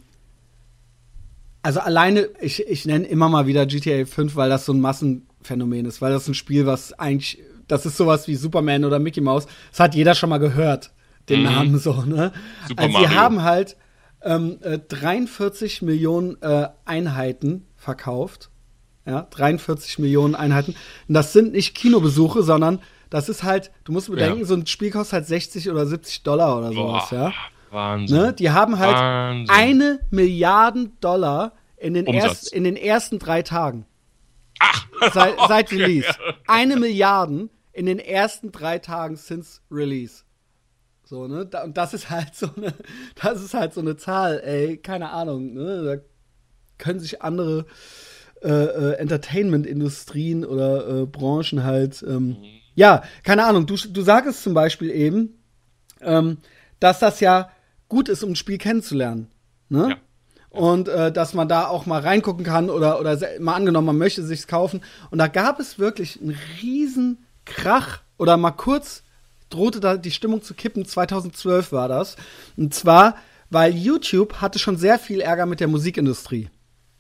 [1.63, 5.87] also alleine, ich, ich nenne immer mal wieder GTA 5, weil das so ein Massenphänomen
[5.87, 7.39] ist, weil das ein Spiel, was eigentlich,
[7.69, 10.91] das ist sowas wie Superman oder Mickey Mouse, das hat jeder schon mal gehört,
[11.29, 11.47] den mhm.
[11.47, 12.33] Namen so, ne?
[12.69, 13.77] Super also sie haben halt
[14.23, 14.59] ähm,
[14.89, 18.51] 43 äh, Millionen äh, Einheiten verkauft.
[19.05, 20.77] Ja, 43 Millionen Einheiten.
[21.09, 24.47] Und das sind nicht Kinobesuche, sondern das ist halt, du musst bedenken, ja.
[24.47, 27.33] so ein Spiel kostet halt 60 oder 70 Dollar oder sowas, Boah, ja.
[27.73, 28.17] Wahnsinn.
[28.17, 28.33] Ne?
[28.33, 29.55] Die haben halt Wahnsinn.
[29.55, 33.87] eine Milliarden Dollar in den, erst, in den ersten drei Tagen.
[34.61, 35.47] Ach, seit, okay.
[35.49, 36.09] seit Release.
[36.47, 40.25] Eine Milliarden in den ersten drei Tagen since Release.
[41.05, 41.49] So, ne?
[41.65, 42.73] und das ist halt so eine,
[43.23, 45.83] das ist halt so eine Zahl, ey, keine Ahnung, ne?
[45.85, 46.03] Da
[46.79, 47.67] können sich andere
[48.43, 54.43] äh, äh, Entertainment-Industrien oder äh, Branchen halt ähm, mhm ja, keine Ahnung, du, du sagst
[54.43, 55.39] zum Beispiel eben,
[56.01, 56.39] ähm,
[56.81, 57.51] dass das ja
[57.93, 59.29] gut ist, um ein Spiel kennenzulernen.
[59.69, 59.91] Ne?
[59.91, 59.97] Ja.
[60.49, 64.23] Und äh, dass man da auch mal reingucken kann oder, oder mal angenommen, man möchte
[64.23, 64.81] sich's kaufen.
[65.11, 69.03] Und da gab es wirklich einen riesen Krach oder mal kurz
[69.51, 70.87] drohte da die Stimmung zu kippen.
[70.87, 72.17] 2012 war das.
[72.57, 73.17] Und zwar,
[73.51, 76.49] weil YouTube hatte schon sehr viel Ärger mit der Musikindustrie.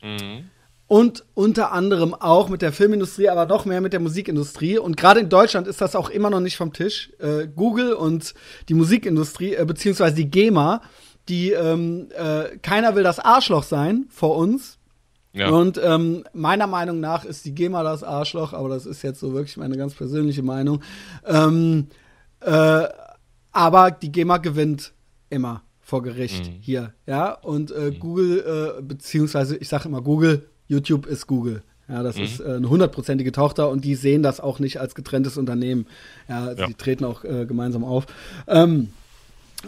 [0.02, 0.50] Mhm
[0.92, 4.76] und unter anderem auch mit der Filmindustrie, aber noch mehr mit der Musikindustrie.
[4.76, 7.10] Und gerade in Deutschland ist das auch immer noch nicht vom Tisch.
[7.18, 8.34] Äh, Google und
[8.68, 10.82] die Musikindustrie, äh, beziehungsweise die GEMA,
[11.30, 14.76] die ähm, äh, keiner will das Arschloch sein vor uns.
[15.32, 15.48] Ja.
[15.48, 19.32] Und ähm, meiner Meinung nach ist die GEMA das Arschloch, aber das ist jetzt so
[19.32, 20.82] wirklich meine ganz persönliche Meinung.
[21.24, 21.86] Ähm,
[22.40, 22.86] äh,
[23.50, 24.92] aber die GEMA gewinnt
[25.30, 26.58] immer vor Gericht mhm.
[26.60, 27.32] hier, ja.
[27.32, 27.98] Und äh, mhm.
[27.98, 31.62] Google, äh, beziehungsweise ich sage immer Google, YouTube ist Google.
[31.88, 32.22] Ja, das mhm.
[32.24, 35.86] ist äh, eine hundertprozentige Tochter und die sehen das auch nicht als getrenntes Unternehmen.
[36.28, 36.66] Ja, also ja.
[36.66, 38.06] die treten auch äh, gemeinsam auf.
[38.48, 38.88] Ähm,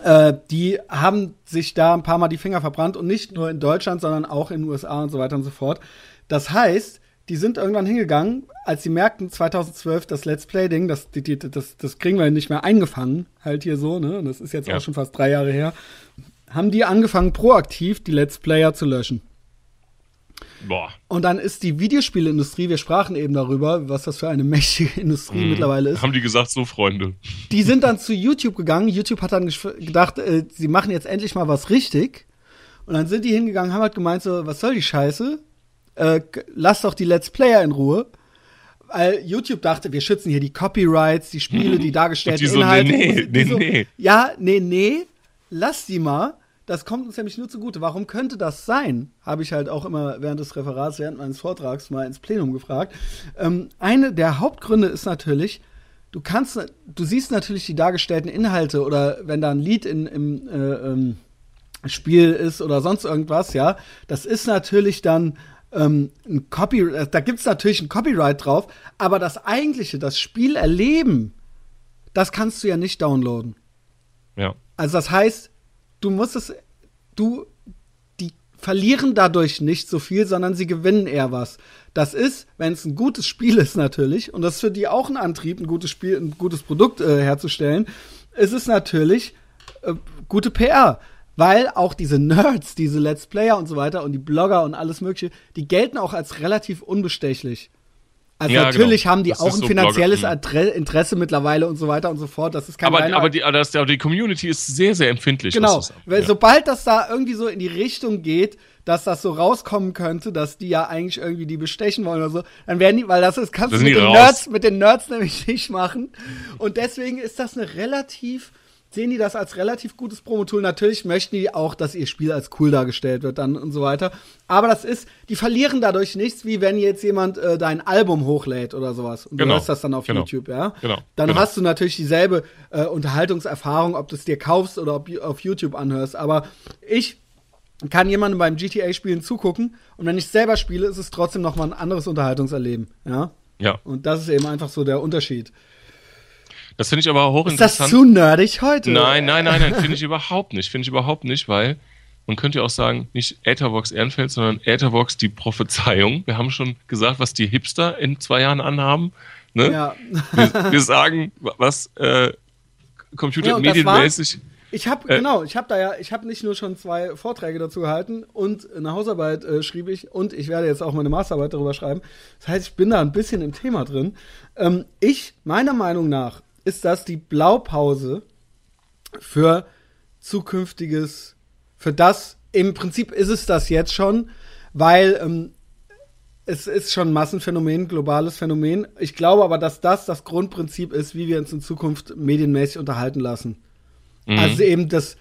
[0.02, 3.60] äh, die haben sich da ein paar Mal die Finger verbrannt und nicht nur in
[3.60, 5.80] Deutschland, sondern auch in den USA und so weiter und so fort.
[6.28, 11.76] Das heißt, die sind irgendwann hingegangen, als sie merkten, 2012 das Let's Play-Ding, das, das,
[11.76, 14.22] das kriegen wir nicht mehr eingefangen, halt hier so, ne?
[14.22, 14.76] Das ist jetzt ja.
[14.76, 15.72] auch schon fast drei Jahre her.
[16.50, 19.22] Haben die angefangen, proaktiv die Let's Player zu löschen.
[20.66, 20.90] Boah.
[21.08, 25.44] Und dann ist die Videospielindustrie, wir sprachen eben darüber, was das für eine mächtige Industrie
[25.44, 25.50] mhm.
[25.50, 26.02] mittlerweile ist.
[26.02, 27.14] Haben die gesagt, so Freunde.
[27.50, 28.88] Die sind dann zu YouTube gegangen.
[28.88, 32.26] YouTube hat dann gedacht, äh, sie machen jetzt endlich mal was richtig.
[32.86, 35.40] Und dann sind die hingegangen, haben halt gemeint, so, was soll die Scheiße?
[35.94, 36.20] Äh,
[36.54, 38.06] lass doch die Let's Player in Ruhe.
[38.88, 42.92] Weil YouTube dachte, wir schützen hier die Copyrights, die Spiele, die dargestellten so, Inhalte.
[42.92, 43.86] Nee, nee, so, nee.
[43.96, 45.06] Ja, nee, nee,
[45.50, 46.34] lass die mal.
[46.66, 47.80] Das kommt uns nämlich nur zugute.
[47.80, 49.10] Warum könnte das sein?
[49.20, 52.94] Habe ich halt auch immer während des Referats, während meines Vortrags mal ins Plenum gefragt.
[53.38, 55.60] Ähm, eine der Hauptgründe ist natürlich,
[56.10, 60.48] du kannst, du siehst natürlich die dargestellten Inhalte oder wenn da ein Lied in, im
[60.48, 61.16] äh, ähm,
[61.84, 65.36] Spiel ist oder sonst irgendwas, ja, das ist natürlich dann
[65.72, 70.56] ähm, ein Copyright, da gibt es natürlich ein Copyright drauf, aber das eigentliche, das Spiel
[70.56, 71.34] erleben,
[72.14, 73.56] das kannst du ja nicht downloaden.
[74.36, 74.54] Ja.
[74.76, 75.50] Also das heißt,
[76.04, 76.52] du musst es,
[77.16, 77.46] du,
[78.20, 81.58] die verlieren dadurch nicht so viel, sondern sie gewinnen eher was.
[81.94, 85.08] Das ist, wenn es ein gutes Spiel ist natürlich, und das ist für die auch
[85.08, 87.86] ein Antrieb, ein gutes Spiel, ein gutes Produkt äh, herzustellen,
[88.36, 89.34] ist es natürlich
[89.82, 89.94] äh,
[90.28, 91.00] gute PR.
[91.36, 95.00] Weil auch diese Nerds, diese Let's Player und so weiter und die Blogger und alles
[95.00, 97.70] Mögliche, die gelten auch als relativ unbestechlich.
[98.38, 99.12] Also ja, natürlich genau.
[99.12, 100.74] haben die das auch ein so finanzielles Blogger.
[100.74, 102.54] Interesse mittlerweile und so weiter und so fort.
[102.54, 105.54] Das ist kein aber, aber, die, aber, das, aber die Community ist sehr, sehr empfindlich.
[105.54, 105.82] Genau.
[106.04, 106.26] Weil ja.
[106.26, 110.58] sobald das da irgendwie so in die Richtung geht, dass das so rauskommen könnte, dass
[110.58, 113.52] die ja eigentlich irgendwie die bestechen wollen oder so, dann werden die, weil das ist,
[113.52, 116.10] kannst das du mit den, Nerds, mit den Nerds nämlich nicht machen.
[116.58, 118.52] Und deswegen ist das eine relativ
[118.94, 120.62] sehen die das als relativ gutes Promotool.
[120.62, 124.12] Natürlich möchten die auch, dass ihr Spiel als cool dargestellt wird dann und so weiter.
[124.46, 128.74] Aber das ist, die verlieren dadurch nichts, wie wenn jetzt jemand äh, dein Album hochlädt
[128.74, 129.26] oder sowas.
[129.26, 129.54] Und genau.
[129.54, 130.20] du hörst das dann auf genau.
[130.20, 130.74] YouTube, ja?
[130.80, 130.98] Genau.
[131.16, 131.40] Dann genau.
[131.40, 135.40] hast du natürlich dieselbe äh, Unterhaltungserfahrung, ob du es dir kaufst oder ob du auf
[135.40, 136.16] YouTube anhörst.
[136.16, 136.46] Aber
[136.86, 137.18] ich
[137.90, 141.72] kann jemandem beim GTA-Spielen zugucken und wenn ich selber spiele, ist es trotzdem nochmal ein
[141.72, 143.32] anderes Unterhaltungserleben, ja?
[143.60, 143.78] Ja.
[143.84, 145.52] Und das ist eben einfach so der Unterschied.
[146.76, 147.70] Das finde ich aber hochinteressant.
[147.72, 148.90] Ist das zu nerdig heute?
[148.90, 150.70] Nein, nein, nein, nein, finde ich überhaupt nicht.
[150.70, 151.76] Finde ich überhaupt nicht, weil
[152.26, 156.22] man könnte ja auch sagen, nicht Ethervox Ehrenfeld, sondern Ethervox die Prophezeiung.
[156.26, 159.12] Wir haben schon gesagt, was die Hipster in zwei Jahren anhaben.
[159.52, 159.70] Ne?
[159.70, 159.94] Ja.
[160.32, 162.32] wir, wir sagen, was äh,
[163.16, 164.34] computermedienmäßig.
[164.34, 164.40] Ja,
[164.72, 167.60] ich habe äh, genau, ich habe da ja, ich habe nicht nur schon zwei Vorträge
[167.60, 171.52] dazu gehalten und eine Hausarbeit äh, schrieb ich und ich werde jetzt auch meine Masterarbeit
[171.52, 172.00] darüber schreiben.
[172.40, 174.16] Das heißt, ich bin da ein bisschen im Thema drin.
[174.56, 178.22] Ähm, ich meiner Meinung nach ist das die Blaupause
[179.20, 179.66] für
[180.20, 181.36] zukünftiges,
[181.76, 182.38] für das.
[182.52, 184.30] Im Prinzip ist es das jetzt schon,
[184.72, 185.52] weil ähm,
[186.46, 188.86] es ist schon ein Massenphänomen, globales Phänomen.
[188.98, 193.20] Ich glaube aber, dass das das Grundprinzip ist, wie wir uns in Zukunft medienmäßig unterhalten
[193.20, 193.62] lassen.
[194.26, 194.38] Mhm.
[194.38, 195.16] Also eben, das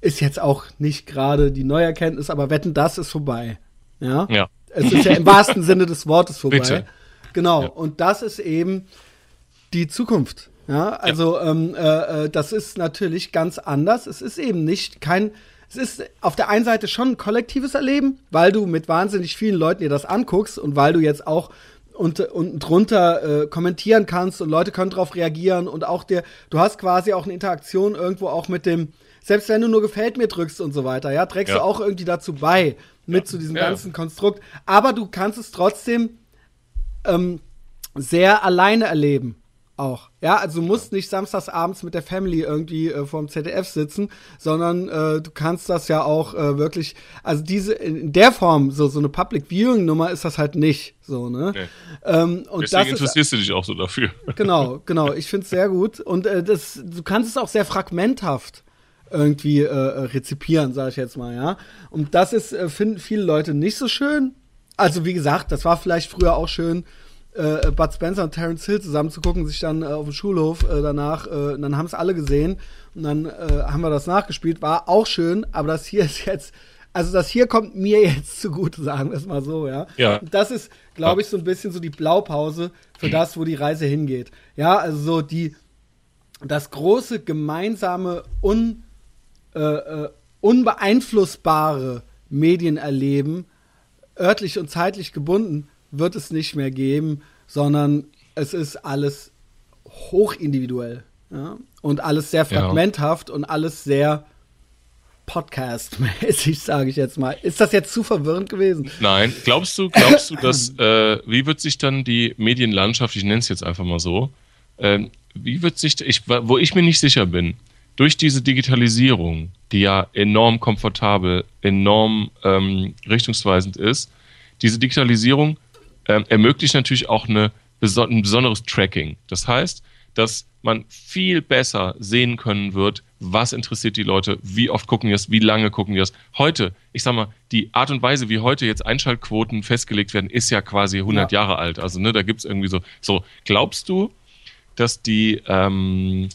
[0.00, 3.58] ist jetzt auch nicht gerade die neue Erkenntnis, aber wetten, das ist vorbei.
[4.00, 4.26] Ja.
[4.30, 4.48] ja.
[4.70, 6.58] Es ist ja im wahrsten Sinne des Wortes vorbei.
[6.58, 6.86] Bitte.
[7.32, 7.62] Genau.
[7.62, 7.68] Ja.
[7.68, 8.86] Und das ist eben
[9.72, 10.50] die Zukunft.
[10.68, 11.50] Ja, also ja.
[11.50, 14.06] Ähm, äh, äh, das ist natürlich ganz anders.
[14.06, 15.32] Es ist eben nicht kein,
[15.68, 19.56] es ist auf der einen Seite schon ein kollektives Erleben, weil du mit wahnsinnig vielen
[19.56, 21.50] Leuten dir das anguckst und weil du jetzt auch
[21.94, 26.58] unten und drunter äh, kommentieren kannst und Leute können darauf reagieren und auch der, du
[26.58, 28.92] hast quasi auch eine Interaktion irgendwo auch mit dem,
[29.22, 31.58] selbst wenn du nur gefällt mir drückst und so weiter, ja, trägst ja.
[31.58, 33.30] du auch irgendwie dazu bei mit ja.
[33.30, 34.40] zu diesem ganzen Konstrukt.
[34.64, 36.18] Aber du kannst es trotzdem
[37.04, 37.40] ähm,
[37.94, 39.41] sehr alleine erleben
[39.82, 40.10] auch.
[40.20, 44.08] Ja, also du musst nicht samstags abends mit der Family irgendwie äh, vorm ZDF sitzen,
[44.38, 48.88] sondern äh, du kannst das ja auch äh, wirklich, also diese in der Form so
[48.88, 51.52] so eine Public Viewing Nummer ist das halt nicht so ne.
[51.54, 51.60] Nee.
[52.04, 54.10] Ähm, und Deswegen interessierst ist, du dich auch so dafür.
[54.36, 55.12] Genau, genau.
[55.12, 58.64] Ich finde es sehr gut und äh, das, du kannst es auch sehr fragmenthaft
[59.10, 61.58] irgendwie äh, rezipieren, sage ich jetzt mal, ja.
[61.90, 64.34] Und das ist äh, finden viele Leute nicht so schön.
[64.76, 66.84] Also wie gesagt, das war vielleicht früher auch schön
[67.34, 70.64] äh, Bud Spencer und Terence Hill zusammen zu gucken, sich dann äh, auf dem Schulhof
[70.64, 72.58] äh, danach, äh, dann haben es alle gesehen
[72.94, 76.52] und dann äh, haben wir das nachgespielt, war auch schön, aber das hier ist jetzt,
[76.92, 79.86] also das hier kommt mir jetzt zugute, sagen wir es mal so, ja.
[79.96, 80.18] Ja.
[80.18, 83.86] das ist, glaube ich, so ein bisschen so die Blaupause für das, wo die Reise
[83.86, 84.30] hingeht.
[84.56, 85.56] Ja, also so die,
[86.44, 88.82] das große gemeinsame, un,
[89.54, 90.10] äh, äh,
[90.40, 93.46] unbeeinflussbare Medienerleben,
[94.18, 99.30] örtlich und zeitlich gebunden, wird es nicht mehr geben, sondern es ist alles
[99.86, 101.04] hochindividuell.
[101.30, 101.58] Ja?
[101.80, 103.34] Und alles sehr fragmenthaft ja.
[103.34, 104.24] und alles sehr
[105.26, 107.36] Podcast-mäßig, sage ich jetzt mal.
[107.42, 108.90] Ist das jetzt zu verwirrend gewesen?
[109.00, 109.32] Nein.
[109.44, 113.48] Glaubst du, glaubst du, dass, äh, wie wird sich dann die Medienlandschaft, ich nenne es
[113.48, 114.30] jetzt einfach mal so,
[114.78, 117.54] äh, wie wird sich, ich, wo ich mir nicht sicher bin,
[117.96, 124.10] durch diese Digitalisierung, die ja enorm komfortabel, enorm ähm, richtungsweisend ist,
[124.62, 125.56] diese Digitalisierung
[126.08, 129.16] ähm, ermöglicht natürlich auch eine, ein besonderes Tracking.
[129.28, 129.82] Das heißt,
[130.14, 135.12] dass man viel besser sehen können wird, was interessiert die Leute, wie oft gucken die
[135.12, 136.12] das, wie lange gucken die das.
[136.38, 140.50] Heute, ich sag mal, die Art und Weise, wie heute jetzt Einschaltquoten festgelegt werden, ist
[140.50, 141.40] ja quasi 100 ja.
[141.40, 141.78] Jahre alt.
[141.78, 144.12] Also, ne, da gibt's irgendwie so, so, glaubst du,
[144.76, 146.28] dass die, ähm,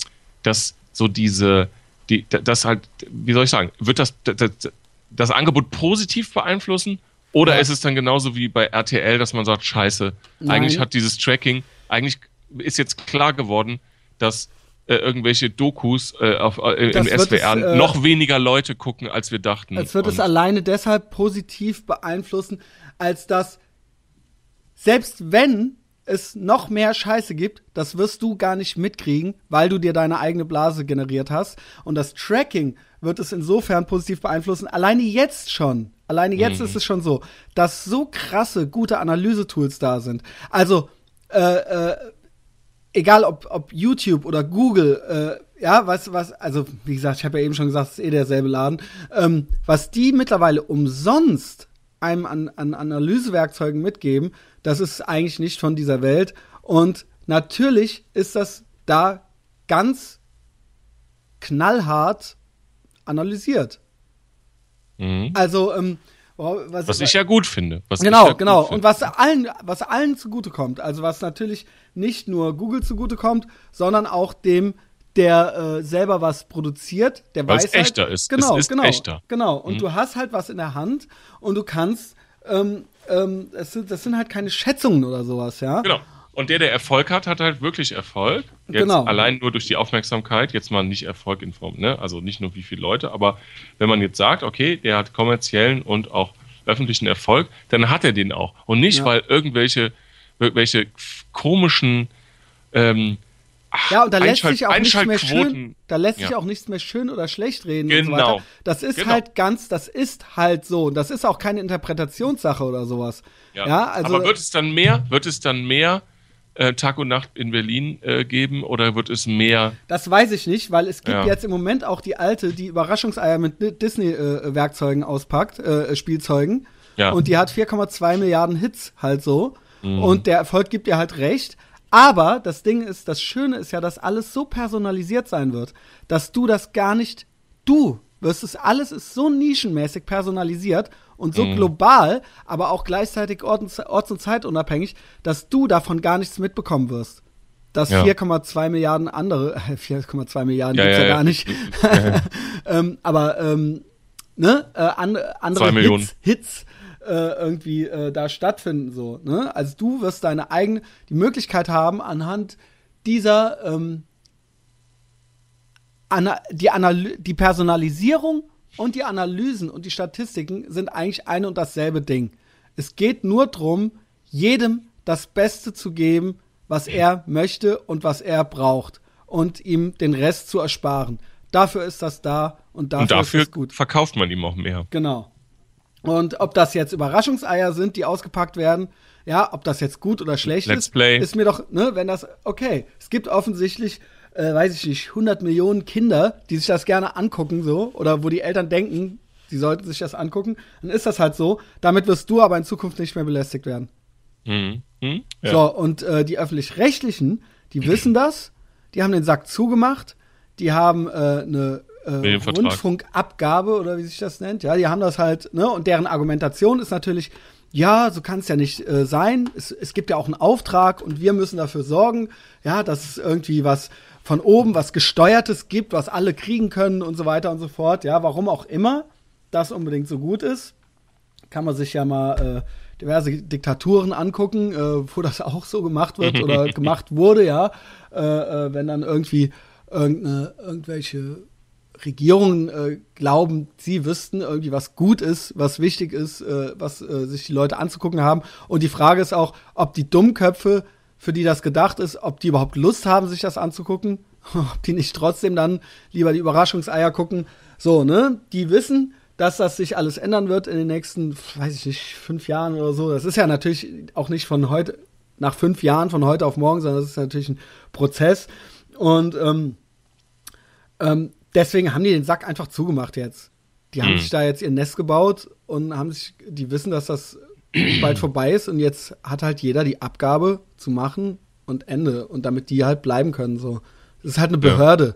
[0.43, 1.69] dass so diese,
[2.09, 4.51] die, das halt, wie soll ich sagen, wird das, das,
[5.09, 6.99] das Angebot positiv beeinflussen
[7.37, 7.59] oder ja.
[7.59, 10.49] ist es dann genauso wie bei RTL, dass man sagt, scheiße, Nein.
[10.49, 12.17] eigentlich hat dieses Tracking, eigentlich
[12.57, 13.79] ist jetzt klar geworden,
[14.17, 14.49] dass
[14.87, 19.31] äh, irgendwelche Dokus äh, auf, äh, im SWR es, äh, noch weniger Leute gucken, als
[19.31, 19.77] wir dachten.
[19.77, 22.59] Es wird Und es alleine deshalb positiv beeinflussen,
[22.97, 23.59] als dass
[24.73, 29.77] selbst wenn es noch mehr Scheiße gibt, das wirst du gar nicht mitkriegen, weil du
[29.77, 31.59] dir deine eigene Blase generiert hast.
[31.83, 34.65] Und das Tracking wird es insofern positiv beeinflussen.
[34.65, 36.65] Alleine jetzt schon, alleine jetzt mhm.
[36.65, 37.21] ist es schon so,
[37.55, 40.23] dass so krasse, gute Analysetools da sind.
[40.49, 40.89] Also,
[41.29, 41.97] äh, äh,
[42.93, 47.39] egal ob, ob YouTube oder Google, äh, ja, was, was, also, wie gesagt, ich habe
[47.39, 48.81] ja eben schon gesagt, es ist eh derselbe Laden,
[49.11, 51.67] ähm, was die mittlerweile umsonst
[51.99, 54.31] einem an, an Analysewerkzeugen mitgeben,
[54.63, 56.33] das ist eigentlich nicht von dieser Welt.
[56.61, 59.27] Und natürlich ist das da
[59.67, 60.19] ganz
[61.39, 62.37] knallhart
[63.05, 63.79] analysiert.
[64.97, 65.31] Mhm.
[65.33, 65.97] Also, ähm,
[66.37, 67.81] was, was, ich ja gut finde.
[67.99, 68.61] genau, ja genau.
[68.61, 71.65] Und was allen, was allen zugutekommt, also was natürlich
[71.95, 74.75] nicht nur Google zugutekommt, sondern auch dem,
[75.15, 78.29] der äh, selber was produziert, der Weil's weiß halt, echter ist.
[78.29, 79.23] Genau, es ist genau, echter.
[79.27, 79.57] genau.
[79.57, 79.79] Und mhm.
[79.79, 81.07] du hast halt was in der Hand
[81.39, 82.15] und du kannst,
[82.45, 85.81] ähm, ähm, das, sind, das sind halt keine Schätzungen oder sowas, ja.
[85.81, 85.99] Genau.
[86.37, 88.45] Und der, der Erfolg hat, hat halt wirklich Erfolg.
[88.67, 89.05] Jetzt genau.
[89.05, 91.97] allein nur durch die Aufmerksamkeit, jetzt mal nicht Erfolg in Form, ne?
[91.97, 93.39] Also nicht nur wie viele Leute, aber
[93.79, 96.33] wenn man jetzt sagt, okay, der hat kommerziellen und auch
[96.67, 98.53] öffentlichen Erfolg, dann hat er den auch.
[98.67, 99.05] Und nicht, ja.
[99.05, 99.93] weil irgendwelche,
[100.37, 100.85] irgendwelche
[101.31, 102.07] komischen
[102.71, 103.17] ähm,
[103.89, 106.79] ja, und da lässt sich auch nichts mehr schön, da lässt sich auch nichts mehr
[106.79, 107.99] schön oder schlecht reden genau.
[107.99, 108.31] und so weiter.
[108.33, 108.43] Genau.
[108.63, 109.09] Das ist genau.
[109.09, 110.91] halt ganz, das ist halt so.
[110.91, 113.23] Das ist auch keine Interpretationssache oder sowas.
[113.55, 113.67] Ja.
[113.67, 116.03] ja also, Aber wird es dann mehr, wird es dann mehr
[116.57, 119.73] äh, Tag und Nacht in Berlin äh, geben oder wird es mehr?
[119.87, 121.25] Das weiß ich nicht, weil es gibt ja.
[121.25, 126.67] jetzt im Moment auch die alte, die Überraschungseier mit Disney-Werkzeugen äh, auspackt, äh, Spielzeugen.
[126.95, 127.11] Ja.
[127.11, 129.53] Und die hat 4,2 Milliarden Hits halt so.
[129.83, 130.03] Mhm.
[130.03, 131.57] Und der Erfolg gibt ihr halt recht.
[131.91, 135.73] Aber das Ding ist, das Schöne ist ja, dass alles so personalisiert sein wird,
[136.07, 137.27] dass du das gar nicht,
[137.65, 141.55] du wirst es, alles ist so nischenmäßig personalisiert und so mhm.
[141.55, 147.23] global, aber auch gleichzeitig orts-, orts und zeitunabhängig, dass du davon gar nichts mitbekommen wirst.
[147.73, 148.03] Dass ja.
[148.03, 151.47] 4,2 Milliarden andere, 4,2 Milliarden ja, gibt's ja, ja gar nicht,
[152.65, 153.83] ähm, aber ähm,
[154.35, 156.65] ne, äh, an, andere Hits, Hits
[157.05, 158.91] äh, irgendwie äh, da stattfinden.
[158.91, 159.55] So, ne?
[159.55, 162.57] Also du wirst deine eigene, die Möglichkeit haben, anhand
[163.05, 164.03] dieser ähm,
[166.09, 171.57] ana die, Analy die Personalisierung und die Analysen und die Statistiken sind eigentlich ein und
[171.57, 172.31] dasselbe Ding.
[172.75, 173.91] Es geht nur darum,
[174.25, 180.13] jedem das Beste zu geben, was er möchte und was er braucht und ihm den
[180.13, 181.19] Rest zu ersparen.
[181.51, 183.73] Dafür ist das da und dafür, und dafür ist es gut.
[183.73, 184.85] verkauft man ihm auch mehr.
[184.89, 185.31] Genau.
[186.01, 188.89] Und ob das jetzt Überraschungseier sind, die ausgepackt werden,
[189.25, 191.17] ja, ob das jetzt gut oder schlecht Let's ist, play.
[191.17, 192.85] ist mir doch, ne, wenn das, okay.
[192.99, 193.99] Es gibt offensichtlich
[194.37, 198.29] äh, weiß ich nicht, 100 Millionen Kinder, die sich das gerne angucken, so, oder wo
[198.29, 201.59] die Eltern denken, sie sollten sich das angucken, dann ist das halt so.
[201.81, 203.89] Damit wirst du aber in Zukunft nicht mehr belästigt werden.
[204.45, 204.83] Mhm.
[205.01, 205.23] Mhm.
[205.41, 205.51] Ja.
[205.51, 207.43] So, und äh, die Öffentlich-Rechtlichen,
[207.73, 208.51] die wissen das,
[208.93, 210.15] die haben den Sack zugemacht,
[210.59, 215.19] die haben äh, eine äh, Rundfunkabgabe oder wie sich das nennt, ja, die haben das
[215.19, 217.31] halt, ne, und deren Argumentation ist natürlich,
[217.71, 219.49] ja, so kann es ja nicht äh, sein.
[219.55, 222.29] Es, es gibt ja auch einen Auftrag und wir müssen dafür sorgen,
[222.63, 223.89] ja, dass es irgendwie was
[224.27, 228.03] von oben was Gesteuertes gibt, was alle kriegen können und so weiter und so fort.
[228.03, 229.05] Ja, warum auch immer
[229.51, 230.73] das unbedingt so gut ist,
[231.49, 236.19] kann man sich ja mal äh, diverse Diktaturen angucken, äh, wo das auch so gemacht
[236.19, 237.71] wird oder gemacht wurde, ja.
[238.13, 239.51] Äh, äh, wenn dann irgendwie
[239.89, 241.43] irgendwelche
[242.03, 247.45] Regierungen äh, glauben, sie wüssten irgendwie, was gut ist, was wichtig ist, äh, was sich
[247.45, 248.41] die Leute anzugucken haben.
[248.67, 250.83] Und die Frage ist auch, ob die Dummköpfe
[251.17, 254.19] für die das gedacht ist, ob die überhaupt Lust haben, sich das anzugucken,
[254.53, 255.79] ob die nicht trotzdem dann
[256.11, 257.47] lieber die Überraschungseier gucken.
[257.77, 258.39] So, ne?
[258.53, 262.47] Die wissen, dass das sich alles ändern wird in den nächsten, weiß ich nicht, fünf
[262.47, 263.11] Jahren oder so.
[263.11, 264.97] Das ist ja natürlich auch nicht von heute,
[265.39, 267.59] nach fünf Jahren von heute auf morgen, sondern das ist natürlich ein
[267.91, 268.47] Prozess.
[268.97, 269.77] Und ähm,
[270.99, 273.51] ähm, deswegen haben die den Sack einfach zugemacht jetzt.
[273.93, 274.19] Die haben mhm.
[274.19, 277.37] sich da jetzt ihr Nest gebaut und haben sich, die wissen, dass das
[278.01, 282.27] bald vorbei ist und jetzt hat halt jeder die Abgabe zu machen und Ende.
[282.27, 283.81] Und damit die halt bleiben können, so.
[284.23, 285.15] Das ist halt eine Behörde.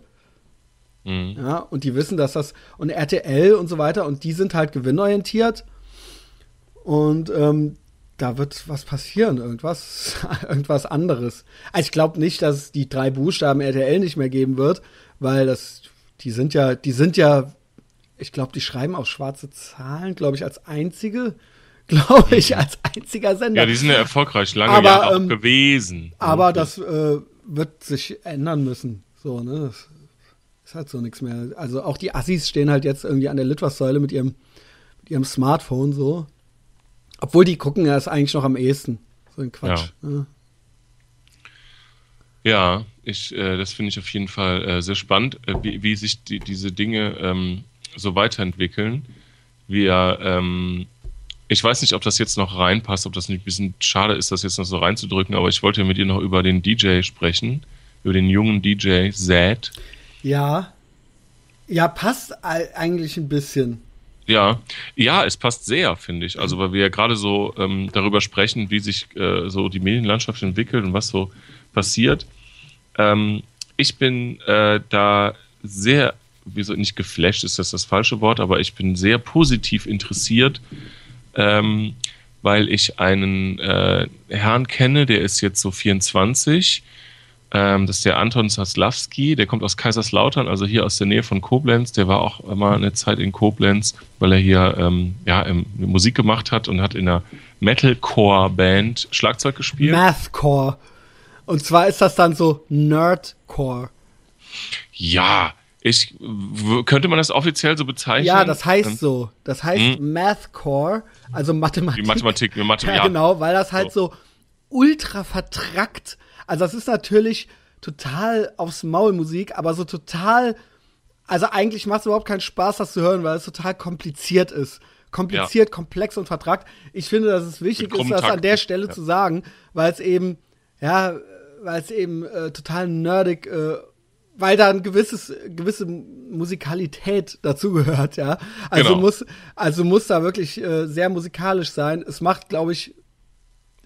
[1.03, 1.11] Ja.
[1.11, 1.35] Mhm.
[1.37, 1.57] ja.
[1.57, 5.65] und die wissen, dass das, und RTL und so weiter, und die sind halt gewinnorientiert.
[6.83, 7.77] Und ähm,
[8.17, 10.15] da wird was passieren, irgendwas,
[10.47, 11.43] irgendwas anderes.
[11.71, 14.81] Also ich glaube nicht, dass es die drei Buchstaben RTL nicht mehr geben wird,
[15.19, 15.81] weil das,
[16.21, 17.51] die sind ja, die sind ja,
[18.17, 21.35] ich glaube, die schreiben auch schwarze Zahlen, glaube ich, als einzige
[21.91, 23.61] glaube ich, als einziger Sender.
[23.61, 26.13] Ja, die sind ja erfolgreich lange aber, Jahre ähm, gewesen.
[26.17, 29.03] Aber das äh, wird sich ändern müssen.
[29.21, 29.67] So, ne?
[29.67, 29.87] Das
[30.65, 31.49] ist halt so nichts mehr.
[31.57, 34.35] Also auch die Assis stehen halt jetzt irgendwie an der Litfaßsäule mit ihrem,
[35.01, 36.25] mit ihrem Smartphone so.
[37.19, 38.99] Obwohl die gucken ja es eigentlich noch am ehesten.
[39.35, 39.91] So ein Quatsch.
[40.01, 40.25] Ja, ne?
[42.43, 45.95] ja ich, äh, das finde ich auf jeden Fall äh, sehr spannend, äh, wie, wie
[45.95, 47.63] sich die, diese Dinge ähm,
[47.95, 49.05] so weiterentwickeln.
[49.67, 50.87] Wir ähm,
[51.51, 54.31] ich weiß nicht, ob das jetzt noch reinpasst, ob das nicht ein bisschen schade ist,
[54.31, 57.63] das jetzt noch so reinzudrücken, aber ich wollte mit dir noch über den DJ sprechen,
[58.05, 59.73] über den jungen DJ Zed.
[60.23, 60.71] Ja.
[61.67, 63.81] Ja, passt eigentlich ein bisschen.
[64.27, 64.61] Ja,
[64.95, 66.39] ja, es passt sehr, finde ich.
[66.39, 70.41] Also, weil wir ja gerade so ähm, darüber sprechen, wie sich äh, so die Medienlandschaft
[70.43, 71.31] entwickelt und was so
[71.73, 72.25] passiert.
[72.97, 73.43] Ähm,
[73.75, 75.33] ich bin äh, da
[75.63, 76.13] sehr,
[76.45, 80.61] wieso nicht geflasht ist das das falsche Wort, aber ich bin sehr positiv interessiert
[81.35, 81.95] ähm,
[82.41, 86.83] weil ich einen äh, Herrn kenne, der ist jetzt so 24.
[87.53, 91.23] Ähm, das ist der Anton Zaslawski, der kommt aus Kaiserslautern, also hier aus der Nähe
[91.23, 91.91] von Koblenz.
[91.91, 95.45] Der war auch immer eine Zeit in Koblenz, weil er hier ähm, ja,
[95.77, 97.23] Musik gemacht hat und hat in einer
[97.59, 99.91] Metalcore-Band Schlagzeug gespielt.
[99.91, 100.77] Mathcore.
[101.45, 103.89] Und zwar ist das dann so Nerdcore.
[104.93, 105.53] Ja,
[105.83, 106.15] ich,
[106.85, 108.27] könnte man das offiziell so bezeichnen?
[108.27, 109.31] Ja, das heißt so.
[109.43, 110.13] Das heißt hm?
[110.13, 112.03] Mathcore, also Mathematik.
[112.03, 113.01] Die Mathematik, wir Mathematik.
[113.01, 114.13] Ja, genau, weil das halt so, so
[114.69, 116.19] ultra vertrackt.
[116.45, 117.47] Also das ist natürlich
[117.81, 120.55] total aufs Maul Musik, aber so total,
[121.25, 124.81] also eigentlich macht es überhaupt keinen Spaß, das zu hören, weil es total kompliziert ist.
[125.09, 125.75] Kompliziert, ja.
[125.75, 126.67] komplex und vertragt.
[126.93, 128.93] Ich finde, dass es wichtig ist, das an der Stelle ja.
[128.93, 129.43] zu sagen,
[129.73, 130.37] weil es eben,
[130.79, 131.15] ja,
[131.63, 133.77] weil es eben äh, total nerdig, äh,
[134.37, 138.37] weil da ein gewisses, gewisse Musikalität dazugehört, ja.
[138.69, 139.01] Also genau.
[139.01, 139.25] muss,
[139.55, 142.03] also muss da wirklich äh, sehr musikalisch sein.
[142.07, 142.95] Es macht, glaube ich,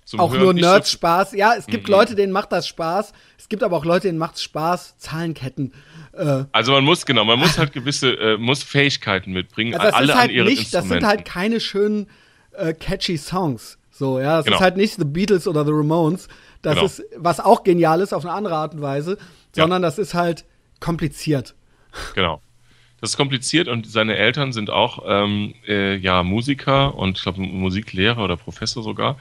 [0.05, 1.33] zum auch Hören nur Nerds so Spaß.
[1.33, 1.93] Ja, es gibt mhm.
[1.93, 3.11] Leute, denen macht das Spaß.
[3.39, 4.99] Es gibt aber auch Leute, denen macht es Spaß.
[4.99, 5.73] Zahlenketten.
[6.13, 9.73] Äh, also man muss genau, man muss halt gewisse, äh, muss Fähigkeiten mitbringen.
[9.73, 12.07] Also das alle ist halt an nicht, das sind halt keine schönen
[12.53, 13.79] äh, catchy Songs.
[13.89, 14.57] So, ja, das genau.
[14.57, 16.27] ist halt nicht The Beatles oder The Ramones.
[16.61, 16.85] Das genau.
[16.85, 19.17] ist, was auch genial ist auf eine andere Art und Weise,
[19.55, 19.87] sondern ja.
[19.87, 20.45] das ist halt
[20.79, 21.55] kompliziert.
[22.13, 22.41] Genau.
[23.01, 27.41] Das ist kompliziert und seine Eltern sind auch ähm, äh, ja Musiker und ich glaube
[27.41, 29.17] Musiklehrer oder Professor sogar.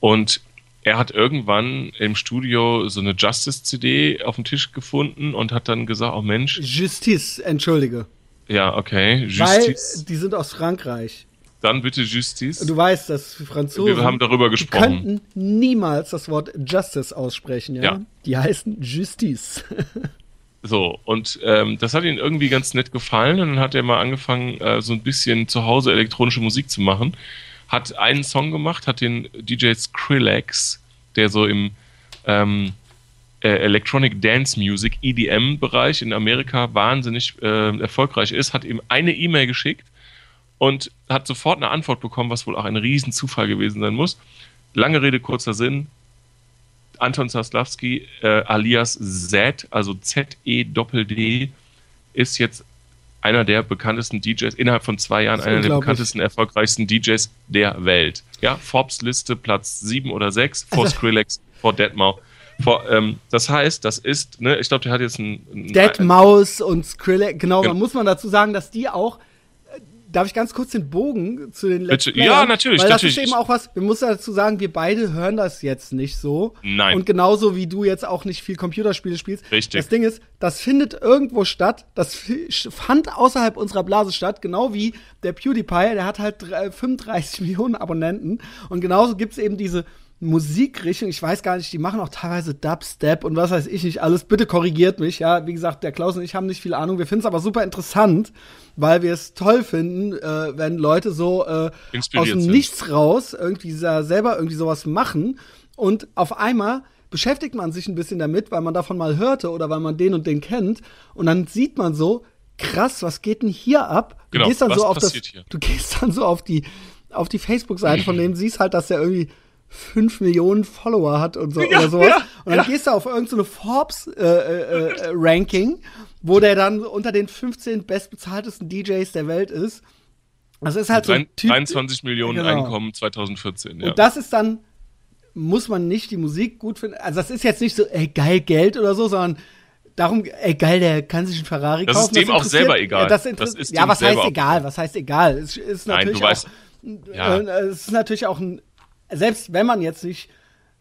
[0.00, 0.40] Und
[0.82, 5.86] er hat irgendwann im Studio so eine Justice-CD auf dem Tisch gefunden und hat dann
[5.86, 6.60] gesagt, oh Mensch.
[6.60, 8.06] Justice, entschuldige.
[8.46, 9.24] Ja, okay.
[9.24, 9.98] Justice.
[9.98, 11.26] Weil die sind aus Frankreich.
[11.60, 12.64] Dann bitte Justice.
[12.64, 13.96] Du weißt, dass Franzosen.
[13.96, 14.90] Wir haben darüber gesprochen.
[14.90, 17.82] Die könnten niemals das Wort Justice aussprechen, ja?
[17.82, 18.00] ja.
[18.24, 19.64] Die heißen Justice.
[20.62, 23.40] so, und ähm, das hat ihm irgendwie ganz nett gefallen.
[23.40, 26.80] Und dann hat er mal angefangen, äh, so ein bisschen zu Hause elektronische Musik zu
[26.80, 27.16] machen
[27.68, 30.82] hat einen Song gemacht, hat den DJ Skrillex,
[31.16, 31.70] der so im
[32.26, 32.72] ähm,
[33.40, 39.46] äh, Electronic Dance Music, EDM-Bereich in Amerika wahnsinnig äh, erfolgreich ist, hat ihm eine E-Mail
[39.46, 39.86] geschickt
[40.58, 44.18] und hat sofort eine Antwort bekommen, was wohl auch ein Riesenzufall gewesen sein muss.
[44.74, 45.86] Lange Rede, kurzer Sinn.
[46.98, 48.98] Anton Zaslawski äh, alias
[49.28, 51.50] Z, also Z-E-Doppel-D,
[52.12, 52.64] ist jetzt
[53.20, 58.22] einer der bekanntesten DJs, innerhalb von zwei Jahren einer der bekanntesten, erfolgreichsten DJs der Welt.
[58.40, 62.20] Ja, Forbes-Liste Platz 7 oder 6, vor also, Skrillex, vor Deadmau.
[62.60, 65.46] Vor, ähm, das heißt, das ist, ne, ich glaube, der hat jetzt ein.
[65.52, 69.18] ein Deadmaus und Skrillex, genau, genau, muss man dazu sagen, dass die auch
[70.10, 72.26] darf ich ganz kurz den Bogen zu den Let's Playern?
[72.26, 72.80] Ja, natürlich.
[72.80, 73.18] Weil das natürlich.
[73.18, 76.54] ist eben auch was, wir müssen dazu sagen, wir beide hören das jetzt nicht so.
[76.62, 76.96] Nein.
[76.96, 79.50] Und genauso wie du jetzt auch nicht viel Computerspiele spielst.
[79.52, 79.78] Richtig.
[79.78, 81.86] Das Ding ist, das findet irgendwo statt.
[81.94, 82.18] Das
[82.70, 88.38] fand außerhalb unserer Blase statt, genau wie der PewDiePie, der hat halt 35 Millionen Abonnenten.
[88.68, 89.84] Und genauso gibt es eben diese
[90.20, 94.02] Musikrichtung, ich weiß gar nicht, die machen auch teilweise Dubstep und was weiß ich nicht
[94.02, 94.24] alles.
[94.24, 95.46] Bitte korrigiert mich, ja.
[95.46, 96.98] Wie gesagt, der Klaus und ich haben nicht viel Ahnung.
[96.98, 98.32] Wir finden es aber super interessant,
[98.74, 102.50] weil wir es toll finden, äh, wenn Leute so äh, aus dem sind.
[102.50, 105.38] Nichts raus irgendwie selber irgendwie sowas machen
[105.76, 109.70] und auf einmal beschäftigt man sich ein bisschen damit, weil man davon mal hörte oder
[109.70, 110.80] weil man den und den kennt
[111.14, 112.24] und dann sieht man so,
[112.58, 114.16] krass, was geht denn hier ab?
[114.30, 115.44] Du genau, gehst dann so auf das, hier?
[115.48, 116.64] du gehst dann so auf die
[117.10, 119.28] auf die Facebook-Seite von dem, siehst halt, dass der irgendwie
[119.68, 122.08] 5 Millionen Follower hat und so ja, oder sowas.
[122.08, 122.62] Ja, und dann ja.
[122.64, 125.78] gehst du auf irgendeine Forbes-Ranking, äh, äh, äh
[126.22, 129.82] wo der dann unter den 15 bestbezahltesten DJs der Welt ist.
[130.60, 132.48] Das ist halt so ein typ, 23 Millionen genau.
[132.48, 133.90] Einkommen 2014, ja.
[133.90, 134.60] Und das ist dann,
[135.34, 136.96] muss man nicht die Musik gut finden.
[136.96, 139.38] Also das ist jetzt nicht so, ey, geil Geld oder so, sondern
[139.94, 142.16] darum, ey, geil, der kann sich einen Ferrari das kaufen.
[142.16, 143.02] Ist dem auch selber egal.
[143.02, 144.64] Ja, das, das ist ja was heißt egal?
[144.64, 145.38] Was heißt egal?
[145.38, 147.36] Es ist natürlich Nein, du weißt, auch, ja.
[147.36, 148.60] äh, es ist natürlich auch ein
[149.12, 150.30] selbst wenn man jetzt nicht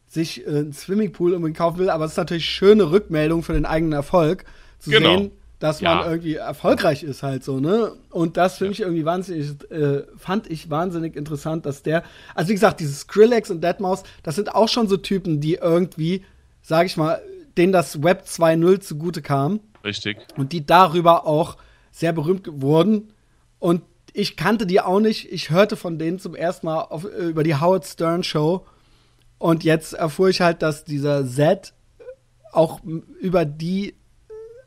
[0.07, 3.65] sich äh, einen Swimmingpool unbedingt kaufen will, aber es ist natürlich schöne Rückmeldung für den
[3.65, 4.45] eigenen Erfolg,
[4.79, 5.17] zu genau.
[5.17, 6.09] sehen, dass man ja.
[6.09, 7.93] irgendwie erfolgreich ist halt so, ne?
[8.11, 8.73] Und das finde ja.
[8.73, 12.03] ich irgendwie wahnsinnig, äh, fand ich wahnsinnig interessant, dass der,
[12.35, 16.23] also wie gesagt, dieses Skrillex und Deadmaus, das sind auch schon so Typen, die irgendwie,
[16.61, 17.21] sag ich mal,
[17.57, 19.59] denen das Web 2.0 zugute kam.
[19.83, 20.17] Richtig.
[20.37, 21.57] Und die darüber auch
[21.91, 23.13] sehr berühmt wurden.
[23.57, 23.81] Und
[24.17, 25.31] ich kannte die auch nicht.
[25.31, 28.65] Ich hörte von denen zum ersten Mal auf, äh, über die Howard Stern Show.
[29.37, 31.73] Und jetzt erfuhr ich halt, dass dieser Z
[32.51, 32.81] auch
[33.19, 33.93] über die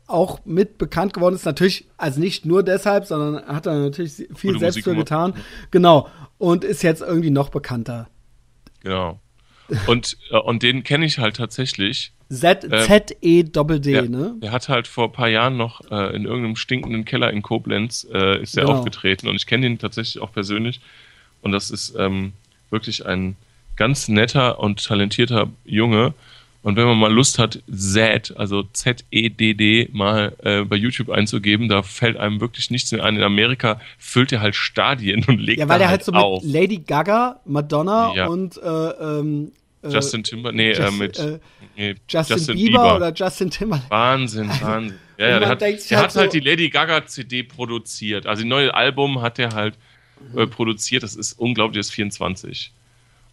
[0.07, 1.45] auch mit bekannt geworden ist.
[1.45, 5.33] Natürlich, also nicht nur deshalb, sondern hat er natürlich viel Gute selbst Musik für getan.
[5.69, 6.07] Genau.
[6.37, 8.07] Und ist jetzt irgendwie noch bekannter.
[8.79, 9.19] Genau.
[9.87, 12.11] Und, äh, und den kenne ich halt tatsächlich.
[12.29, 14.35] Z-E-D-D, äh, ne?
[14.41, 18.07] Der hat halt vor ein paar Jahren noch äh, in irgendeinem stinkenden Keller in Koblenz
[18.13, 18.77] äh, ist er genau.
[18.77, 20.79] aufgetreten und ich kenne ihn tatsächlich auch persönlich.
[21.41, 22.33] Und das ist ähm,
[22.69, 23.35] wirklich ein
[23.75, 26.13] ganz netter und talentierter Junge.
[26.63, 31.81] Und wenn man mal Lust hat, Z, also Z-E-D-D, mal äh, bei YouTube einzugeben, da
[31.81, 33.15] fällt einem wirklich nichts mehr ein.
[33.15, 36.43] In Amerika füllt er halt Stadien und legt Ja, weil er halt, halt so auf.
[36.43, 38.27] mit Lady Gaga, Madonna ja.
[38.27, 41.39] und äh, ähm, äh, Justin Timber, nee, Just, äh, mit äh,
[41.75, 43.89] nee, Justin, Justin Bieber, Bieber, oder Justin Timberlake.
[43.89, 44.99] Wahnsinn, Wahnsinn.
[45.17, 48.25] Ja, ja, der hat, der halt, hat halt die Lady Gaga CD produziert.
[48.25, 49.75] Also, die neue Album hat er halt
[50.35, 51.03] äh, produziert.
[51.03, 52.71] Das ist unglaublich, das ist 24.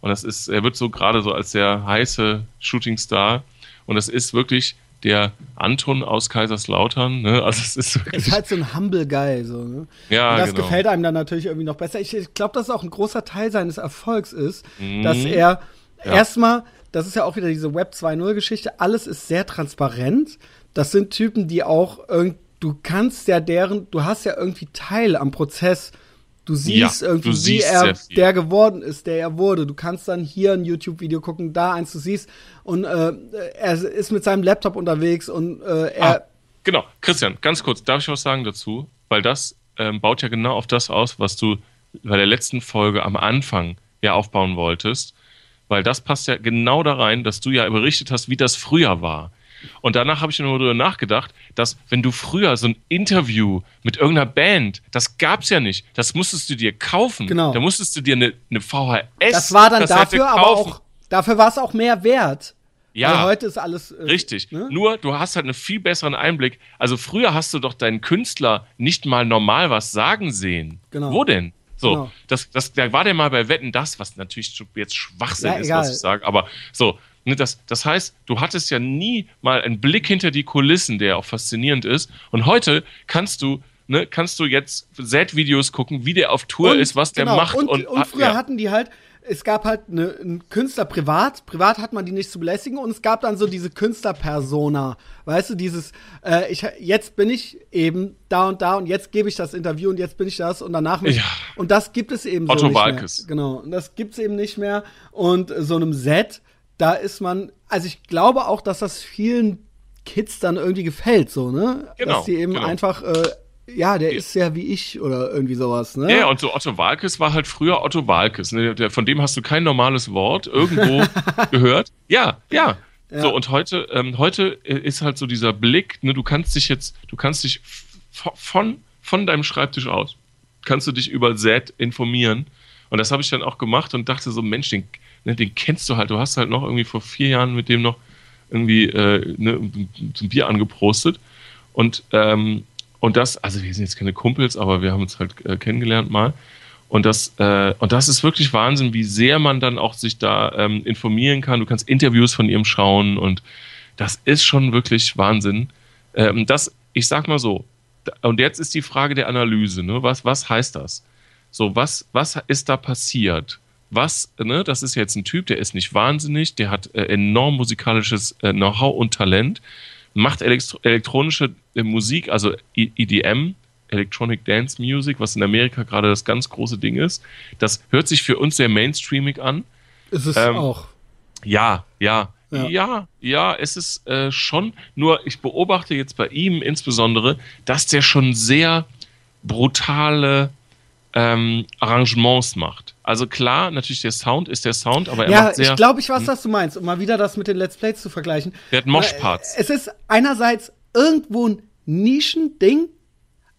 [0.01, 3.43] Und das ist, er wird so gerade so als der heiße Shootingstar.
[3.85, 7.21] Und das ist wirklich der Anton aus Kaiserslautern.
[7.21, 7.41] Ne?
[7.43, 9.43] Also es ist, ist halt so ein humble Guy.
[9.43, 9.87] So, ne?
[10.09, 10.63] Ja, Und das genau.
[10.63, 11.99] gefällt einem dann natürlich irgendwie noch besser.
[11.99, 15.03] Ich, ich glaube, dass auch ein großer Teil seines Erfolgs ist, mhm.
[15.03, 15.61] dass er
[16.03, 16.13] ja.
[16.13, 20.39] erstmal, das ist ja auch wieder diese Web 2.0-Geschichte, alles ist sehr transparent.
[20.73, 25.15] Das sind Typen, die auch irgendwie, du kannst ja deren, du hast ja irgendwie Teil
[25.15, 25.91] am Prozess
[26.49, 29.67] Du siehst ja, irgendwie, wie er der geworden ist, der er wurde.
[29.67, 32.27] Du kannst dann hier ein YouTube-Video gucken, da eins, du siehst.
[32.63, 33.13] Und äh,
[33.53, 36.09] er ist mit seinem Laptop unterwegs und äh, er.
[36.09, 36.21] Ah,
[36.63, 38.89] genau, Christian, ganz kurz, darf ich was sagen dazu?
[39.09, 41.57] Weil das ähm, baut ja genau auf das aus, was du
[42.01, 45.13] bei der letzten Folge am Anfang ja aufbauen wolltest.
[45.69, 49.01] Weil das passt ja genau da rein, dass du ja berichtet hast, wie das früher
[49.01, 49.31] war.
[49.81, 53.97] Und danach habe ich nur darüber nachgedacht, dass wenn du früher so ein Interview mit
[53.97, 57.27] irgendeiner Band, das gab es ja nicht, das musstest du dir kaufen.
[57.27, 57.53] Genau.
[57.53, 59.31] Da musstest du dir eine, eine VHS.
[59.31, 62.55] Das war dann dafür, aber auch dafür war es auch mehr wert.
[62.93, 63.13] Ja.
[63.13, 63.91] Weil heute ist alles.
[63.91, 64.51] Äh, richtig.
[64.51, 64.67] Ne?
[64.71, 66.59] Nur, du hast halt einen viel besseren Einblick.
[66.79, 70.79] Also, früher hast du doch deinen Künstler nicht mal normal was sagen sehen.
[70.89, 71.11] Genau.
[71.11, 71.53] Wo denn?
[71.79, 72.11] So, genau.
[72.27, 75.67] das, das, da war der mal bei Wetten, das, was natürlich jetzt Schwachsinn ja, ist,
[75.67, 75.79] egal.
[75.79, 79.81] was ich sage, aber so, Ne, das, das heißt, du hattest ja nie mal einen
[79.81, 82.09] Blick hinter die Kulissen, der auch faszinierend ist.
[82.31, 83.61] Und heute kannst du
[83.91, 87.37] Ne, kannst du jetzt Set-Videos gucken, wie der auf Tour und, ist, was der genau,
[87.37, 87.55] macht.
[87.55, 88.35] Und, und, und früher ja.
[88.35, 88.91] hatten die halt,
[89.29, 92.89] es gab halt eine, einen Künstler privat, privat hat man die nicht zu belästigen und
[92.89, 95.91] es gab dann so diese Künstlerpersona, weißt du, dieses,
[96.25, 99.89] äh, ich, jetzt bin ich eben da und da und jetzt gebe ich das Interview
[99.89, 101.03] und jetzt bin ich das und danach.
[101.03, 101.23] Ja.
[101.55, 103.19] Und das gibt es eben Otto so nicht Walkes.
[103.19, 103.27] mehr.
[103.27, 106.41] Genau, und das gibt es eben nicht mehr und so einem Set
[106.79, 109.67] da ist man, also ich glaube auch, dass das vielen
[110.05, 111.93] Kids dann irgendwie gefällt, so, ne?
[111.97, 112.65] Genau, dass die eben genau.
[112.65, 113.29] einfach, äh,
[113.75, 116.11] ja, der ist ja wie ich oder irgendwie sowas, ne?
[116.11, 118.51] Ja, und so Otto Walkes war halt früher Otto Walkes.
[118.51, 118.75] Ne?
[118.75, 121.03] Der, von dem hast du kein normales Wort irgendwo
[121.51, 121.91] gehört.
[122.07, 122.77] Ja, ja,
[123.09, 123.21] ja.
[123.21, 126.95] So, und heute, ähm, heute ist halt so dieser Blick, ne, du kannst dich jetzt,
[127.07, 127.61] du kannst dich
[128.11, 130.15] von, von deinem Schreibtisch aus,
[130.63, 132.45] kannst du dich über Z informieren.
[132.89, 134.87] Und das habe ich dann auch gemacht und dachte so, Mensch, den,
[135.23, 136.09] ne, den kennst du halt.
[136.09, 137.97] Du hast halt noch irgendwie vor vier Jahren mit dem noch
[138.49, 141.19] irgendwie äh, ne, ein Bier angeprostet.
[141.73, 142.63] Und, ähm,
[142.99, 146.09] und das, also wir sind jetzt keine Kumpels, aber wir haben uns halt äh, kennengelernt
[146.09, 146.33] mal.
[146.87, 150.51] Und das, äh, und das ist wirklich Wahnsinn, wie sehr man dann auch sich da
[150.57, 151.59] ähm, informieren kann.
[151.59, 153.43] Du kannst Interviews von ihm schauen und
[153.95, 155.69] das ist schon wirklich Wahnsinn.
[156.15, 157.63] Ähm, das, ich sag mal so,
[158.21, 160.01] und jetzt ist die Frage der Analyse, ne?
[160.01, 161.03] Was, was heißt das?
[161.51, 163.59] So, was, was ist da passiert?
[163.89, 167.55] was, ne, das ist jetzt ein Typ, der ist nicht wahnsinnig, der hat äh, enorm
[167.55, 169.61] musikalisches äh, Know-how und Talent,
[170.13, 173.55] macht elektro elektronische äh, Musik, also EDM,
[173.89, 177.23] Electronic Dance Music, was in Amerika gerade das ganz große Ding ist.
[177.57, 179.63] Das hört sich für uns sehr mainstreamig an.
[180.11, 180.87] Ist es ähm, auch.
[181.43, 186.61] Ja, ja, ja, ja, ja, es ist äh, schon, nur ich beobachte jetzt bei ihm
[186.61, 188.85] insbesondere, dass der schon sehr
[189.43, 190.49] brutale
[191.13, 192.95] ähm, Arrangements macht.
[193.03, 195.65] Also klar, natürlich der Sound ist der Sound, aber er ja, macht sehr.
[195.65, 196.27] Ja, ich glaube, ich weiß, hm?
[196.27, 198.53] was du meinst, um mal wieder das mit den Let's Plays zu vergleichen.
[198.71, 199.55] Der hat Moshparts.
[199.57, 202.89] Es ist einerseits irgendwo ein Nischending,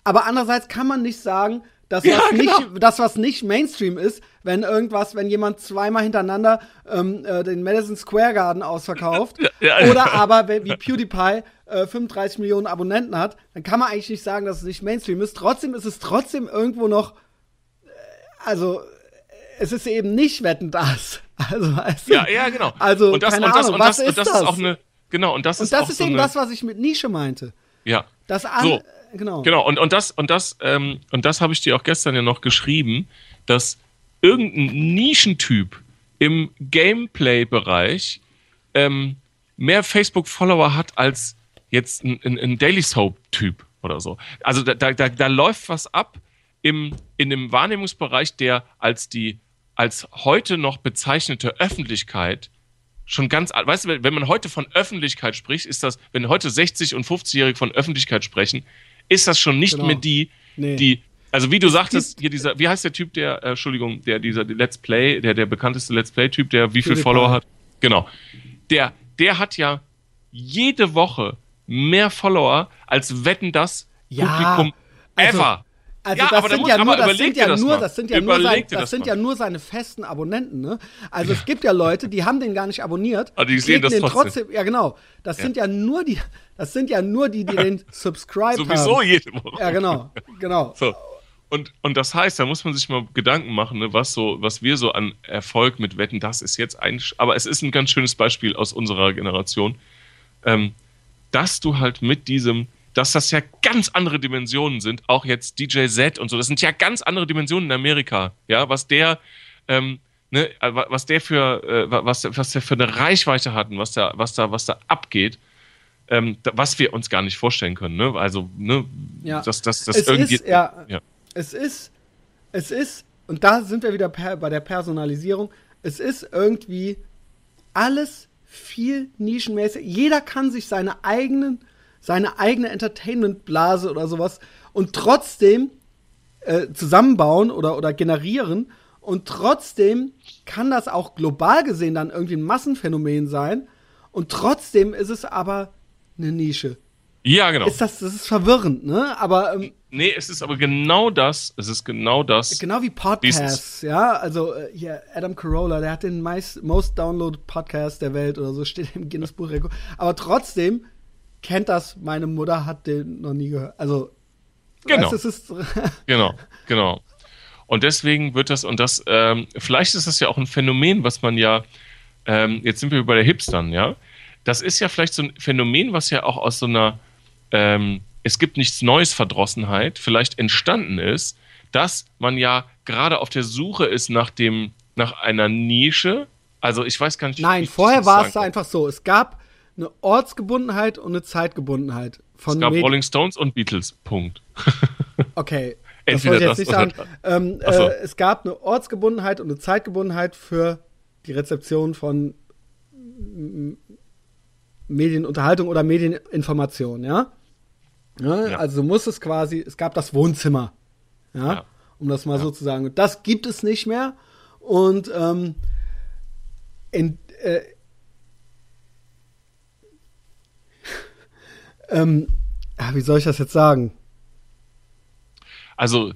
[0.05, 2.59] aber andererseits kann man nicht sagen, dass ja, was genau.
[2.60, 7.64] nicht, das was nicht Mainstream ist, wenn irgendwas, wenn jemand zweimal hintereinander ähm, äh, den
[7.64, 13.36] Madison Square Garden ausverkauft ja, ja, oder aber wie PewDiePie äh, 35 Millionen Abonnenten hat,
[13.55, 15.36] dann kann man eigentlich nicht sagen, dass es nicht Mainstream ist.
[15.36, 17.14] Trotzdem ist es trotzdem irgendwo noch
[18.44, 18.80] also
[19.58, 21.20] es ist eben nicht Wetten das.
[21.50, 22.74] Also, du, ja, ja, genau.
[22.78, 24.42] Also, und das, keine und das, Ahnung, und das, was und das ist das?
[24.42, 26.36] ist auch eine, genau, und das und ist das auch ist so eben eine, das,
[26.36, 27.54] was ich mit Nische meinte.
[27.84, 28.04] Ja.
[28.26, 28.82] Das an, so.
[29.14, 29.40] genau.
[29.40, 32.20] Genau, und, und das, und das, ähm, und das habe ich dir auch gestern ja
[32.20, 33.08] noch geschrieben,
[33.46, 33.78] dass
[34.20, 35.80] irgendein Nischentyp
[36.18, 38.20] im Gameplay-Bereich
[38.74, 39.16] ähm,
[39.56, 41.36] mehr Facebook-Follower hat als
[41.70, 44.18] jetzt ein, ein, ein Daily Soap-Typ oder so.
[44.42, 46.18] Also da, da, da läuft was ab
[46.62, 49.41] im, in dem Wahrnehmungsbereich, der als die
[49.74, 52.51] als heute noch bezeichnete Öffentlichkeit
[53.07, 56.95] schon ganz, weißt du, wenn man heute von Öffentlichkeit spricht, ist das, wenn heute 60
[56.95, 58.62] und 50-Jährige von Öffentlichkeit sprechen,
[59.09, 59.87] ist das schon nicht genau.
[59.87, 60.77] mehr die, nee.
[60.77, 64.20] die, also wie du sagtest, hier dieser, wie heißt der Typ, der, äh, Entschuldigung, der,
[64.20, 67.47] dieser Let's Play, der, der bekannteste Let's Play-Typ, der wie viele Follower hat?
[67.81, 68.09] Genau.
[68.70, 69.81] Der, der hat ja
[70.31, 74.73] jede Woche mehr Follower als Wetten das ja, Publikum
[75.16, 75.65] also, ever.
[76.02, 78.40] Also ja, das, sind ja nur, das sind ja das nur, das sind ja nur,
[78.40, 80.78] sein, das, das sind ja nur seine festen Abonnenten, ne?
[81.10, 81.39] Also ja.
[81.39, 84.10] es gibt ja Leute, die haben den gar nicht abonniert, aber die sehen das trotzdem.
[84.10, 84.51] trotzdem.
[84.51, 84.97] Ja, genau.
[85.22, 86.18] Das sind ja nur die,
[86.56, 89.06] das sind ja nur die, die den subscribe Sowieso haben.
[89.06, 89.60] jede Woche.
[89.60, 90.72] Ja, genau, genau.
[90.74, 90.94] So.
[91.51, 94.62] Und, und das heißt, da muss man sich mal Gedanken machen, ne, was so, was
[94.62, 97.90] wir so an Erfolg mit Wetten, das ist jetzt ein, aber es ist ein ganz
[97.90, 99.74] schönes Beispiel aus unserer Generation.
[100.47, 100.74] Ähm,
[101.32, 105.86] dass du halt mit diesem, dass das ja ganz andere Dimensionen sind, auch jetzt DJ
[105.86, 109.18] Z und so, das sind ja ganz andere Dimensionen in Amerika, ja, was der,
[109.68, 110.00] ähm,
[110.30, 114.12] ne, was der für, äh, was, was der für eine Reichweite hat und was da,
[114.16, 115.38] was da, was da abgeht,
[116.08, 118.14] ähm, was wir uns gar nicht vorstellen können, ne?
[118.16, 118.84] Also, ne,
[119.22, 119.40] ja.
[119.42, 120.34] dass das, das irgendwie.
[120.34, 121.00] Ist, ja, ja,
[121.34, 121.92] es ist,
[122.52, 125.50] es ist, und da sind wir wieder bei der Personalisierung,
[125.82, 126.98] es ist irgendwie
[127.72, 129.86] alles viel nischenmäßig.
[129.86, 131.60] Jeder kann sich seine eigenen,
[132.01, 134.40] seine eigene Entertainment-Blase oder sowas
[134.72, 135.70] und trotzdem
[136.40, 138.72] äh, zusammenbauen oder, oder generieren.
[139.01, 140.12] Und trotzdem
[140.44, 143.68] kann das auch global gesehen dann irgendwie ein Massenphänomen sein.
[144.12, 145.72] Und trotzdem ist es aber
[146.18, 146.77] eine Nische.
[147.22, 147.66] Ja, genau.
[147.66, 149.18] Ist das, das ist verwirrend, ne?
[149.18, 151.52] Aber ähm, Nee, es ist aber genau das.
[151.56, 152.60] Es ist genau das.
[152.60, 154.12] Genau wie Podcasts, ja.
[154.12, 158.52] Also äh, hier, Adam Carolla, der hat den meist, most downloaded Podcast der Welt oder
[158.52, 159.72] so, steht im Guinness Buch Rekord.
[159.98, 160.85] Aber trotzdem
[161.42, 163.78] kennt das meine Mutter, hat den noch nie gehört.
[163.78, 164.10] Also,
[164.86, 165.12] genau.
[165.12, 165.52] Weißt, ist
[166.06, 166.34] genau,
[166.66, 167.00] genau.
[167.66, 171.22] Und deswegen wird das, und das, ähm, vielleicht ist das ja auch ein Phänomen, was
[171.22, 171.62] man ja,
[172.26, 173.96] ähm, jetzt sind wir bei der Hipstern, ja.
[174.44, 176.98] Das ist ja vielleicht so ein Phänomen, was ja auch aus so einer,
[177.52, 181.38] ähm, es gibt nichts Neues Verdrossenheit vielleicht entstanden ist,
[181.72, 186.26] dass man ja gerade auf der Suche ist nach dem, nach einer Nische.
[186.60, 187.40] Also ich weiß gar nicht.
[187.40, 188.88] Nein, vorher war es einfach so.
[188.88, 189.39] Es gab
[189.81, 192.23] eine Ortsgebundenheit und eine Zeitgebundenheit.
[192.36, 193.93] Von es gab Medi Rolling Stones und Beatles.
[194.05, 194.43] Punkt.
[195.35, 195.77] okay.
[196.07, 196.93] Das wollte ich jetzt das nicht sagen.
[197.23, 197.89] Ähm, so.
[197.89, 200.81] äh, es gab eine Ortsgebundenheit und eine Zeitgebundenheit für
[201.27, 202.35] die Rezeption von
[204.89, 207.32] Medienunterhaltung oder Medieninformation, ja?
[208.19, 208.51] Ne?
[208.51, 208.59] Ja.
[208.59, 210.73] Also muss es quasi, es gab das Wohnzimmer,
[211.32, 211.65] ja, ja.
[211.98, 212.43] um das mal ja.
[212.43, 212.86] so zu sagen.
[212.86, 214.16] Und das gibt es nicht mehr.
[214.59, 215.55] Und ähm,
[216.90, 217.61] in, äh,
[221.90, 222.28] ähm,
[222.92, 223.92] wie soll ich das jetzt sagen?
[225.76, 226.12] Also,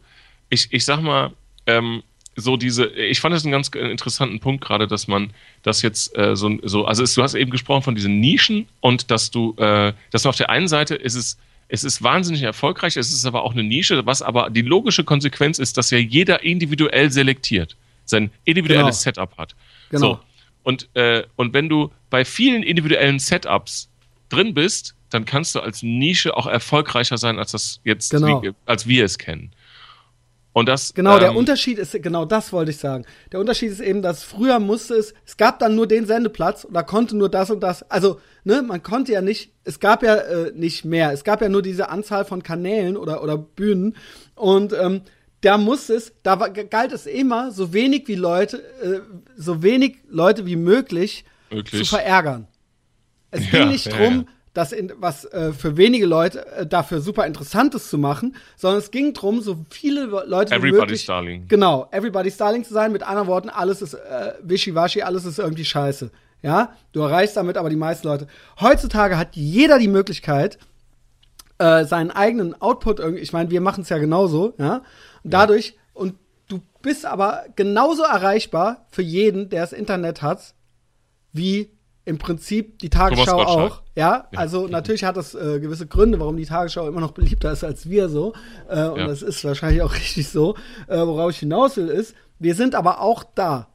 [0.48, 1.32] ich, ich sag mal,
[1.66, 2.02] ähm,
[2.36, 5.30] so diese, ich fand das einen ganz interessanten Punkt gerade, dass man
[5.62, 9.10] das jetzt äh, so, so, also es, du hast eben gesprochen von diesen Nischen und
[9.10, 11.38] dass du, äh, dass auf der einen Seite ist es
[11.68, 15.58] es ist wahnsinnig erfolgreich, es ist aber auch eine Nische, was aber die logische Konsequenz
[15.58, 19.14] ist, dass ja jeder individuell selektiert, sein individuelles genau.
[19.14, 19.56] Setup hat.
[19.90, 20.00] Genau.
[20.00, 20.20] So.
[20.62, 23.88] Und, äh, und wenn du bei vielen individuellen Setups
[24.28, 28.42] drin bist, dann kannst du als Nische auch erfolgreicher sein, als das jetzt, genau.
[28.42, 29.52] wie, als wir es kennen.
[30.54, 33.04] Und das, genau, ähm, der Unterschied ist, genau das wollte ich sagen.
[33.32, 36.74] Der Unterschied ist eben, dass früher musste es, es gab dann nur den Sendeplatz und
[36.74, 37.88] da konnte nur das und das.
[37.90, 41.12] Also, ne, man konnte ja nicht, es gab ja äh, nicht mehr.
[41.12, 43.96] Es gab ja nur diese Anzahl von Kanälen oder, oder Bühnen.
[44.36, 45.02] Und ähm,
[45.40, 49.00] da musste es, da war, galt es immer, so wenig wie Leute, äh,
[49.36, 51.82] so wenig Leute wie möglich, möglich.
[51.82, 52.46] zu verärgern.
[53.32, 56.66] Es ja, ging nicht ja, drum, ja das in, was äh, für wenige Leute äh,
[56.66, 61.06] dafür super interessantes zu machen, sondern es ging darum, so viele Leute Everybody's wie möglich,
[61.06, 61.48] Darling.
[61.48, 62.92] Genau, Everybody's Darling zu sein.
[62.92, 66.10] Mit anderen Worten, alles ist äh, wischiwaschi, alles ist irgendwie scheiße.
[66.40, 68.28] Ja, du erreichst damit aber die meisten Leute.
[68.60, 70.58] Heutzutage hat jeder die Möglichkeit,
[71.58, 74.82] äh, seinen eigenen Output irgendwie, ich meine, wir machen es ja genauso, ja,
[75.22, 75.74] und dadurch, ja.
[75.94, 76.14] und
[76.48, 80.54] du bist aber genauso erreichbar für jeden, der das Internet hat,
[81.32, 81.70] wie
[82.04, 83.82] im Prinzip die Tagesschau auch.
[83.96, 87.64] Ja, also natürlich hat das äh, gewisse Gründe, warum die Tagesschau immer noch beliebter ist
[87.64, 88.34] als wir so.
[88.68, 89.06] Äh, und ja.
[89.06, 90.54] das ist wahrscheinlich auch richtig so.
[90.86, 93.68] Äh, worauf ich hinaus will, ist, wir sind aber auch da.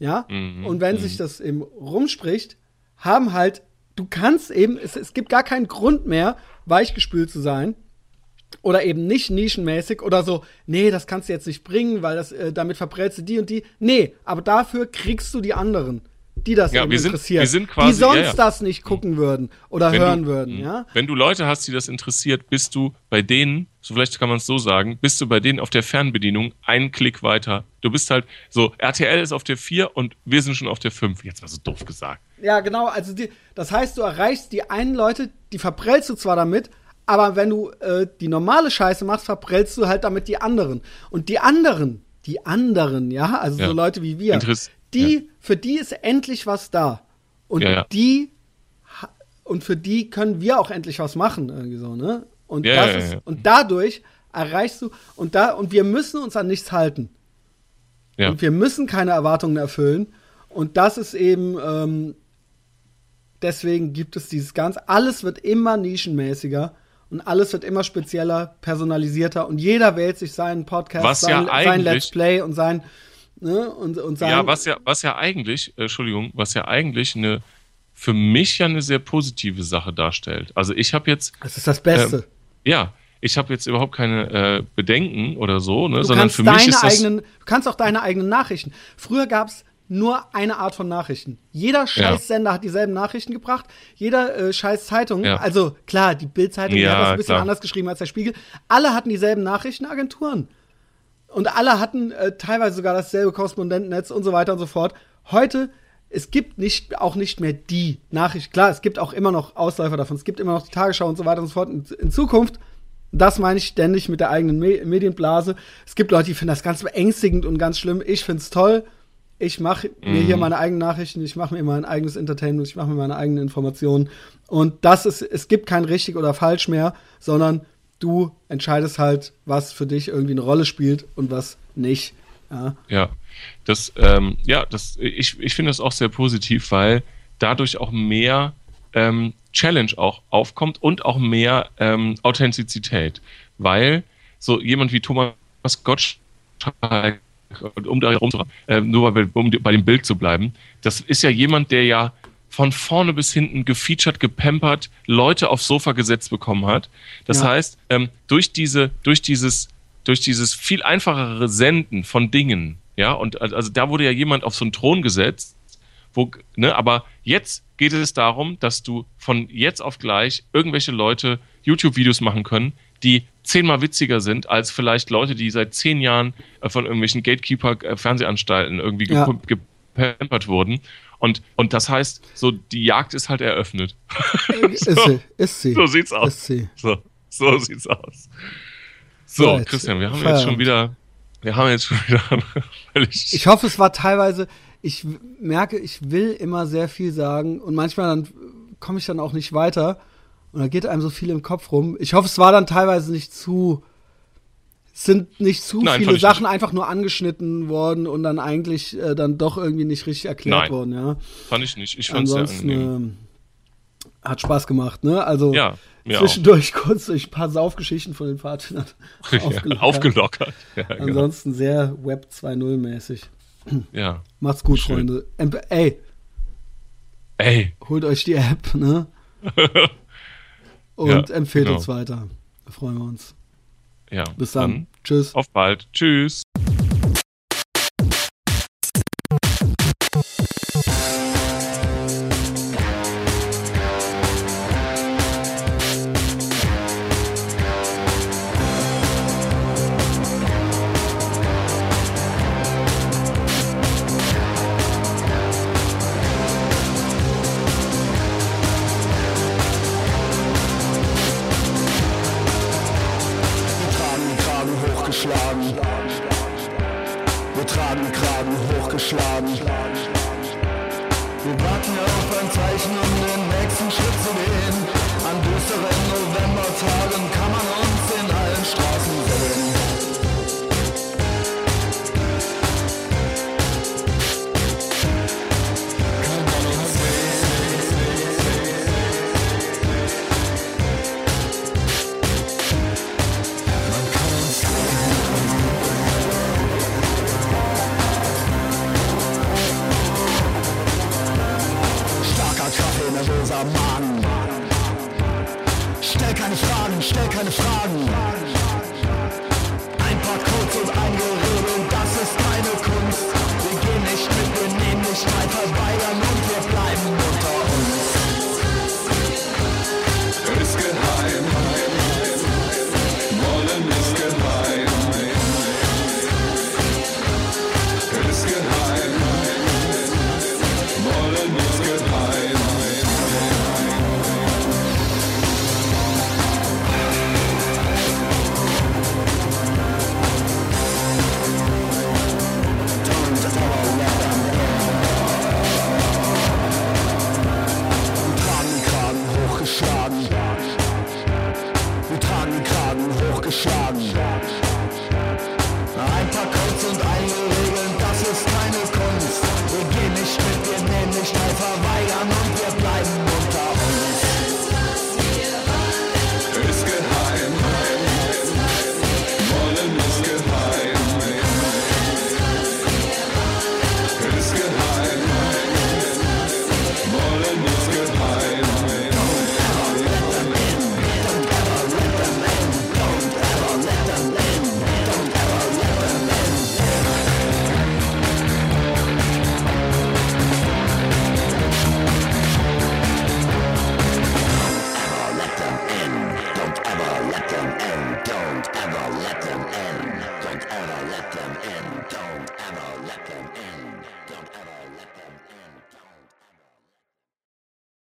[0.00, 0.26] Ja.
[0.30, 0.66] Mhm.
[0.66, 1.00] Und wenn mhm.
[1.00, 2.56] sich das eben rumspricht,
[2.96, 3.62] haben halt,
[3.96, 7.74] du kannst eben, es, es gibt gar keinen Grund mehr, weichgespült zu sein
[8.62, 12.32] oder eben nicht nischenmäßig oder so, nee, das kannst du jetzt nicht bringen, weil das
[12.32, 13.64] äh, damit verprellst du die und die.
[13.78, 16.00] Nee, aber dafür kriegst du die anderen
[16.46, 18.32] die das ja, wir sind, interessiert, wir sind quasi, die sonst ja, ja.
[18.34, 20.86] das nicht gucken würden oder wenn hören du, würden, ja?
[20.92, 24.38] Wenn du Leute hast, die das interessiert, bist du bei denen, so vielleicht kann man
[24.38, 27.64] es so sagen, bist du bei denen auf der Fernbedienung einen Klick weiter.
[27.80, 30.90] Du bist halt so, RTL ist auf der 4 und wir sind schon auf der
[30.90, 31.24] 5.
[31.24, 32.20] Jetzt war so doof gesagt.
[32.42, 36.36] Ja, genau, also die, das heißt, du erreichst die einen Leute, die verprellst du zwar
[36.36, 36.70] damit,
[37.06, 40.82] aber wenn du äh, die normale Scheiße machst, verprellst du halt damit die anderen.
[41.10, 43.66] Und die anderen, die anderen, ja, also ja.
[43.66, 45.20] so Leute wie wir, Interess die, ja.
[45.40, 47.02] für die ist endlich was da.
[47.48, 47.86] Und ja, ja.
[47.92, 48.30] die
[49.44, 52.26] und für die können wir auch endlich was machen, irgendwie so, ne?
[52.46, 54.02] Und das ist, und dadurch
[54.32, 57.10] erreichst du, und da, und wir müssen uns an nichts halten.
[58.30, 60.12] Und wir müssen keine Erwartungen erfüllen.
[60.48, 62.14] Und das ist eben, ähm,
[63.42, 66.74] deswegen gibt es dieses Ganze, alles wird immer nischenmäßiger
[67.10, 72.10] und alles wird immer spezieller, personalisierter und jeder wählt sich seinen Podcast, sein, sein Let's
[72.10, 72.82] Play und sein,
[73.40, 77.16] ne, und, und sagen, Ja, was ja, was ja eigentlich, äh, Entschuldigung, was ja eigentlich
[77.16, 77.42] eine,
[77.94, 80.52] für mich ja eine sehr positive Sache darstellt.
[80.54, 81.32] Also ich habe jetzt.
[81.42, 82.26] Das ist das Beste.
[82.64, 86.42] Äh, ja, ich habe jetzt überhaupt keine äh, Bedenken oder so, ne, du sondern für
[86.42, 86.98] mich ist das.
[87.00, 88.72] Eigenen, du kannst auch deine eigenen Nachrichten.
[88.96, 91.38] Früher gab es nur eine Art von Nachrichten.
[91.52, 92.54] Jeder Scheißsender ja.
[92.54, 93.66] hat dieselben Nachrichten gebracht.
[93.96, 95.36] Jeder äh, scheiß Zeitung, ja.
[95.36, 97.40] also klar, die Bildzeitung ja, hat das ein bisschen klar.
[97.42, 98.32] anders geschrieben als der Spiegel.
[98.68, 100.48] Alle hatten dieselben Nachrichtenagenturen.
[101.34, 104.94] Und alle hatten äh, teilweise sogar dasselbe Korrespondentennetz und so weiter und so fort.
[105.30, 105.70] Heute
[106.14, 108.52] es gibt nicht, auch nicht mehr die Nachricht.
[108.52, 110.16] Klar, es gibt auch immer noch Ausläufer davon.
[110.16, 111.68] Es gibt immer noch die Tagesschau und so weiter und so fort.
[111.68, 112.60] In, in Zukunft,
[113.10, 115.56] das meine ich ständig mit der eigenen Me Medienblase.
[115.84, 118.00] Es gibt Leute, die finden das ganz beängstigend und ganz schlimm.
[118.06, 118.84] Ich finde es toll.
[119.40, 120.12] Ich mache mhm.
[120.12, 120.40] mir hier mhm.
[120.42, 124.08] meine eigenen Nachrichten, ich mache mir mein eigenes Entertainment, ich mache mir meine eigenen Informationen.
[124.46, 127.62] Und das ist, es gibt kein richtig oder falsch mehr, sondern
[128.04, 132.12] du entscheidest halt, was für dich irgendwie eine Rolle spielt und was nicht.
[132.50, 132.76] Ja.
[132.88, 133.08] ja.
[133.64, 137.02] Das, ähm, ja, das, ich, ich finde das auch sehr positiv, weil
[137.38, 138.52] dadurch auch mehr
[138.92, 143.22] ähm, Challenge auch aufkommt und auch mehr ähm, Authentizität.
[143.58, 144.04] Weil
[144.38, 145.34] so jemand wie Thomas
[145.82, 147.20] Gottschalk,
[147.86, 148.30] um da herum
[148.66, 150.52] äh, nur bei, um bei dem Bild zu bleiben,
[150.82, 152.12] das ist ja jemand, der ja
[152.54, 156.88] von vorne bis hinten gefeatured, gepampert, Leute aufs Sofa gesetzt bekommen hat.
[157.24, 157.48] Das ja.
[157.48, 159.68] heißt, ähm, durch diese, durch dieses,
[160.04, 164.54] durch dieses viel einfachere Senden von Dingen, ja, und also da wurde ja jemand auf
[164.54, 165.56] so einen Thron gesetzt,
[166.12, 171.40] wo, ne, aber jetzt geht es darum, dass du von jetzt auf gleich irgendwelche Leute
[171.64, 172.72] YouTube-Videos machen können,
[173.02, 178.78] die zehnmal witziger sind als vielleicht Leute, die seit zehn Jahren äh, von irgendwelchen Gatekeeper-Fernsehanstalten
[178.78, 179.28] irgendwie ja.
[179.46, 180.80] gepampert wurden.
[181.24, 183.96] Und, und das heißt, so die Jagd ist halt eröffnet.
[184.46, 185.72] so, ist sie, ist sie.
[185.72, 186.46] So sieht's aus.
[186.76, 186.98] So,
[187.30, 188.28] so sieht's aus.
[189.26, 190.38] So, ja, Christian, wir haben Feierabend.
[190.38, 190.96] jetzt schon wieder
[191.44, 192.22] wir haben jetzt schon wieder.
[193.12, 194.48] Ich hoffe, es war teilweise.
[194.80, 195.06] Ich
[195.40, 198.28] merke, ich will immer sehr viel sagen und manchmal dann
[198.80, 199.98] komme ich dann auch nicht weiter
[200.52, 201.96] und da geht einem so viel im Kopf rum.
[202.00, 203.82] Ich hoffe, es war dann teilweise nicht zu
[204.96, 209.38] sind nicht zu Nein, viele Sachen einfach nur angeschnitten worden und dann eigentlich äh, dann
[209.38, 211.16] doch irgendwie nicht richtig erklärt Nein, worden, ja.
[211.48, 211.98] Fand ich nicht.
[211.98, 213.16] Ich fand es sehr angenehm.
[214.22, 215.24] Äh, hat Spaß gemacht, ne?
[215.24, 215.74] Also ja,
[216.08, 216.82] zwischendurch auch.
[216.82, 218.86] kurz durch ein paar Saufgeschichten von den Pfadfindern
[219.22, 219.82] aufgelockert.
[219.82, 220.54] aufgelockert.
[220.76, 221.02] Ja, genau.
[221.02, 223.22] Ansonsten sehr Web 2.0 mäßig.
[223.92, 224.22] Ja.
[224.38, 225.08] Macht's gut, Schön.
[225.08, 225.26] Freunde.
[225.70, 225.98] Ey.
[227.38, 227.74] Ey.
[227.88, 229.08] Holt euch die App, ne?
[230.94, 231.78] Und ja, empfehlt genau.
[231.78, 232.28] uns weiter.
[232.64, 233.34] Da freuen wir uns.
[234.10, 234.24] Ja.
[234.36, 234.70] Bis dann.
[234.70, 234.86] dann.
[235.02, 235.34] Tschüss.
[235.34, 235.88] Auf bald.
[235.92, 236.43] Tschüss.